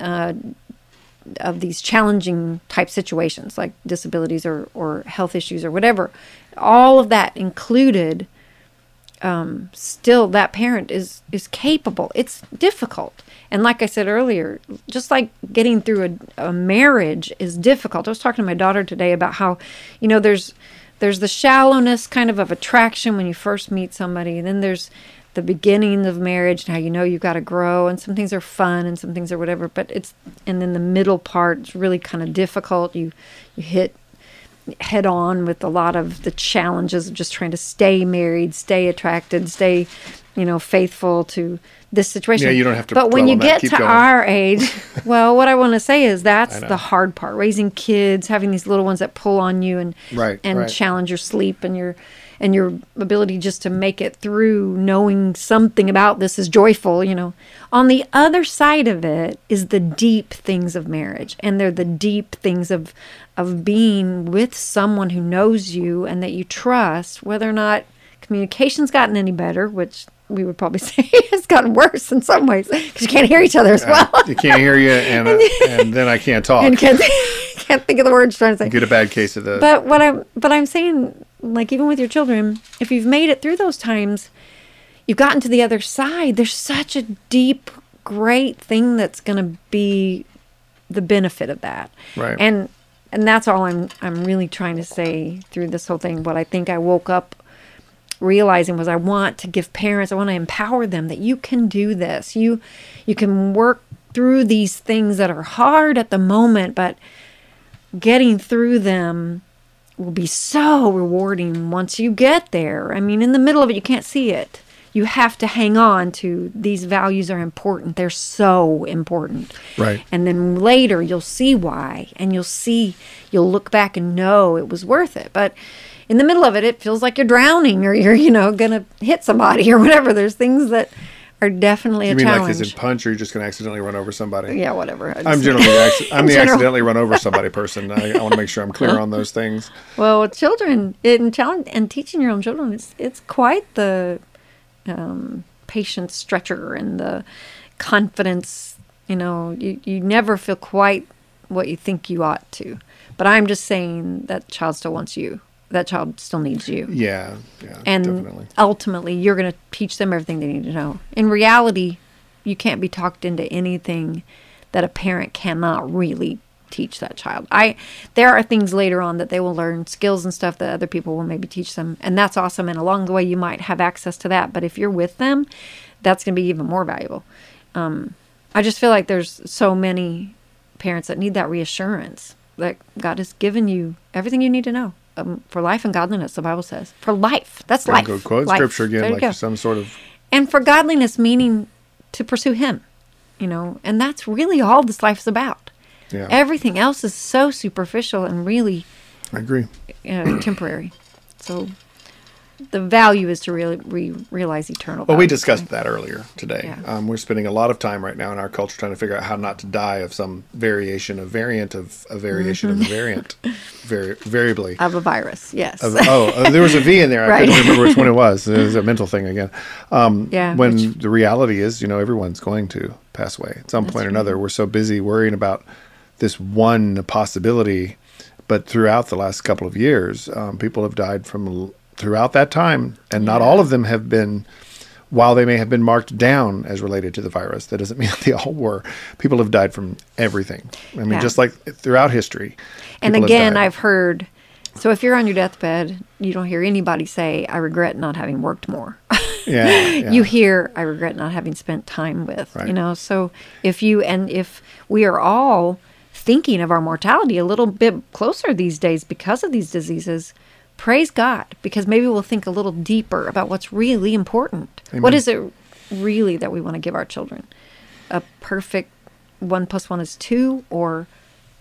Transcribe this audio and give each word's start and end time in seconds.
uh, 0.00 0.34
of 1.40 1.60
these 1.60 1.80
challenging 1.80 2.60
type 2.68 2.90
situations 2.90 3.58
like 3.58 3.72
disabilities 3.86 4.46
or, 4.46 4.68
or 4.74 5.02
health 5.06 5.34
issues 5.34 5.64
or 5.64 5.70
whatever 5.70 6.10
all 6.56 6.98
of 6.98 7.08
that 7.08 7.36
included 7.36 8.26
um, 9.22 9.70
still 9.72 10.28
that 10.28 10.52
parent 10.52 10.90
is 10.90 11.22
is 11.32 11.48
capable. 11.48 12.12
It's 12.14 12.42
difficult. 12.56 13.22
And 13.50 13.62
like 13.62 13.82
i 13.82 13.86
said 13.86 14.08
earlier 14.08 14.60
just 14.90 15.10
like 15.10 15.30
getting 15.52 15.80
through 15.80 16.18
a, 16.38 16.48
a 16.48 16.52
marriage 16.52 17.32
is 17.38 17.56
difficult. 17.56 18.06
I 18.08 18.10
was 18.10 18.18
talking 18.18 18.42
to 18.42 18.46
my 18.46 18.54
daughter 18.54 18.84
today 18.84 19.12
about 19.12 19.34
how 19.34 19.58
you 20.00 20.08
know 20.08 20.20
there's 20.20 20.52
there's 20.98 21.20
the 21.20 21.28
shallowness 21.28 22.06
kind 22.06 22.30
of 22.30 22.38
of 22.38 22.50
attraction 22.50 23.16
when 23.16 23.26
you 23.26 23.34
first 23.34 23.70
meet 23.70 23.92
somebody. 23.92 24.38
And 24.38 24.46
then 24.46 24.60
there's 24.60 24.90
the 25.36 25.42
beginning 25.42 26.04
of 26.06 26.18
marriage 26.18 26.64
and 26.66 26.72
how 26.74 26.78
you 26.78 26.90
know 26.90 27.04
you've 27.04 27.20
got 27.22 27.34
to 27.34 27.40
grow 27.40 27.86
and 27.86 28.00
some 28.00 28.16
things 28.16 28.32
are 28.32 28.40
fun 28.40 28.84
and 28.86 28.98
some 28.98 29.14
things 29.14 29.30
are 29.30 29.38
whatever 29.38 29.68
but 29.68 29.90
it's 29.92 30.12
and 30.46 30.60
then 30.60 30.72
the 30.72 30.80
middle 30.80 31.18
part 31.18 31.60
is 31.60 31.76
really 31.76 31.98
kind 31.98 32.22
of 32.24 32.32
difficult 32.32 32.96
you 32.96 33.12
you 33.54 33.62
hit 33.62 33.94
head 34.80 35.06
on 35.06 35.44
with 35.44 35.62
a 35.62 35.68
lot 35.68 35.94
of 35.94 36.22
the 36.22 36.30
challenges 36.32 37.08
of 37.08 37.14
just 37.14 37.32
trying 37.32 37.52
to 37.52 37.56
stay 37.56 38.04
married, 38.04 38.52
stay 38.52 38.88
attracted, 38.88 39.48
stay, 39.48 39.86
you 40.34 40.44
know, 40.44 40.58
faithful 40.58 41.22
to 41.22 41.58
this 41.92 42.08
situation. 42.08 42.48
Yeah, 42.48 42.52
you 42.52 42.64
don't 42.64 42.74
have 42.74 42.86
to 42.88 42.94
But 42.96 43.12
when 43.12 43.28
you 43.28 43.36
that. 43.36 43.60
get 43.60 43.70
to 43.70 43.76
going. 43.76 43.82
our 43.88 44.24
age, 44.24 44.68
well, 45.04 45.36
what 45.36 45.46
I 45.46 45.54
want 45.54 45.74
to 45.74 45.80
say 45.80 46.04
is 46.04 46.24
that's 46.24 46.58
the 46.58 46.76
hard 46.76 47.14
part: 47.14 47.36
raising 47.36 47.70
kids, 47.70 48.26
having 48.26 48.50
these 48.50 48.66
little 48.66 48.84
ones 48.84 48.98
that 48.98 49.14
pull 49.14 49.38
on 49.38 49.62
you 49.62 49.78
and 49.78 49.94
Right, 50.12 50.40
and 50.42 50.58
right. 50.58 50.68
challenge 50.68 51.10
your 51.12 51.18
sleep 51.18 51.62
and 51.62 51.76
your 51.76 51.94
and 52.40 52.54
your 52.54 52.72
ability 52.96 53.38
just 53.38 53.62
to 53.62 53.70
make 53.70 54.00
it 54.00 54.16
through 54.16 54.76
knowing 54.76 55.34
something 55.34 55.88
about 55.88 56.18
this 56.18 56.38
is 56.38 56.48
joyful 56.48 57.02
you 57.04 57.14
know 57.14 57.32
on 57.72 57.88
the 57.88 58.04
other 58.12 58.44
side 58.44 58.88
of 58.88 59.04
it 59.04 59.38
is 59.48 59.68
the 59.68 59.80
deep 59.80 60.30
things 60.30 60.76
of 60.76 60.88
marriage 60.88 61.36
and 61.40 61.58
they're 61.60 61.70
the 61.70 61.84
deep 61.84 62.34
things 62.36 62.70
of 62.70 62.92
of 63.36 63.64
being 63.64 64.24
with 64.24 64.54
someone 64.54 65.10
who 65.10 65.20
knows 65.20 65.74
you 65.74 66.04
and 66.06 66.22
that 66.22 66.32
you 66.32 66.44
trust 66.44 67.22
whether 67.22 67.48
or 67.48 67.52
not 67.52 67.84
communication's 68.20 68.90
gotten 68.90 69.16
any 69.16 69.32
better 69.32 69.68
which 69.68 70.06
we 70.28 70.44
would 70.44 70.58
probably 70.58 70.78
say 70.92 71.08
has 71.30 71.46
gotten 71.46 71.74
worse 71.74 72.10
in 72.10 72.20
some 72.22 72.46
ways 72.46 72.66
because 72.68 73.02
you 73.02 73.08
can't 73.08 73.28
hear 73.28 73.40
each 73.40 73.56
other 73.56 73.74
as 73.74 73.84
well 73.84 74.10
you 74.26 74.34
can't 74.34 74.60
hear 74.60 74.76
you, 74.76 74.90
and 74.90 75.28
uh, 75.28 75.38
and 75.68 75.94
then 75.94 76.08
I 76.08 76.18
can't 76.18 76.44
talk. 76.44 76.64
and 76.66 76.76
can't, 76.76 77.00
can't 77.56 77.84
think 77.84 77.98
of 78.00 78.06
the 78.06 78.12
words 78.12 78.36
trying 78.36 78.54
to 78.54 78.58
say 78.58 78.68
Get 78.68 78.82
a 78.82 78.86
bad 78.86 79.10
case 79.10 79.36
of 79.36 79.44
the. 79.44 79.58
but 79.60 79.84
what 79.84 80.02
I'm 80.02 80.24
but 80.34 80.52
I'm 80.52 80.66
saying, 80.66 81.24
like 81.40 81.72
even 81.72 81.86
with 81.86 81.98
your 81.98 82.08
children, 82.08 82.60
if 82.80 82.90
you've 82.90 83.06
made 83.06 83.28
it 83.28 83.42
through 83.42 83.56
those 83.56 83.76
times, 83.76 84.30
you've 85.06 85.18
gotten 85.18 85.40
to 85.40 85.48
the 85.48 85.62
other 85.62 85.80
side. 85.80 86.36
There's 86.36 86.54
such 86.54 86.96
a 86.96 87.02
deep, 87.02 87.70
great 88.04 88.58
thing 88.58 88.96
that's 88.96 89.20
gonna 89.20 89.56
be 89.70 90.24
the 90.88 91.02
benefit 91.02 91.50
of 91.50 91.60
that. 91.60 91.90
Right. 92.16 92.36
And 92.38 92.68
and 93.12 93.26
that's 93.26 93.48
all 93.48 93.64
I'm 93.64 93.88
I'm 94.02 94.24
really 94.24 94.48
trying 94.48 94.76
to 94.76 94.84
say 94.84 95.40
through 95.50 95.68
this 95.68 95.86
whole 95.86 95.98
thing. 95.98 96.22
What 96.22 96.36
I 96.36 96.44
think 96.44 96.68
I 96.68 96.78
woke 96.78 97.08
up 97.08 97.34
realizing 98.20 98.76
was 98.76 98.88
I 98.88 98.96
want 98.96 99.38
to 99.38 99.46
give 99.46 99.72
parents, 99.72 100.10
I 100.10 100.16
want 100.16 100.28
to 100.30 100.34
empower 100.34 100.86
them 100.86 101.08
that 101.08 101.18
you 101.18 101.36
can 101.36 101.68
do 101.68 101.94
this. 101.94 102.34
You 102.34 102.60
you 103.04 103.14
can 103.14 103.52
work 103.52 103.82
through 104.14 104.44
these 104.44 104.78
things 104.78 105.18
that 105.18 105.30
are 105.30 105.42
hard 105.42 105.98
at 105.98 106.10
the 106.10 106.18
moment, 106.18 106.74
but 106.74 106.96
getting 107.98 108.38
through 108.38 108.78
them 108.78 109.42
will 109.96 110.10
be 110.10 110.26
so 110.26 110.90
rewarding 110.90 111.70
once 111.70 111.98
you 111.98 112.10
get 112.10 112.52
there. 112.52 112.94
I 112.94 113.00
mean, 113.00 113.22
in 113.22 113.32
the 113.32 113.38
middle 113.38 113.62
of 113.62 113.70
it, 113.70 113.76
you 113.76 113.82
can't 113.82 114.04
see 114.04 114.30
it. 114.30 114.60
You 114.92 115.04
have 115.04 115.36
to 115.38 115.46
hang 115.46 115.76
on 115.76 116.10
to 116.12 116.50
these 116.54 116.84
values 116.84 117.30
are 117.30 117.40
important. 117.40 117.96
They're 117.96 118.08
so 118.08 118.84
important. 118.84 119.52
Right. 119.76 120.02
And 120.10 120.26
then 120.26 120.56
later 120.56 121.02
you'll 121.02 121.20
see 121.20 121.54
why 121.54 122.08
and 122.16 122.32
you'll 122.32 122.44
see 122.44 122.94
you'll 123.30 123.50
look 123.50 123.70
back 123.70 123.98
and 123.98 124.16
know 124.16 124.56
it 124.56 124.70
was 124.70 124.86
worth 124.86 125.14
it. 125.14 125.30
But 125.34 125.52
in 126.08 126.16
the 126.16 126.24
middle 126.24 126.44
of 126.44 126.56
it 126.56 126.64
it 126.64 126.80
feels 126.80 127.02
like 127.02 127.18
you're 127.18 127.26
drowning 127.26 127.84
or 127.84 127.92
you're, 127.92 128.14
you 128.14 128.30
know, 128.30 128.52
going 128.52 128.70
to 128.70 128.84
hit 129.04 129.22
somebody 129.22 129.70
or 129.72 129.78
whatever. 129.78 130.14
There's 130.14 130.34
things 130.34 130.70
that 130.70 130.88
are 131.42 131.50
definitely 131.50 132.06
you 132.06 132.12
a 132.12 132.14
mean 132.14 132.26
challenge. 132.26 132.42
like 132.42 132.50
as 132.50 132.60
in 132.72 132.78
punch, 132.78 133.04
or 133.06 133.10
you're 133.10 133.18
just 133.18 133.34
going 133.34 133.42
to 133.44 133.46
accidentally 133.48 133.80
run 133.80 133.94
over 133.94 134.10
somebody? 134.10 134.58
yeah, 134.58 134.72
whatever. 134.72 135.16
I 135.16 135.30
I'm 135.30 135.42
generally 135.42 135.66
acci- 135.66 136.08
I'm 136.12 136.26
the 136.26 136.32
general. 136.32 136.54
accidentally 136.54 136.82
run 136.82 136.96
over 136.96 137.16
somebody 137.18 137.48
person. 137.60 137.90
I, 137.92 138.12
I 138.12 138.22
want 138.22 138.32
to 138.32 138.38
make 138.38 138.48
sure 138.48 138.64
I'm 138.64 138.72
clear 138.72 138.98
on 138.98 139.10
those 139.10 139.30
things. 139.30 139.70
Well, 139.96 140.22
with 140.22 140.34
children 140.34 140.94
in 141.04 141.30
challenge 141.32 141.68
and 141.70 141.90
teaching 141.90 142.22
your 142.22 142.30
own 142.30 142.40
children, 142.42 142.72
it's 142.72 142.94
it's 142.98 143.20
quite 143.26 143.66
the 143.74 144.18
um, 144.86 145.44
patience 145.66 146.14
stretcher 146.14 146.72
and 146.74 146.98
the 146.98 147.24
confidence. 147.78 148.76
You 149.06 149.16
know, 149.16 149.50
you 149.58 149.80
you 149.84 150.00
never 150.00 150.36
feel 150.36 150.56
quite 150.56 151.06
what 151.48 151.68
you 151.68 151.76
think 151.76 152.10
you 152.10 152.22
ought 152.24 152.50
to. 152.52 152.78
But 153.16 153.26
I'm 153.26 153.46
just 153.46 153.64
saying 153.64 154.22
that 154.26 154.48
child 154.48 154.76
still 154.76 154.92
wants 154.92 155.16
you. 155.16 155.40
That 155.70 155.86
child 155.86 156.20
still 156.20 156.38
needs 156.38 156.68
you. 156.68 156.86
Yeah, 156.90 157.36
yeah, 157.62 157.82
and 157.84 158.04
definitely. 158.04 158.46
ultimately, 158.56 159.14
you're 159.14 159.34
going 159.34 159.50
to 159.50 159.58
teach 159.72 159.98
them 159.98 160.12
everything 160.12 160.38
they 160.38 160.46
need 160.46 160.64
to 160.64 160.72
know. 160.72 161.00
In 161.12 161.28
reality, 161.28 161.98
you 162.44 162.54
can't 162.54 162.80
be 162.80 162.88
talked 162.88 163.24
into 163.24 163.44
anything 163.52 164.22
that 164.72 164.84
a 164.84 164.88
parent 164.88 165.32
cannot 165.32 165.92
really 165.92 166.38
teach 166.70 167.00
that 167.00 167.16
child. 167.16 167.46
I 167.50 167.76
there 168.14 168.28
are 168.30 168.42
things 168.42 168.74
later 168.74 169.00
on 169.00 169.18
that 169.18 169.28
they 169.28 169.40
will 169.40 169.54
learn 169.54 169.86
skills 169.86 170.24
and 170.24 170.32
stuff 170.32 170.58
that 170.58 170.72
other 170.72 170.86
people 170.86 171.16
will 171.16 171.24
maybe 171.24 171.48
teach 171.48 171.74
them, 171.74 171.96
and 172.00 172.16
that's 172.16 172.36
awesome. 172.36 172.68
And 172.68 172.78
along 172.78 173.06
the 173.06 173.12
way, 173.12 173.22
you 173.22 173.36
might 173.36 173.62
have 173.62 173.80
access 173.80 174.16
to 174.18 174.28
that. 174.28 174.52
But 174.52 174.64
if 174.64 174.78
you're 174.78 174.90
with 174.90 175.18
them, 175.18 175.46
that's 176.02 176.24
going 176.24 176.34
to 176.34 176.40
be 176.40 176.48
even 176.48 176.66
more 176.66 176.84
valuable. 176.84 177.24
Um, 177.74 178.14
I 178.54 178.62
just 178.62 178.78
feel 178.78 178.90
like 178.90 179.06
there's 179.06 179.40
so 179.50 179.74
many 179.74 180.34
parents 180.78 181.08
that 181.08 181.18
need 181.18 181.34
that 181.34 181.50
reassurance 181.50 182.36
that 182.56 182.76
God 182.98 183.18
has 183.18 183.32
given 183.34 183.68
you 183.68 183.96
everything 184.14 184.40
you 184.40 184.50
need 184.50 184.64
to 184.64 184.72
know 184.72 184.94
um, 185.16 185.42
for 185.48 185.60
life 185.62 185.84
and 185.84 185.92
godliness. 185.94 186.34
The 186.34 186.42
Bible 186.42 186.62
says 186.62 186.92
for 187.00 187.12
life. 187.12 187.62
That's 187.66 187.86
life. 187.88 188.06
Go 188.06 188.18
quote 188.18 188.46
Life. 188.46 188.58
scripture 188.58 188.84
again, 188.84 189.12
like 189.12 189.20
go. 189.20 189.30
some 189.32 189.56
sort 189.56 189.78
of. 189.78 189.94
and 190.32 190.50
for 190.50 190.60
godliness 190.60 191.18
meaning 191.18 191.68
to 192.12 192.24
pursue 192.24 192.52
Him, 192.52 192.82
you 193.38 193.46
know, 193.46 193.80
and 193.84 194.00
that's 194.00 194.26
really 194.28 194.60
all 194.60 194.82
this 194.82 195.02
life 195.02 195.18
is 195.18 195.26
about. 195.26 195.70
Yeah, 196.10 196.28
Everything 196.30 196.78
else 196.78 197.02
is 197.02 197.14
so 197.14 197.50
superficial 197.50 198.24
and 198.24 198.46
really 198.46 198.84
I 199.32 199.38
agree. 199.40 199.66
uh, 200.08 200.38
temporary. 200.40 200.92
So 201.40 201.68
the 202.70 202.80
value 202.80 203.28
is 203.28 203.40
to 203.40 203.52
really 203.52 203.76
re- 203.76 204.14
realize 204.30 204.70
eternal. 204.70 205.04
Well, 205.04 205.16
we 205.18 205.26
discussed 205.26 205.68
that 205.68 205.86
earlier 205.86 206.24
today. 206.36 206.62
Yeah. 206.64 206.78
Um, 206.86 207.06
we're 207.08 207.16
spending 207.18 207.46
a 207.46 207.50
lot 207.50 207.70
of 207.70 207.78
time 207.78 208.04
right 208.04 208.16
now 208.16 208.32
in 208.32 208.38
our 208.38 208.48
culture 208.48 208.78
trying 208.78 208.92
to 208.92 208.96
figure 208.96 209.16
out 209.16 209.22
how 209.24 209.36
not 209.36 209.58
to 209.60 209.66
die 209.66 209.96
of 209.98 210.14
some 210.14 210.44
variation, 210.54 211.18
a 211.18 211.24
variant 211.26 211.74
of 211.74 212.06
a 212.10 212.18
variation 212.18 212.70
of 212.70 212.80
a 212.80 212.84
variant, 212.84 213.34
vari- 213.84 214.14
variably. 214.20 214.78
of 214.78 214.94
a 214.94 215.00
virus. 215.00 215.52
Yes. 215.52 215.82
Of, 215.82 215.96
oh, 216.08 216.28
uh, 216.28 216.50
there 216.50 216.62
was 216.62 216.74
a 216.74 216.80
V 216.80 217.00
in 217.00 217.10
there. 217.10 217.24
I 217.24 217.28
Right. 217.28 217.48
couldn't 217.48 217.60
remember 217.62 217.82
which 217.88 217.96
one 217.96 218.06
it 218.08 218.12
was. 218.12 218.46
It 218.56 218.58
was 218.58 218.74
a 218.74 218.82
mental 218.82 219.06
thing 219.06 219.26
again. 219.26 219.50
Um, 219.92 220.28
Yeah, 220.32 220.54
When 220.54 220.74
which- 220.76 220.98
the 220.98 221.10
reality 221.10 221.60
is, 221.60 221.82
you 221.82 221.88
know, 221.88 221.98
everyone's 221.98 222.40
going 222.40 222.68
to 222.68 222.94
pass 223.12 223.38
away 223.38 223.58
at 223.60 223.70
some 223.70 223.86
point 223.86 224.06
or 224.06 224.08
another. 224.08 224.38
We're 224.38 224.48
so 224.48 224.66
busy 224.66 225.00
worrying 225.00 225.34
about 225.34 225.64
this 226.18 226.40
one 226.40 227.02
possibility, 227.04 227.96
but 228.48 228.66
throughout 228.66 229.08
the 229.08 229.16
last 229.16 229.42
couple 229.42 229.66
of 229.66 229.76
years, 229.76 230.28
um, 230.34 230.56
people 230.56 230.82
have 230.82 230.94
died 230.94 231.26
from 231.26 231.72
throughout 231.96 232.32
that 232.32 232.50
time, 232.50 232.96
and 233.10 233.24
not 233.24 233.42
all 233.42 233.60
of 233.60 233.70
them 233.70 233.84
have 233.84 234.08
been. 234.08 234.46
While 235.08 235.36
they 235.36 235.44
may 235.44 235.56
have 235.56 235.70
been 235.70 235.84
marked 235.84 236.18
down 236.18 236.64
as 236.64 236.82
related 236.82 237.14
to 237.14 237.20
the 237.22 237.28
virus, 237.28 237.66
that 237.66 237.78
doesn't 237.78 237.96
mean 238.02 238.10
they 238.24 238.32
all 238.32 238.52
were. 238.52 238.82
People 239.18 239.38
have 239.38 239.52
died 239.52 239.72
from 239.72 239.96
everything. 240.18 240.68
I 240.94 240.98
mean, 240.98 241.10
Yeah. 241.12 241.20
just 241.20 241.38
like 241.38 241.52
throughout 241.52 242.10
history. 242.10 242.56
and 243.00 243.14
again. 243.14 243.56
I've 243.56 243.76
heard 243.76 244.26
So 244.74 244.90
if 244.90 245.02
you're 245.04 245.14
on 245.14 245.26
your 245.26 245.34
deathbed, 245.34 246.00
you 246.20 246.32
don't 246.34 246.46
hear 246.46 246.62
anybody 246.62 247.06
say, 247.06 247.46
"I 247.46 247.56
regret 247.58 247.96
not 247.96 248.16
having 248.16 248.42
worked 248.42 248.68
more." 248.68 248.98
Yeah, 249.46 249.68
yeah. 249.90 250.10
you 250.10 250.24
hear, 250.24 250.72
"I 250.74 250.82
regret 250.82 251.14
not 251.14 251.30
having 251.30 251.54
spent 251.54 251.86
time 251.86 252.26
with." 252.26 252.54
Right. 252.56 252.66
You 252.66 252.72
know, 252.72 252.94
so 252.94 253.30
if 253.62 253.80
you 253.80 254.02
and 254.02 254.28
if 254.28 254.60
we 254.88 255.04
are 255.04 255.20
all 255.20 255.78
thinking 256.12 256.60
of 256.60 256.72
our 256.72 256.80
mortality 256.80 257.38
a 257.38 257.44
little 257.44 257.66
bit 257.68 257.94
closer 258.12 258.52
these 258.52 258.76
days 258.80 259.04
because 259.04 259.44
of 259.44 259.52
these 259.52 259.70
diseases, 259.70 260.34
praise 260.76 261.10
God, 261.10 261.46
because 261.62 261.86
maybe 261.86 262.06
we'll 262.06 262.22
think 262.22 262.46
a 262.46 262.50
little 262.50 262.72
deeper 262.72 263.28
about 263.28 263.48
what's 263.48 263.72
really 263.72 264.14
important. 264.14 264.82
What 264.90 264.98
Amen. 264.98 265.14
is 265.14 265.28
it 265.28 265.52
really 265.90 266.36
that 266.36 266.52
we 266.52 266.60
want 266.60 266.74
to 266.74 266.80
give 266.80 266.94
our 266.94 267.04
children? 267.04 267.46
A 268.10 268.22
perfect 268.40 268.90
one 269.40 269.66
plus 269.66 269.90
one 269.90 270.00
is 270.00 270.16
two, 270.16 270.64
or 270.70 271.06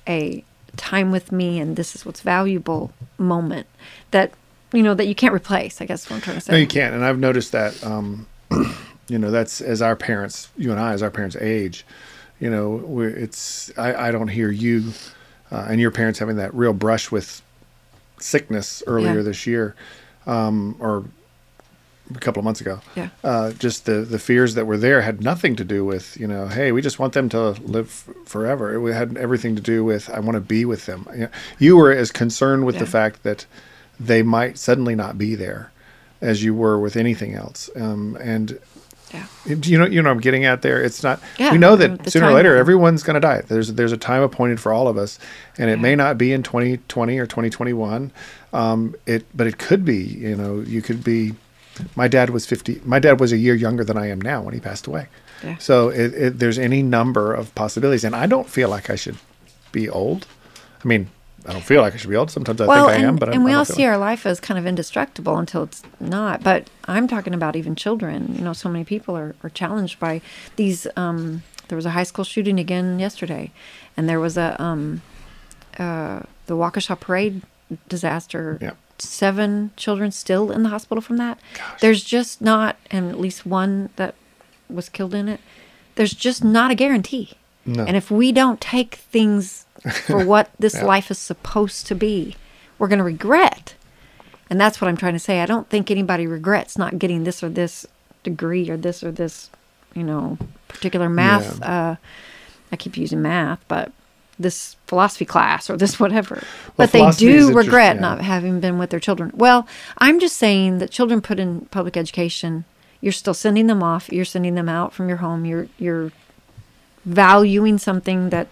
a 0.07 0.43
time 0.77 1.11
with 1.11 1.31
me 1.31 1.59
and 1.59 1.77
this 1.77 1.95
is 1.95 2.05
what's 2.05 2.19
valuable 2.19 2.91
moment 3.17 3.65
that 4.11 4.31
you 4.73 4.83
know 4.83 4.93
that 4.93 5.07
you 5.07 5.15
can't 5.15 5.33
replace. 5.33 5.81
I 5.81 5.85
guess 5.85 6.03
is 6.03 6.09
what 6.09 6.17
I'm 6.17 6.21
trying 6.21 6.37
to 6.37 6.41
say. 6.41 6.51
No, 6.51 6.57
you 6.57 6.67
can't. 6.67 6.93
And 6.93 7.05
I've 7.05 7.19
noticed 7.19 7.51
that, 7.53 7.81
um, 7.83 8.27
you 9.07 9.17
know, 9.17 9.31
that's 9.31 9.61
as 9.61 9.81
our 9.81 9.95
parents, 9.95 10.49
you 10.57 10.71
and 10.71 10.79
I, 10.79 10.93
as 10.93 11.01
our 11.01 11.11
parents 11.11 11.35
age, 11.37 11.85
you 12.39 12.49
know, 12.49 12.69
we're, 12.69 13.09
it's, 13.09 13.71
I, 13.77 14.07
I 14.07 14.11
don't 14.11 14.27
hear 14.27 14.51
you 14.51 14.91
uh, 15.51 15.67
and 15.69 15.79
your 15.79 15.91
parents 15.91 16.19
having 16.19 16.35
that 16.37 16.53
real 16.53 16.73
brush 16.73 17.11
with 17.11 17.41
sickness 18.19 18.81
earlier 18.87 19.17
Yeah. 19.17 19.21
this 19.21 19.45
year 19.47 19.75
um, 20.25 20.75
or 20.79 21.05
a 22.15 22.19
couple 22.19 22.39
of 22.39 22.43
months 22.43 22.61
ago. 22.61 22.81
Yeah. 22.95 23.09
Uh, 23.23 23.51
just 23.53 23.85
the, 23.85 24.01
the 24.01 24.19
fears 24.19 24.53
that 24.55 24.65
were 24.65 24.77
there 24.77 25.01
had 25.01 25.21
nothing 25.23 25.55
to 25.55 25.63
do 25.63 25.83
with, 25.83 26.15
you 26.17 26.27
know, 26.27 26.47
hey, 26.47 26.71
we 26.71 26.81
just 26.81 26.99
want 26.99 27.13
them 27.13 27.29
to 27.29 27.51
live 27.61 27.89
forever. 28.25 28.87
It 28.87 28.93
had 28.93 29.17
everything 29.17 29.55
to 29.55 29.61
do 29.61 29.83
with, 29.83 30.09
I 30.11 30.19
want 30.19 30.35
to 30.35 30.41
be 30.41 30.65
with 30.65 30.85
them. 30.85 31.07
You, 31.13 31.19
know, 31.21 31.29
you 31.57 31.77
were 31.77 31.91
as 31.91 32.11
concerned 32.11 32.65
with 32.65 32.77
the 32.77 32.85
fact 32.85 33.23
that 33.23 33.45
they 33.99 34.21
might 34.21 34.57
suddenly 34.59 34.93
not 34.93 35.17
be 35.17 35.33
there 35.35 35.71
as 36.21 36.43
you 36.43 36.53
were 36.53 36.79
with 36.79 36.95
anything 36.95 37.33
else. 37.33 37.69
Um, 37.75 38.17
and 38.21 38.59
yeah. 39.45 39.55
you 39.63 39.77
know, 39.77 39.85
you 39.85 40.01
know, 40.01 40.09
I'm 40.11 40.19
getting 40.19 40.45
at 40.45 40.61
there. 40.61 40.81
It's 40.83 41.03
not. 41.03 41.19
Yeah, 41.39 41.51
we 41.51 41.57
know 41.57 41.75
that 41.75 42.09
sooner 42.11 42.27
or 42.27 42.33
later, 42.33 42.55
everyone's 42.55 43.03
going 43.03 43.15
to 43.15 43.19
die. 43.19 43.41
There's 43.47 43.73
there's 43.73 43.91
a 43.91 43.97
time 43.97 44.21
appointed 44.21 44.59
for 44.59 44.71
all 44.73 44.87
of 44.87 44.97
us, 44.97 45.19
and 45.57 45.69
it 45.69 45.77
Yeah. 45.77 45.81
may 45.81 45.95
not 45.95 46.17
be 46.17 46.31
in 46.33 46.43
2020 46.43 47.17
or 47.19 47.25
2021. 47.25 48.11
Um, 48.53 48.95
it, 49.05 49.25
but 49.33 49.47
it 49.47 49.57
could 49.57 49.83
be. 49.85 49.97
You 49.97 50.35
know, 50.35 50.59
you 50.61 50.81
could 50.81 51.03
be. 51.03 51.33
My 51.95 52.07
dad 52.07 52.29
was 52.29 52.45
50. 52.45 52.81
My 52.85 52.99
dad 52.99 53.19
was 53.19 53.31
a 53.33 53.37
year 53.37 53.53
younger 53.55 53.83
than 53.83 53.97
I 53.97 54.09
am 54.09 54.21
now 54.21 54.41
when 54.41 54.53
he 54.53 54.59
passed 54.59 54.87
away. 54.87 55.07
Yeah. 55.43 55.57
So 55.57 55.89
it, 55.89 56.13
it, 56.13 56.39
there's 56.39 56.57
any 56.57 56.81
number 56.81 57.33
of 57.33 57.53
possibilities, 57.55 58.03
and 58.05 58.15
I 58.15 58.25
don't 58.27 58.47
feel 58.49 58.69
like 58.69 58.89
I 58.89 58.95
should 58.95 59.17
be 59.73 59.89
old. 59.89 60.25
I 60.83 60.87
mean, 60.87 61.09
I 61.47 61.53
don't 61.53 61.63
feel 61.63 61.81
like 61.81 61.93
I 61.93 61.97
should 61.97 62.09
be 62.09 62.15
old. 62.15 62.31
Sometimes 62.31 62.59
I 62.61 62.65
well, 62.65 62.87
think 62.87 62.93
I 62.93 62.99
and, 62.99 63.05
am, 63.07 63.15
but 63.17 63.29
I, 63.29 63.33
and 63.33 63.45
we 63.45 63.51
I 63.51 63.55
all 63.55 63.65
see 63.65 63.83
like- 63.83 63.91
our 63.91 63.97
life 63.97 64.25
as 64.25 64.39
kind 64.39 64.57
of 64.57 64.65
indestructible 64.65 65.37
until 65.37 65.63
it's 65.63 65.83
not. 65.99 66.43
But 66.43 66.69
I'm 66.85 67.07
talking 67.07 67.33
about 67.33 67.55
even 67.55 67.75
children. 67.75 68.35
You 68.35 68.43
know, 68.43 68.53
so 68.53 68.69
many 68.69 68.83
people 68.83 69.15
are, 69.15 69.35
are 69.43 69.49
challenged 69.49 69.99
by 69.99 70.21
these. 70.55 70.87
Um, 70.95 71.43
there 71.67 71.75
was 71.75 71.85
a 71.85 71.91
high 71.91 72.03
school 72.03 72.25
shooting 72.25 72.59
again 72.59 72.99
yesterday, 72.99 73.51
and 73.95 74.09
there 74.09 74.19
was 74.19 74.37
a 74.37 74.61
um, 74.61 75.01
uh, 75.77 76.21
the 76.47 76.55
Waukesha 76.55 76.99
parade 76.99 77.41
disaster. 77.89 78.57
Yeah. 78.61 78.71
Seven 78.97 79.71
children 79.75 80.11
still 80.11 80.51
in 80.51 80.63
the 80.63 80.69
hospital 80.69 81.01
from 81.01 81.17
that. 81.17 81.37
There's 81.81 82.01
just 82.03 82.41
not, 82.41 82.77
and 82.89 83.09
at 83.09 83.19
least 83.19 83.45
one 83.45 83.89
that 83.97 84.15
was 84.69 84.87
killed 84.87 85.13
in 85.13 85.27
it. 85.27 85.41
There's 85.95 86.13
just 86.13 86.43
not 86.45 86.71
a 86.71 86.75
guarantee. 86.75 87.33
No. 87.65 87.83
And 87.83 87.97
if 87.97 88.09
we 88.09 88.31
don't 88.31 88.61
take 88.61 88.95
things 88.95 89.64
for 89.91 90.25
what 90.25 90.49
this 90.59 90.73
Yeah. 90.75 90.85
life 90.85 91.11
is 91.11 91.19
supposed 91.19 91.87
to 91.87 91.95
be, 91.95 92.35
we're 92.77 92.87
going 92.87 92.99
to 92.99 93.03
regret. 93.05 93.75
And 94.49 94.59
that's 94.61 94.79
what 94.79 94.87
I'm 94.87 94.97
trying 94.97 95.13
to 95.13 95.19
say. 95.19 95.41
I 95.41 95.45
don't 95.45 95.69
think 95.69 95.89
anybody 95.89 96.27
regrets 96.27 96.77
not 96.77 96.99
getting 96.99 97.23
this 97.23 97.43
or 97.43 97.49
this 97.49 97.85
degree 98.23 98.69
or 98.69 98.77
this 98.77 99.03
or 99.03 99.11
this, 99.11 99.49
you 99.95 100.03
know, 100.03 100.37
particular 100.67 101.09
math. 101.09 101.61
Uh, 101.61 101.95
I 102.71 102.75
keep 102.75 102.97
using 102.97 103.21
math, 103.21 103.63
but 103.67 103.91
this 104.37 104.75
philosophy 104.87 105.25
class 105.25 105.69
or 105.69 105.77
this 105.77 105.99
whatever. 105.99 106.43
but 106.75 106.91
they 106.91 107.09
do 107.11 107.53
regret 107.53 107.95
yeah. 107.95 108.01
not 108.01 108.21
having 108.21 108.59
been 108.59 108.77
with 108.77 108.89
their 108.89 108.99
children. 108.99 109.31
Well, 109.33 109.67
I'm 109.97 110.19
just 110.19 110.37
saying 110.37 110.79
that 110.79 110.91
children 110.91 111.21
put 111.21 111.39
in 111.39 111.61
public 111.71 111.95
education, 111.95 112.65
you're 113.01 113.13
still 113.13 113.33
sending 113.33 113.67
them 113.67 113.81
off. 113.81 114.11
You're 114.11 114.25
sending 114.25 114.55
them 114.55 114.67
out 114.67 114.93
from 114.93 115.07
your 115.07 115.17
home. 115.17 115.45
You're 115.45 115.67
you're 115.77 116.11
valuing 117.05 117.77
something 117.77 118.29
that 118.29 118.47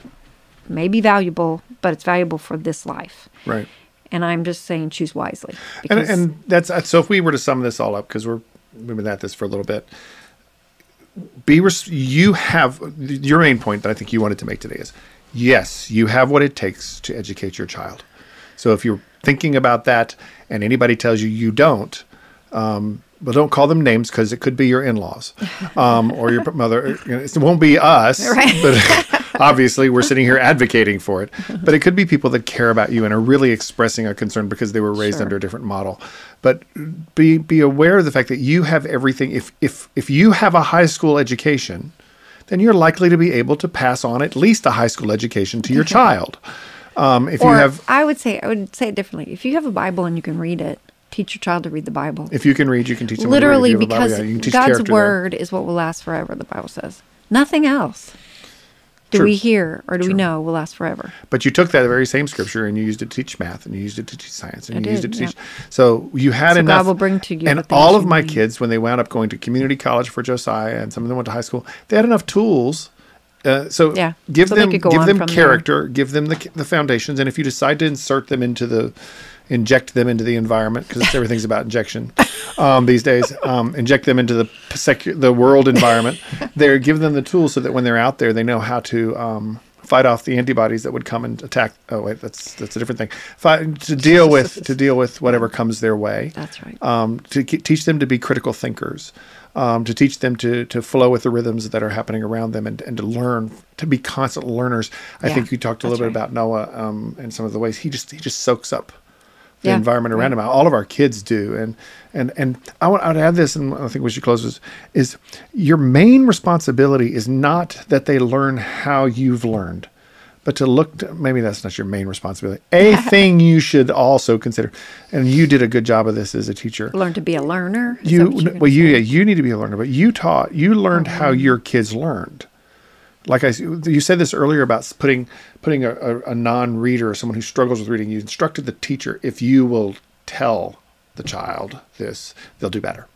may 0.69 0.87
be 0.87 1.01
valuable, 1.01 1.61
but 1.81 1.93
it's 1.93 2.03
valuable 2.03 2.37
for 2.37 2.57
this 2.57 2.85
life. 2.85 3.29
right. 3.45 3.67
And 4.11 4.23
I'm 4.23 4.43
just 4.43 4.65
saying, 4.65 4.91
choose 4.91 5.15
wisely. 5.15 5.55
and, 5.89 5.99
because- 5.99 6.09
and 6.09 6.43
that's 6.47 6.69
uh, 6.69 6.81
so 6.81 6.99
if 6.99 7.09
we 7.09 7.19
were 7.19 7.31
to 7.31 7.37
sum 7.39 7.61
this 7.61 7.79
all 7.79 7.95
up 7.95 8.07
because 8.07 8.27
we're 8.27 8.41
we've 8.75 8.95
been 8.95 9.07
at 9.07 9.21
this 9.21 9.33
for 9.33 9.45
a 9.45 9.47
little 9.47 9.65
bit 9.65 9.87
be 11.45 11.59
res- 11.59 11.87
you 11.87 12.33
have 12.33 12.79
your 12.97 13.39
main 13.39 13.59
point 13.59 13.83
that 13.83 13.89
i 13.89 13.93
think 13.93 14.11
you 14.11 14.19
wanted 14.21 14.39
to 14.39 14.45
make 14.45 14.59
today 14.59 14.75
is 14.75 14.91
yes 15.33 15.91
you 15.91 16.07
have 16.07 16.31
what 16.31 16.41
it 16.41 16.55
takes 16.55 16.99
to 16.99 17.15
educate 17.15 17.57
your 17.57 17.67
child 17.67 18.03
so 18.55 18.73
if 18.73 18.83
you're 18.83 18.99
thinking 19.21 19.55
about 19.55 19.85
that 19.85 20.15
and 20.49 20.63
anybody 20.63 20.95
tells 20.95 21.21
you 21.21 21.29
you 21.29 21.51
don't 21.51 22.03
um, 22.51 23.01
but 23.21 23.33
don't 23.35 23.49
call 23.49 23.67
them 23.67 23.81
names 23.81 24.09
because 24.11 24.33
it 24.33 24.37
could 24.41 24.55
be 24.57 24.67
your 24.67 24.83
in-laws 24.83 25.33
um, 25.77 26.11
or 26.11 26.31
your 26.31 26.43
mother. 26.51 26.97
It 27.07 27.35
won't 27.37 27.59
be 27.59 27.79
us, 27.79 28.27
Right. 28.35 28.53
but 28.61 29.22
obviously 29.39 29.89
we're 29.89 30.01
sitting 30.01 30.25
here 30.25 30.37
advocating 30.37 30.99
for 30.99 31.23
it. 31.23 31.29
But 31.63 31.73
it 31.73 31.79
could 31.79 31.95
be 31.95 32.05
people 32.05 32.29
that 32.31 32.45
care 32.45 32.69
about 32.69 32.91
you 32.91 33.05
and 33.05 33.13
are 33.13 33.19
really 33.19 33.51
expressing 33.51 34.05
a 34.07 34.13
concern 34.13 34.47
because 34.49 34.71
they 34.71 34.79
were 34.79 34.93
raised 34.93 35.17
Sure. 35.17 35.23
under 35.25 35.35
a 35.37 35.39
different 35.39 35.65
model. 35.65 35.99
But 36.41 36.63
be 37.15 37.37
be 37.37 37.59
aware 37.59 37.97
of 37.97 38.05
the 38.05 38.11
fact 38.11 38.29
that 38.29 38.37
you 38.37 38.63
have 38.63 38.85
everything. 38.85 39.31
If 39.31 39.51
if 39.61 39.89
if 39.95 40.09
you 40.09 40.31
have 40.31 40.55
a 40.55 40.61
high 40.61 40.85
school 40.87 41.17
education, 41.17 41.91
then 42.47 42.59
you're 42.59 42.73
likely 42.73 43.09
to 43.09 43.17
be 43.17 43.31
able 43.31 43.55
to 43.57 43.67
pass 43.67 44.03
on 44.03 44.21
at 44.21 44.35
least 44.35 44.65
a 44.65 44.71
high 44.71 44.87
school 44.87 45.11
education 45.11 45.61
to 45.63 45.73
your 45.73 45.83
child. 45.83 46.37
Um, 46.95 47.27
if 47.27 47.41
or 47.41 47.51
you 47.51 47.57
have 47.57 47.81
I 47.87 48.05
would 48.05 48.19
say, 48.19 48.39
I 48.41 48.47
would 48.47 48.75
say 48.75 48.89
it 48.89 48.95
differently. 48.95 49.33
If 49.33 49.45
you 49.45 49.53
have 49.55 49.65
a 49.65 49.71
Bible 49.71 50.05
and 50.05 50.15
you 50.15 50.21
can 50.21 50.37
read 50.37 50.61
it, 50.61 50.79
teach 51.09 51.33
your 51.33 51.39
child 51.39 51.63
to 51.63 51.69
read 51.69 51.85
the 51.85 51.91
Bible. 51.91 52.29
if 52.31 52.45
you 52.45 52.53
can 52.53 52.69
read, 52.69 52.87
you 52.89 52.95
can 52.95 53.07
teach 53.07 53.19
them. 53.19 53.29
how 53.29 53.39
to 53.39 53.45
read. 53.45 53.47
Literally, 53.47 53.71
have 53.71 53.79
Bible, 53.79 53.87
because 53.95 54.11
yeah, 54.19 54.23
you 54.25 54.33
can 54.33 54.41
teach 54.41 54.53
God's 54.53 54.91
word 54.91 55.33
is 55.33 55.51
what 55.51 55.65
will 55.65 55.73
last 55.73 56.03
forever. 56.03 56.35
The 56.35 56.43
Bible 56.43 56.67
says 56.67 57.01
nothing 57.29 57.65
else. 57.65 58.13
Do 59.13 59.19
True. 59.19 59.25
we 59.25 59.35
hear 59.35 59.83
or 59.87 59.97
do 59.97 60.07
we 60.07 60.13
know 60.13 60.41
will 60.41 60.53
last 60.53 60.75
forever? 60.75 61.13
But 61.29 61.45
you 61.45 61.51
took 61.51 61.71
that 61.71 61.87
very 61.87 62.05
same 62.05 62.27
scripture 62.27 62.65
and 62.65 62.77
you 62.77 62.83
used 62.83 63.01
it 63.01 63.09
to 63.11 63.15
teach 63.23 63.39
math 63.39 63.65
and 63.65 63.75
you 63.75 63.81
used 63.81 63.99
it 63.99 64.07
to 64.07 64.17
teach 64.17 64.31
science 64.31 64.69
and 64.69 64.77
I 64.77 64.81
you 64.81 64.91
used 64.91 65.05
it 65.05 65.13
to 65.13 65.19
yeah. 65.19 65.27
teach. 65.27 65.37
So 65.69 66.09
you 66.13 66.31
had 66.31 66.53
So 66.55 66.59
enough. 66.61 66.81
God 66.81 66.87
will 66.87 66.93
bring 66.95 67.19
to 67.21 67.35
you 67.35 67.47
And 67.47 67.63
all 67.71 67.95
of 67.95 68.05
my 68.05 68.21
need. 68.21 68.29
kids, 68.29 68.59
when 68.59 68.69
they 68.69 68.77
wound 68.79 68.99
up 68.99 69.09
going 69.09 69.29
to 69.29 69.37
community 69.37 69.75
college 69.75 70.09
for 70.09 70.23
Josiah, 70.23 70.81
and 70.81 70.91
some 70.91 71.03
of 71.03 71.09
them 71.09 71.17
went 71.17 71.25
to 71.27 71.31
high 71.31 71.41
school, 71.41 71.65
they 71.89 71.95
had 71.95 72.05
enough 72.05 72.25
tools. 72.25 72.89
Uh, 73.45 73.69
so 73.69 73.93
Yeah, 73.95 74.13
give 74.31 74.49
so 74.49 74.55
them 74.55 74.69
give 74.69 75.05
them 75.05 75.17
from 75.17 75.27
there. 75.27 75.35
character, 75.35 75.87
give 75.87 76.11
them 76.11 76.27
the 76.27 76.49
the 76.55 76.65
foundations, 76.65 77.19
and 77.19 77.27
if 77.29 77.37
you 77.37 77.43
decide 77.43 77.79
to 77.79 77.85
insert 77.85 78.27
them 78.29 78.41
into 78.41 78.65
the 78.67 78.93
inject 79.49 79.93
them 79.93 80.07
into 80.07 80.23
the 80.23 80.35
environment 80.35 80.87
because 80.87 81.13
everything's 81.13 81.43
about 81.45 81.63
injection 81.63 82.11
um, 82.57 82.85
these 82.85 83.03
days. 83.03 83.31
Um, 83.43 83.75
inject 83.75 84.05
them 84.05 84.19
into 84.19 84.33
the 84.33 84.45
secu- 84.69 85.19
the 85.19 85.33
world 85.33 85.67
environment. 85.67 86.19
There, 86.55 86.77
give 86.79 86.99
them 86.99 87.13
the 87.13 87.21
tools 87.21 87.53
so 87.53 87.59
that 87.59 87.73
when 87.73 87.83
they're 87.83 87.97
out 87.97 88.17
there, 88.19 88.33
they 88.33 88.43
know 88.43 88.59
how 88.59 88.79
to 88.81 89.15
um, 89.17 89.59
fight 89.81 90.05
off 90.05 90.23
the 90.23 90.37
antibodies 90.37 90.83
that 90.83 90.91
would 90.93 91.05
come 91.05 91.25
and 91.25 91.41
attack. 91.43 91.73
Oh 91.89 92.01
wait, 92.01 92.21
that's 92.21 92.53
that's 92.55 92.75
a 92.75 92.79
different 92.79 92.97
thing. 92.99 93.09
Fight, 93.37 93.81
to 93.81 93.95
deal 93.95 94.29
with 94.29 94.63
to 94.65 94.75
deal 94.75 94.95
with 94.97 95.21
whatever 95.21 95.49
comes 95.49 95.81
their 95.81 95.95
way. 95.95 96.31
That's 96.35 96.63
right. 96.63 96.81
Um, 96.81 97.19
to 97.31 97.43
ke- 97.43 97.63
teach 97.63 97.85
them 97.85 97.99
to 97.99 98.07
be 98.07 98.17
critical 98.17 98.53
thinkers. 98.53 99.11
Um, 99.55 99.83
to 99.83 99.93
teach 99.93 100.17
them 100.17 100.35
to 100.37 100.65
to 100.65 100.81
flow 100.81 101.11
with 101.11 101.21
the 101.21 101.29
rhythms 101.29 101.69
that 101.69 101.83
are 101.83 101.89
happening 101.89 102.23
around 102.23 102.53
them 102.53 102.65
and, 102.65 102.81
and 102.81 102.97
to 102.97 103.03
learn 103.03 103.51
to 103.77 103.85
be 103.85 103.99
constant 103.99 104.47
learners. 104.47 104.89
I 105.21 105.27
Yeah, 105.27 105.35
think 105.35 105.51
you 105.51 105.59
talked 105.59 105.83
a 105.83 105.87
little 105.87 105.99
bit 105.99 106.05
right. 106.07 106.23
about 106.23 106.33
Noah 106.33 106.69
um, 106.73 107.15
and 107.19 107.31
some 107.31 107.45
of 107.45 107.53
the 107.53 107.59
ways 107.59 107.77
he 107.77 107.91
just 107.91 108.09
he 108.09 108.17
just 108.17 108.39
soaks 108.39 108.73
up 108.73 108.91
the 109.63 109.69
Yeah, 109.69 109.75
environment 109.77 110.13
around 110.13 110.33
right. 110.35 110.43
him. 110.43 110.49
All 110.49 110.67
of 110.67 110.73
our 110.73 110.85
kids 110.85 111.23
do, 111.23 111.55
and 111.55 111.75
and 112.13 112.31
and 112.37 112.57
I 112.81 112.87
want 112.87 113.03
I'd 113.03 113.17
add 113.17 113.35
this, 113.35 113.55
and 113.55 113.73
I 113.73 113.87
think 113.87 114.03
we 114.03 114.11
should 114.11 114.23
close 114.23 114.43
this. 114.43 114.59
Is 114.93 115.17
your 115.53 115.77
main 115.77 116.27
responsibility 116.27 117.15
is 117.15 117.27
not 117.27 117.83
that 117.89 118.05
they 118.05 118.19
learn 118.19 118.57
how 118.57 119.05
you've 119.05 119.45
learned, 119.45 119.89
but 120.43 120.55
to 120.57 120.65
look. 120.67 120.97
To, 120.99 121.13
maybe 121.13 121.41
that's 121.41 121.63
not 121.63 121.77
your 121.77 121.87
main 121.87 122.07
responsibility. 122.07 122.61
A 122.73 122.95
thing 122.97 123.39
you 123.39 123.59
should 123.59 123.89
also 123.89 124.37
consider, 124.37 124.71
and 125.11 125.27
you 125.27 125.47
did 125.47 125.61
a 125.61 125.67
good 125.67 125.85
job 125.85 126.07
of 126.07 126.15
this 126.15 126.35
as 126.35 126.49
a 126.49 126.53
teacher. 126.53 126.91
Learn 126.93 127.13
to 127.13 127.21
be 127.21 127.35
a 127.35 127.41
learner. 127.43 127.99
You 128.03 128.29
well, 128.59 128.67
you 128.71 128.85
yeah, 128.85 128.97
you 128.97 129.25
need 129.25 129.35
to 129.35 129.43
be 129.43 129.51
a 129.51 129.57
learner, 129.57 129.77
but 129.77 129.87
you 129.89 130.11
taught 130.11 130.53
you 130.53 130.75
learned 130.75 131.07
oh, 131.07 131.11
how 131.11 131.31
your 131.31 131.57
kids 131.57 131.93
learned 131.95 132.45
like 133.27 133.43
I, 133.43 133.49
you 133.49 133.99
said 133.99 134.19
this 134.19 134.33
earlier 134.33 134.61
about 134.61 134.91
putting 134.99 135.27
putting 135.61 135.85
a, 135.85 135.91
a, 135.91 136.19
a 136.21 136.35
non-reader 136.35 137.09
or 137.09 137.15
someone 137.15 137.35
who 137.35 137.41
struggles 137.41 137.79
with 137.79 137.89
reading. 137.89 138.09
You 138.09 138.19
instructed 138.19 138.65
the 138.65 138.73
teacher 138.73 139.19
if 139.23 139.41
you 139.41 139.65
will 139.65 139.95
tell 140.25 140.79
the 141.15 141.23
child 141.23 141.79
this, 141.97 142.33
they'll 142.59 142.69
do 142.69 142.81
better 142.81 143.07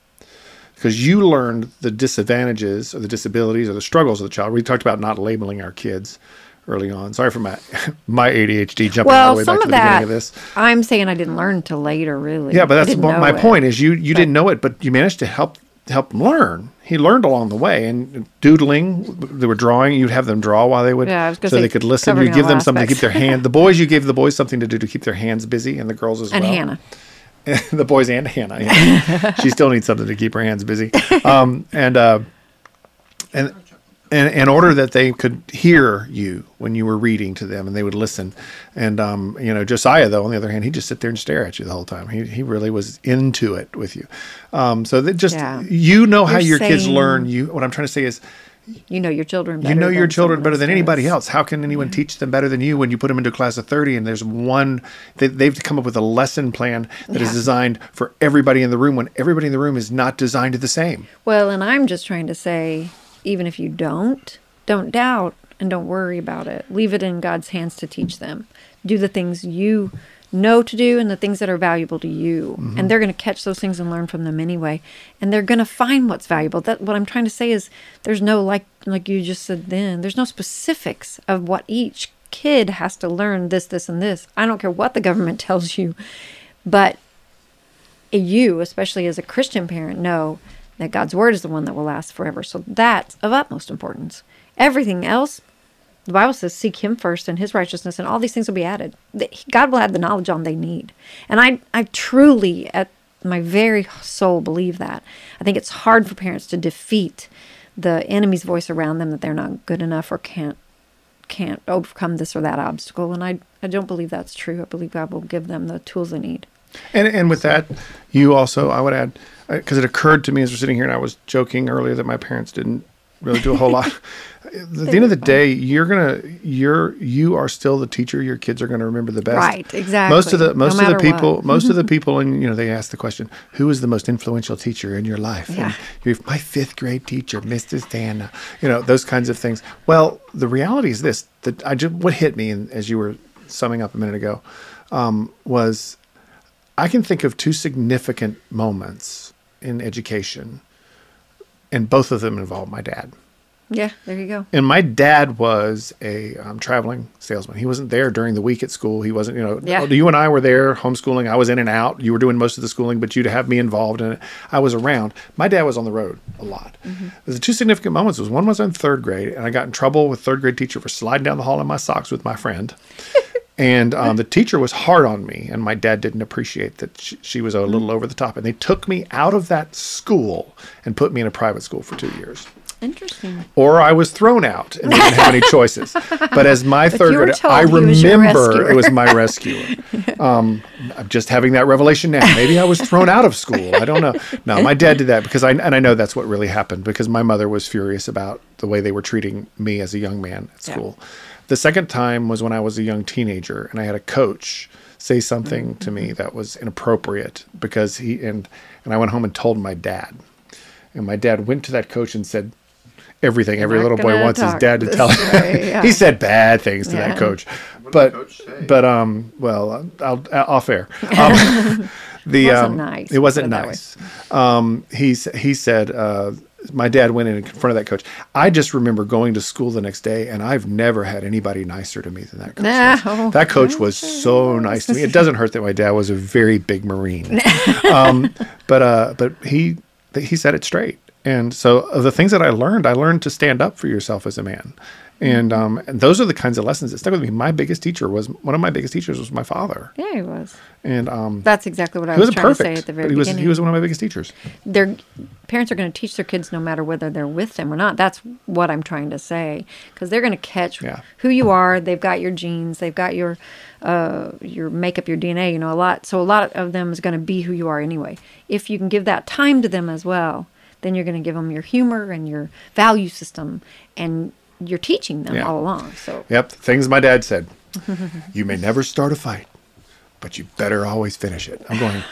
because 0.76 1.05
you 1.05 1.28
learned 1.28 1.72
the 1.82 1.89
disadvantages 1.89 2.93
or 2.93 2.99
the 2.99 3.08
disabilities 3.08 3.68
or 3.68 3.74
the 3.74 3.82
struggles 3.82 4.22
of 4.22 4.26
the 4.26 4.34
child. 4.34 4.53
We 4.53 4.62
talked 4.62 4.84
about 4.84 4.99
not 4.99 5.18
labeling 5.18 5.62
our 5.62 5.72
kids 5.72 6.20
early 6.68 6.91
on. 6.91 7.14
Sorry 7.14 7.32
for 7.32 7.39
my 7.39 7.58
my 8.08 8.30
ADHD 8.30 8.91
jumping 8.91 9.14
all 9.14 9.36
the 9.36 9.39
way 9.39 9.43
back 9.43 9.62
to 9.62 9.68
the 9.68 9.74
beginning 9.74 10.03
of 10.03 10.10
this. 10.10 10.32
I'm 10.55 10.84
saying 10.84 11.08
I 11.08 11.16
didn't 11.16 11.36
learn 11.36 11.55
until 11.55 11.82
later, 11.82 12.18
really. 12.20 12.53
Yeah, 12.53 12.66
but 12.66 12.86
that's 12.86 12.97
my, 12.97 13.18
my 13.18 13.32
point 13.32 13.66
is 13.66 13.80
you 13.80 13.93
you 13.93 14.14
didn't 14.14 14.34
know 14.34 14.49
it, 14.49 14.62
but 14.62 14.84
you 14.84 14.91
managed 14.91 15.20
to 15.20 15.26
help 15.26 15.58
help 15.90 16.14
him 16.14 16.24
learn. 16.24 16.72
He 16.84 16.98
learned 16.98 17.26
along 17.26 17.50
the 17.50 17.56
way, 17.56 17.88
and 17.88 18.26
doodling. 18.42 19.04
They 19.40 19.46
were 19.46 19.56
drawing. 19.56 19.94
You'd 19.94 20.10
have 20.10 20.26
them 20.26 20.40
draw 20.40 20.66
while 20.66 20.84
they 20.84 20.94
would, 20.94 21.08
Yeah, 21.08 21.26
I 21.26 21.30
was 21.30 21.40
so 21.42 21.50
say 21.50 21.62
they 21.62 21.70
could 21.70 21.84
listen. 21.84 22.18
You 22.18 22.32
give 22.32 22.48
them 22.48 22.60
something 22.60 22.88
to 22.88 22.94
keep 22.94 23.02
their 23.02 23.10
hand. 23.10 23.44
The 23.44 23.50
boys, 23.50 23.80
you 23.80 23.86
gave 23.86 24.06
the 24.06 24.14
boys 24.14 24.36
something 24.36 24.60
to 24.60 24.68
do 24.68 24.78
to 24.78 24.88
keep 24.88 25.04
their 25.04 25.14
hands 25.14 25.46
busy, 25.46 25.78
and 25.80 25.90
the 25.90 25.94
girls 25.94 26.22
as 26.22 26.32
And 26.32 26.44
well. 26.44 26.54
And 26.54 26.70
Hannah. 27.46 27.62
the 27.72 27.86
boys 27.86 28.10
and 28.10 28.28
Hannah. 28.28 28.60
Yeah. 28.60 29.34
she 29.36 29.50
still 29.50 29.70
needs 29.70 29.86
something 29.86 30.08
to 30.08 30.16
keep 30.16 30.34
her 30.34 30.44
hands 30.44 30.64
busy. 30.64 30.92
Um, 31.24 31.66
and 31.72 31.96
uh, 31.98 32.20
and 33.34 33.54
and 34.12 34.34
in 34.34 34.47
order 34.47 34.74
that 34.74 34.91
they 34.91 35.12
could 35.12 35.41
hear 35.51 36.08
you 36.10 36.43
when 36.58 36.76
you 36.76 36.86
were 36.86 36.97
reading 36.97 37.34
to 37.36 37.45
them 37.45 37.68
and 37.68 37.76
they 37.76 37.84
would 37.84 37.95
listen. 37.95 38.34
And 38.76 38.99
um, 38.99 39.38
you 39.39 39.53
know, 39.53 39.64
Josiah 39.66 40.10
though, 40.10 40.24
on 40.26 40.32
the 40.32 40.38
other 40.38 40.49
hand, 40.51 40.64
he'd 40.64 40.74
just 40.74 40.88
sit 40.88 40.99
there 41.01 41.10
and 41.10 41.20
stare 41.20 41.45
at 41.45 41.60
you 41.60 41.66
the 41.66 41.72
whole 41.74 41.86
time. 41.86 42.10
He 42.10 42.26
he 42.26 42.43
really 42.43 42.70
was 42.70 42.99
into 43.03 43.55
it 43.55 43.76
with 43.76 43.95
you. 43.95 44.08
Um, 44.53 44.86
so 44.86 45.01
that 45.01 45.16
just 45.18 45.36
Yeah. 45.36 45.62
you 45.62 46.05
know 46.08 46.26
how 46.26 46.38
You're 46.39 46.58
your 46.58 46.60
kids 46.60 46.88
learn. 46.88 47.26
You 47.28 47.47
what 47.47 47.64
I'm 47.64 47.72
trying 47.72 47.88
to 47.88 47.91
say 47.93 48.03
is 48.03 48.22
You 48.88 48.99
know 48.99 49.10
your 49.10 49.24
children 49.24 49.62
better. 49.62 49.74
you 49.74 49.80
know 49.80 49.88
your 49.88 50.01
than 50.01 50.10
children 50.10 50.41
better 50.43 50.58
than 50.58 50.70
anybody 50.70 51.08
else. 51.08 51.30
How 51.30 51.43
can 51.43 51.64
anyone 51.64 51.89
teach 51.89 52.18
them 52.18 52.32
better 52.32 52.49
than 52.49 52.60
you 52.62 52.78
when 52.78 52.91
you 52.91 52.97
put 52.97 53.08
them 53.08 53.18
into 53.18 53.30
a 53.30 53.34
class 53.34 53.58
of 53.58 53.66
30 53.68 53.95
and 53.95 54.05
there's 54.05 54.24
one, 54.24 54.82
they, 55.18 55.28
they've 55.28 55.55
come 55.64 55.80
up 55.80 55.86
with 55.86 55.95
a 55.95 56.01
lesson 56.01 56.51
plan 56.51 56.88
that 57.08 57.22
is 57.22 57.30
Yeah. 57.30 57.34
designed 57.34 57.80
for 57.93 58.14
everybody 58.20 58.62
in 58.64 58.70
the 58.70 58.78
room 58.78 58.95
when 58.97 59.10
everybody 59.16 59.45
in 59.47 59.53
the 59.53 59.60
room 59.60 59.78
is 59.78 59.89
not 59.91 60.18
designed 60.18 60.55
the 60.55 60.68
same. 60.68 61.08
Well, 61.24 61.49
and 61.49 61.64
I'm 61.64 61.88
just 61.88 62.05
trying 62.05 62.28
to 62.28 62.36
say, 62.36 62.89
even 63.24 63.47
if 63.47 63.59
you 63.59 63.70
don't, 63.70 64.38
don't 64.65 64.91
doubt 64.91 65.36
and 65.59 65.70
don't 65.70 65.88
worry 65.88 66.18
about 66.18 66.47
it. 66.47 66.65
Leave 66.70 66.93
it 66.93 67.03
in 67.03 67.20
God's 67.20 67.49
hands 67.49 67.76
to 67.78 67.88
teach 67.88 68.20
them. 68.20 68.47
Do 68.86 68.97
the 68.97 69.07
things 69.07 69.43
you 69.43 69.91
know 70.32 70.61
to 70.61 70.76
do 70.76 70.99
and 70.99 71.09
the 71.09 71.15
things 71.15 71.39
that 71.39 71.49
are 71.49 71.57
valuable 71.57 71.99
to 71.99 72.07
you. 72.07 72.57
Mm-hmm. 72.59 72.78
And 72.78 72.91
they're 72.91 72.99
going 72.99 73.13
to 73.13 73.13
catch 73.13 73.43
those 73.43 73.59
things 73.59 73.80
and 73.80 73.89
learn 73.89 74.07
from 74.07 74.24
them 74.24 74.39
anyway. 74.39 74.82
And 75.22 75.32
they're 75.32 75.41
going 75.41 75.59
to 75.59 75.65
find 75.65 76.09
what's 76.09 76.28
valuable. 76.28 76.61
That 76.61 76.82
what 76.82 76.95
I'm 76.95 77.05
trying 77.05 77.24
to 77.24 77.30
say 77.30 77.51
is 77.51 77.70
there's 78.03 78.22
no 78.22 78.43
like 78.43 78.65
like 78.86 79.07
you 79.09 79.22
just 79.22 79.43
said 79.43 79.68
then, 79.68 80.01
there's 80.01 80.18
no 80.18 80.26
specifics 80.26 81.20
of 81.28 81.47
what 81.47 81.63
each 81.68 82.11
kid 82.30 82.72
has 82.72 82.95
to 82.97 83.07
learn 83.07 83.49
this 83.49 83.65
this 83.65 83.89
and 83.89 84.01
this. 84.01 84.28
I 84.36 84.45
don't 84.45 84.59
care 84.59 84.72
what 84.72 84.93
the 84.93 85.01
government 85.01 85.39
tells 85.47 85.78
you. 85.78 85.95
But 86.65 86.97
you, 88.11 88.59
especially 88.59 89.07
as 89.07 89.18
a 89.18 89.24
Christian 89.24 89.68
parent, 89.68 89.99
know 89.99 90.39
that 90.78 90.92
God's 90.92 91.16
word 91.16 91.34
is 91.34 91.42
the 91.42 91.48
one 91.48 91.66
that 91.66 91.74
will 91.74 91.84
last 91.84 92.14
forever. 92.14 92.44
So 92.44 92.64
that's 92.68 93.18
of 93.22 93.32
utmost 93.32 93.70
importance. 93.70 94.24
Everything 94.58 95.06
else, 95.06 95.42
the 96.06 96.14
Bible 96.14 96.34
says, 96.34 96.54
seek 96.54 96.84
Him 96.84 96.96
first 96.96 97.28
and 97.28 97.40
His 97.40 97.54
righteousness, 97.54 98.00
and 98.00 98.08
all 98.08 98.20
these 98.20 98.34
things 98.34 98.48
will 98.48 98.56
be 98.56 98.64
added. 98.64 98.96
God 99.52 99.72
will 99.72 99.80
add 99.80 99.94
the 99.94 100.00
knowledge 100.00 100.30
on 100.30 100.44
they 100.44 100.56
need. 100.56 100.94
And 101.28 101.40
I, 101.40 101.60
I 101.74 101.84
truly, 101.84 102.74
at 102.74 102.90
my 103.24 103.42
very 103.42 103.88
soul, 104.02 104.42
believe 104.42 104.78
that. 104.78 105.04
I 105.40 105.44
think 105.44 105.58
it's 105.58 105.70
hard 105.70 106.08
for 106.08 106.16
parents 106.16 106.48
to 106.48 106.58
defeat 106.58 107.28
the 107.78 108.06
enemy's 108.08 108.44
voice 108.44 108.70
around 108.70 108.98
them 108.98 109.12
that 109.12 109.22
they're 109.22 109.34
not 109.34 109.66
good 109.66 109.82
enough 109.82 110.12
or 110.12 110.18
can't 110.18 110.58
can't 111.28 111.62
overcome 111.68 112.18
this 112.18 112.38
or 112.38 112.42
that 112.42 112.58
obstacle. 112.58 113.12
And 113.12 113.22
I, 113.22 113.40
I 113.62 113.68
don't 113.68 113.86
believe 113.86 114.10
that's 114.10 114.34
true. 114.34 114.62
I 114.62 114.66
believe 114.66 114.92
God 114.92 115.12
will 115.12 115.20
give 115.20 115.48
them 115.48 115.68
the 115.68 115.80
tools 115.80 116.12
they 116.12 116.20
need. 116.20 116.48
And, 116.94 117.06
and 117.06 117.30
with 117.30 117.42
that, 117.42 117.66
you 118.12 118.34
also, 118.34 118.70
I 118.70 118.80
would 118.80 118.94
add, 118.94 119.20
because 119.48 119.78
it 119.78 119.86
occurred 119.86 120.24
to 120.26 120.32
me 120.32 120.41
as 120.41 120.52
we're 120.52 120.58
sitting 120.58 120.76
here, 120.76 120.86
and 120.86 120.93
I 120.93 120.98
was 120.98 121.18
joking 121.26 121.70
earlier 121.70 121.95
that 121.95 122.06
my 122.06 122.18
parents 122.18 122.52
didn't 122.52 122.86
really 123.22 123.39
do 123.39 123.54
a 123.54 123.58
whole 123.58 123.72
lot. 123.72 123.88
At 124.45 124.72
the 124.72 124.91
end 124.91 125.04
of 125.04 125.10
the 125.10 125.18
day, 125.18 125.52
you're 125.52 125.86
gonna, 125.86 126.22
you're, 126.41 126.95
you 126.95 127.36
are 127.36 127.50
still 127.50 127.78
the 127.80 127.88
teacher. 127.88 128.22
Your 128.22 128.38
kids 128.38 128.62
are 128.62 128.68
gonna 128.68 128.86
remember 128.86 129.12
the 129.12 129.22
best. 129.22 129.38
Right, 129.38 129.74
exactly. 129.74 130.16
Most 130.16 130.32
of 130.32 130.39
the, 130.39 130.48
No 130.50 130.54
most 130.54 130.82
of 130.82 130.88
the 130.88 130.95
people, 130.95 131.41
most 131.41 131.70
of 131.70 131.76
the 131.76 131.84
people, 131.84 132.20
and 132.20 132.41
you 132.41 132.48
know, 132.48 132.56
they 132.56 132.70
ask 132.70 132.91
the 132.91 132.98
question, 132.98 133.30
"Who 133.54 133.70
is 133.70 133.82
the 133.82 133.88
most 133.88 134.08
influential 134.08 134.56
teacher 134.56 134.98
in 134.98 135.04
your 135.04 135.18
life?" 135.18 135.50
Yeah. 135.50 135.74
And 136.06 136.26
my 136.26 136.38
fifth 136.38 136.78
grade 136.78 137.06
teacher, 137.06 137.41
Mrs. 137.41 137.89
Dana. 137.89 138.32
You 138.62 138.70
know, 138.70 138.82
those 138.82 139.04
kinds 139.04 139.28
of 139.28 139.38
things. 139.38 139.62
Well, 139.86 140.22
the 140.34 140.48
reality 140.48 140.91
is 140.91 141.02
this: 141.02 141.28
that 141.41 141.66
I 141.66 141.76
just 141.76 141.93
what 141.95 142.14
hit 142.14 142.38
me, 142.38 142.50
and 142.50 142.72
as 142.72 142.89
you 142.89 142.98
were 142.98 143.16
summing 143.48 143.82
up 143.82 143.93
a 143.93 143.98
minute 143.98 144.16
ago, 144.16 144.41
um, 144.93 145.34
was 145.43 145.98
I 146.78 146.88
can 146.88 147.04
think 147.04 147.26
of 147.26 147.36
two 147.36 147.54
significant 147.54 148.38
moments 148.50 149.27
in 149.68 149.82
education, 149.82 150.61
and 151.72 151.89
both 151.89 152.11
of 152.11 152.22
them 152.22 152.38
involved 152.38 152.72
my 152.72 152.82
dad. 152.82 153.11
Yeah, 153.70 153.89
there 154.05 154.18
you 154.18 154.28
go. 154.28 154.45
And 154.53 154.65
my 154.65 154.80
dad 154.80 155.38
was 155.38 155.93
a 156.01 156.38
um, 156.38 156.57
traveling 156.57 157.09
salesman. 157.20 157.57
He 157.57 157.65
wasn't 157.65 157.89
there 157.89 158.09
during 158.09 158.34
the 158.34 158.41
week 158.41 158.63
at 158.63 158.72
school. 158.72 159.01
He 159.01 159.11
wasn't, 159.11 159.36
you 159.38 159.43
know, 159.43 159.59
Yeah. 159.61 159.84
you 159.84 160.07
and 160.07 160.15
I 160.15 160.30
were 160.30 160.39
there 160.39 160.74
homeschooling. 160.76 161.28
I 161.28 161.36
was 161.36 161.49
in 161.49 161.59
and 161.59 161.68
out. 161.68 161.99
You 161.99 162.13
were 162.13 162.18
doing 162.18 162.38
most 162.38 162.57
of 162.57 162.61
the 162.61 162.70
schooling, 162.70 163.01
but 163.01 163.13
you'd 163.18 163.26
have 163.26 163.49
me 163.49 163.59
involved 163.59 163.99
in 163.99 164.13
it. 164.13 164.20
I 164.53 164.59
was 164.59 164.74
around. 164.74 165.13
My 165.36 165.49
dad 165.49 165.63
was 165.63 165.78
on 165.78 165.84
the 165.84 165.91
road 165.91 166.18
a 166.39 166.45
lot. 166.45 166.78
The 167.26 167.39
two 167.39 167.51
significant 167.51 167.91
moments 167.91 168.20
was 168.20 168.30
one 168.30 168.45
was 168.45 168.61
in 168.61 168.72
third 168.72 169.01
grade, 169.01 169.34
and 169.34 169.45
I 169.45 169.49
got 169.49 169.65
in 169.65 169.74
trouble 169.74 170.07
with 170.07 170.22
third 170.22 170.39
grade 170.39 170.57
teacher 170.57 170.80
for 170.80 170.88
sliding 170.88 171.26
down 171.26 171.36
the 171.36 171.43
hall 171.43 171.59
in 171.59 171.68
my 171.68 171.76
socks 171.76 172.09
with 172.09 172.24
my 172.24 172.38
friend. 172.38 172.74
and 173.58 173.95
um, 173.95 174.18
the 174.18 174.24
teacher 174.24 174.60
was 174.60 174.72
hard 174.72 175.05
on 175.05 175.26
me, 175.26 175.49
and 175.51 175.64
my 175.64 175.74
dad 175.74 175.99
didn't 175.99 176.22
appreciate 176.22 176.78
that 176.78 176.99
she, 177.01 177.18
she 177.22 177.41
was 177.41 177.55
a 177.55 177.62
little 177.62 177.89
over 177.89 178.05
the 178.05 178.14
top. 178.14 178.38
And 178.38 178.45
they 178.45 178.53
took 178.53 178.88
me 178.88 179.05
out 179.12 179.34
of 179.34 179.47
that 179.47 179.76
school 179.76 180.55
and 180.86 180.95
put 180.95 181.12
me 181.12 181.22
in 181.22 181.28
a 181.28 181.32
private 181.32 181.64
school 181.64 181.82
for 181.82 181.95
two 181.95 182.10
years 182.18 182.47
Interesting. 182.82 183.43
or 183.55 183.82
I 183.82 183.91
was 183.91 184.12
thrown 184.12 184.45
out 184.45 184.76
and 184.76 184.91
didn't 184.91 185.14
have 185.14 185.34
any 185.34 185.41
choices. 185.49 185.93
But 185.93 186.45
as 186.45 186.64
my 186.64 186.89
third 186.89 187.16
grader, 187.16 187.34
I 187.43 187.66
he 187.66 187.72
was 187.74 188.03
remember 188.03 188.70
it 188.70 188.76
was 188.76 188.89
my 188.91 189.12
rescuer. 189.12 189.64
Um, 190.20 190.64
I'm 190.95 191.08
just 191.10 191.30
having 191.30 191.53
that 191.53 191.68
revelation 191.68 192.10
now. 192.10 192.26
Maybe 192.36 192.58
I 192.58 192.64
was 192.64 192.82
thrown 192.82 193.08
out 193.08 193.24
of 193.24 193.36
school. 193.36 193.76
I 193.76 193.86
don't 193.86 194.01
know. 194.01 194.16
No, 194.47 194.64
my 194.64 194.74
dad 194.74 194.97
did 194.97 195.08
that 195.08 195.22
because 195.22 195.43
I 195.43 195.51
and 195.51 195.76
I 195.76 195.80
know 195.80 195.93
that's 195.93 196.16
what 196.16 196.26
really 196.26 196.47
happened 196.47 196.84
because 196.84 197.08
my 197.08 197.22
mother 197.22 197.47
was 197.47 197.68
furious 197.68 198.08
about 198.08 198.41
the 198.58 198.66
way 198.66 198.82
they 198.82 198.91
were 198.91 199.03
treating 199.03 199.45
me 199.60 199.80
as 199.80 199.93
a 199.93 199.99
young 199.99 200.20
man 200.20 200.49
at 200.55 200.68
Yeah. 200.68 201.05
School. 201.48 201.54
The 201.54 201.58
second 201.58 201.88
time 201.89 202.30
was 202.30 202.41
when 202.43 202.54
I 202.54 202.60
was 202.60 202.78
a 202.78 202.84
young 202.84 203.04
teenager 203.04 203.68
and 203.72 203.80
I 203.80 203.84
had 203.86 203.95
a 203.95 204.00
coach 204.00 204.70
say 204.98 205.20
something 205.20 205.76
to 205.76 205.91
me 205.91 206.12
that 206.14 206.34
was 206.34 206.56
inappropriate 206.56 207.45
because 207.60 207.98
he 207.98 208.24
and 208.26 208.48
and 208.84 208.93
I 208.93 208.98
went 208.98 209.12
home 209.12 209.24
and 209.24 209.34
told 209.34 209.58
my 209.58 209.74
dad. 209.74 210.16
And 210.93 211.06
my 211.06 211.16
dad 211.16 211.45
went 211.48 211.64
to 211.66 211.72
that 211.74 211.89
coach 211.89 212.16
and 212.16 212.26
said 212.26 212.52
everything 213.22 213.60
every 213.60 213.80
little 213.80 213.98
boy 213.98 214.20
wants 214.22 214.39
his 214.41 214.54
dad 214.56 214.80
to 214.80 214.86
this 214.88 214.95
tell 214.95 215.08
way, 215.10 215.70
yeah. 215.70 215.82
he 215.82 215.91
said 215.91 216.20
bad 216.20 216.62
things 216.62 216.88
to 216.88 216.95
Yeah. 216.95 217.10
that 217.10 217.18
coach 217.18 217.45
What 217.82 217.91
but 217.93 218.14
coach 218.14 218.41
but 218.68 218.86
um 218.86 219.32
well 219.39 219.89
I'll, 220.00 220.24
I'll 220.32 220.45
off 220.45 220.70
air 220.70 220.88
um, 221.18 221.89
the 222.28 222.48
Wasn't 222.48 222.66
um, 222.72 222.78
nice, 222.78 223.12
it 223.12 223.18
wasn't 223.20 223.45
put 223.45 223.48
it 223.48 223.50
that 223.52 223.64
way. 223.64 223.68
nice 223.70 223.98
um 224.32 224.86
he 224.91 225.14
he 225.36 225.54
said 225.56 225.89
uh 225.91 226.32
my 226.74 226.89
dad 226.89 227.12
went 227.12 227.30
in 227.30 227.43
front 227.43 227.72
of 227.72 227.76
that 227.76 227.86
coach. 227.86 228.03
I 228.34 228.49
just 228.49 228.74
remember 228.74 229.05
going 229.05 229.34
to 229.36 229.41
school 229.41 229.72
the 229.72 229.82
next 229.82 230.01
day, 230.01 230.28
and 230.28 230.41
I've 230.41 230.68
never 230.68 231.03
had 231.03 231.24
anybody 231.24 231.64
nicer 231.66 232.01
to 232.01 232.10
me 232.10 232.24
than 232.24 232.39
that 232.39 232.55
coach. 232.55 233.05
No. 233.05 233.30
That 233.32 233.49
coach 233.49 233.78
was 233.78 233.97
so 233.97 234.60
nice 234.60 234.86
to 234.88 234.93
me. 234.93 235.03
It 235.03 235.14
doesn't 235.14 235.36
hurt 235.36 235.53
that 235.53 235.62
my 235.62 235.74
dad 235.74 235.91
was 235.91 236.10
a 236.10 236.16
very 236.16 236.58
big 236.58 236.84
Marine, 236.84 237.39
um, 237.91 238.34
but 238.68 238.82
uh, 238.82 239.14
but 239.18 239.34
he 239.45 239.78
he 240.18 240.36
said 240.36 240.55
it 240.55 240.64
straight. 240.64 240.99
And 241.26 241.53
so 241.53 241.82
the 241.99 242.12
things 242.12 242.32
that 242.32 242.41
I 242.41 242.49
learned, 242.49 242.86
I 242.86 242.93
learned 242.93 243.22
to 243.24 243.30
stand 243.30 243.62
up 243.62 243.78
for 243.78 243.88
yourself 243.88 244.26
as 244.26 244.38
a 244.38 244.43
man. 244.43 244.74
And, 245.20 245.51
um, 245.51 245.82
those 245.88 246.22
are 246.22 246.26
the 246.26 246.34
kinds 246.34 246.57
of 246.59 246.65
lessons 246.65 246.91
that 246.91 246.99
stuck 246.99 247.11
with 247.11 247.22
me. 247.22 247.30
My 247.32 247.51
biggest 247.51 247.82
teacher 247.82 248.07
was 248.07 248.28
one 248.30 248.53
of 248.53 248.61
my 248.61 248.70
biggest 248.70 248.93
teachers 248.93 249.18
was 249.18 249.32
my 249.32 249.41
father, 249.43 249.91
Yeah, 249.97 250.13
he 250.13 250.22
was. 250.22 250.55
and 250.84 251.09
um, 251.09 251.41
That's 251.41 251.65
exactly 251.65 251.99
what 251.99 252.09
I 252.09 252.13
was 252.13 252.20
wasn't 252.28 252.38
trying 252.38 252.45
perfect. 252.53 252.68
to 252.70 252.76
say 252.76 252.80
at 252.80 252.86
the 252.86 252.93
very 252.93 253.09
he 253.09 253.15
was 253.15 253.28
beginning. 253.28 253.41
he 253.43 253.47
was 253.47 253.59
one 253.59 253.68
of 253.70 253.74
my 253.74 253.80
biggest 253.80 253.99
teachers. 253.99 254.32
their 254.65 254.95
parents 255.47 255.72
are 255.72 255.76
going 255.76 255.91
to 255.91 255.99
teach 255.99 256.15
their 256.18 256.26
kids 256.26 256.51
no 256.51 256.59
matter 256.59 256.84
whether 256.84 257.09
they're 257.09 257.28
with 257.28 257.55
them 257.55 257.74
or 257.74 257.76
not. 257.76 257.97
That's 257.97 258.20
what 258.45 258.70
I'm 258.70 258.84
trying 258.84 259.09
to 259.09 259.18
say 259.18 259.65
because 259.93 260.09
they're 260.11 260.22
going 260.22 260.32
to 260.34 260.38
catch 260.38 260.82
Yeah. 260.84 261.01
who 261.18 261.30
you 261.30 261.49
are. 261.49 261.80
They've 261.80 261.99
got 261.99 262.20
your 262.22 262.32
genes. 262.32 262.78
They've 262.80 262.93
got 262.93 263.15
your 263.15 263.38
uh, 263.82 264.32
your 264.41 264.70
makeup, 264.70 265.07
your 265.07 265.18
DNA. 265.18 265.51
You 265.53 265.59
know 265.59 265.72
a 265.72 265.76
lot. 265.76 266.05
So 266.05 266.20
a 266.20 266.24
lot 266.24 266.51
of 266.53 266.74
them 266.74 266.91
is 266.91 266.99
going 266.99 267.13
to 267.13 267.20
be 267.20 267.41
who 267.41 267.53
you 267.53 267.68
are 267.68 267.80
anyway. 267.80 268.18
If 268.49 268.70
you 268.70 268.78
can 268.78 268.89
give 268.89 269.05
that 269.05 269.26
time 269.26 269.61
to 269.63 269.70
them 269.70 269.89
as 269.89 270.03
well, 270.05 270.47
then 270.82 270.93
you're 270.95 271.05
going 271.05 271.18
to 271.22 271.26
give 271.26 271.36
them 271.36 271.49
your 271.51 271.61
humor 271.63 272.11
and 272.11 272.28
your 272.30 272.49
value 272.76 273.09
system, 273.09 273.61
and 273.95 274.32
you're 274.60 274.80
teaching 274.80 275.24
them 275.24 275.36
Yeah. 275.36 275.47
all 275.47 275.60
along. 275.60 275.91
So 275.93 276.26
Yep, 276.30 276.51
things 276.51 276.88
my 276.89 276.99
dad 276.99 277.24
said. 277.24 277.47
you 278.34 278.43
may 278.45 278.55
never 278.58 278.82
start 278.84 279.12
a 279.12 279.16
fight, 279.16 279.47
but 280.20 280.38
you 280.38 280.45
better 280.58 280.86
always 280.86 281.16
finish 281.16 281.47
it. 281.47 281.64
I'm 281.70 281.80
going. 281.80 282.03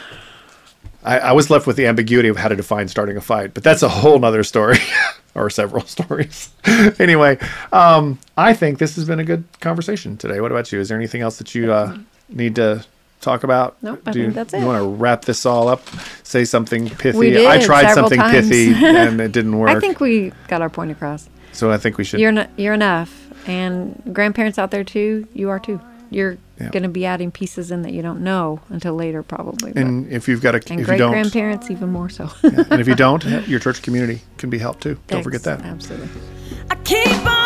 I, 1.04 1.18
I 1.18 1.32
was 1.32 1.50
left 1.50 1.66
with 1.66 1.76
the 1.76 1.86
ambiguity 1.86 2.28
of 2.28 2.36
how 2.36 2.48
to 2.48 2.56
define 2.56 2.88
starting 2.88 3.16
a 3.16 3.20
fight, 3.20 3.54
but 3.54 3.62
that's 3.62 3.82
a 3.82 3.88
whole 3.88 4.18
nother 4.18 4.42
story, 4.42 4.78
or 5.34 5.50
several 5.50 5.82
stories. 5.86 6.50
anyway, 6.98 7.38
um, 7.72 8.18
I 8.36 8.54
think 8.54 8.78
this 8.78 8.96
has 8.96 9.04
been 9.06 9.20
a 9.20 9.24
good 9.24 9.44
conversation 9.60 10.16
today. 10.16 10.40
What 10.40 10.50
about 10.50 10.72
you? 10.72 10.80
Is 10.80 10.88
there 10.88 10.98
anything 10.98 11.20
else 11.22 11.38
that 11.38 11.54
you 11.54 11.72
uh, 11.72 11.96
need 12.28 12.56
to 12.56 12.84
talk 13.20 13.44
about? 13.44 13.76
Nope, 13.82 14.02
I 14.06 14.12
Do 14.12 14.18
you, 14.18 14.24
think 14.26 14.34
that's 14.34 14.54
it. 14.54 14.60
You 14.60 14.66
want 14.66 14.82
to 14.82 14.88
wrap 14.88 15.24
this 15.24 15.46
all 15.46 15.68
up? 15.68 15.82
Say 16.24 16.44
something 16.44 16.90
pithy. 16.90 17.18
We 17.18 17.30
did 17.30 17.46
I 17.46 17.60
tried 17.60 17.92
something 17.94 18.18
times. 18.18 18.48
pithy 18.48 18.74
and 18.84 19.20
it 19.20 19.30
didn't 19.32 19.56
work. 19.60 19.70
I 19.70 19.80
think 19.80 20.00
we 20.00 20.32
got 20.48 20.60
our 20.60 20.70
point 20.70 20.90
across. 20.90 21.28
So. 21.56 21.70
I 21.70 21.78
think 21.78 21.98
we 21.98 22.04
should. 22.04 22.20
You're 22.20 22.32
not, 22.32 22.50
you're 22.56 22.74
enough, 22.74 23.12
and 23.48 24.00
grandparents 24.12 24.58
out 24.58 24.70
there 24.70 24.84
too. 24.84 25.26
You 25.34 25.50
are 25.50 25.58
too. 25.58 25.80
You're 26.10 26.38
Yeah. 26.60 26.70
going 26.70 26.84
to 26.84 26.88
be 26.88 27.04
adding 27.04 27.30
pieces 27.32 27.70
in 27.72 27.82
that 27.82 27.92
you 27.92 28.00
don't 28.00 28.20
know 28.22 28.60
until 28.70 28.94
later, 28.94 29.22
probably. 29.24 29.72
but- 29.72 29.82
and 29.82 30.10
if 30.10 30.28
you've 30.28 30.40
got 30.40 30.54
a, 30.54 30.60
and 30.72 30.84
great 30.84 30.98
grandparents 30.98 31.70
even 31.70 31.90
more 31.90 32.08
so. 32.08 32.30
and 32.44 32.80
if 32.80 32.86
you 32.88 32.94
don't, 33.06 33.24
your 33.48 33.58
church 33.60 33.82
community 33.82 34.20
can 34.38 34.48
be 34.48 34.58
helped 34.58 34.82
too. 34.84 34.98
Don't 35.08 35.22
forget 35.24 35.42
that. 35.42 35.60
Absolutely. 35.62 36.08
I 36.70 36.74
keep 36.76 37.26
on 37.26 37.45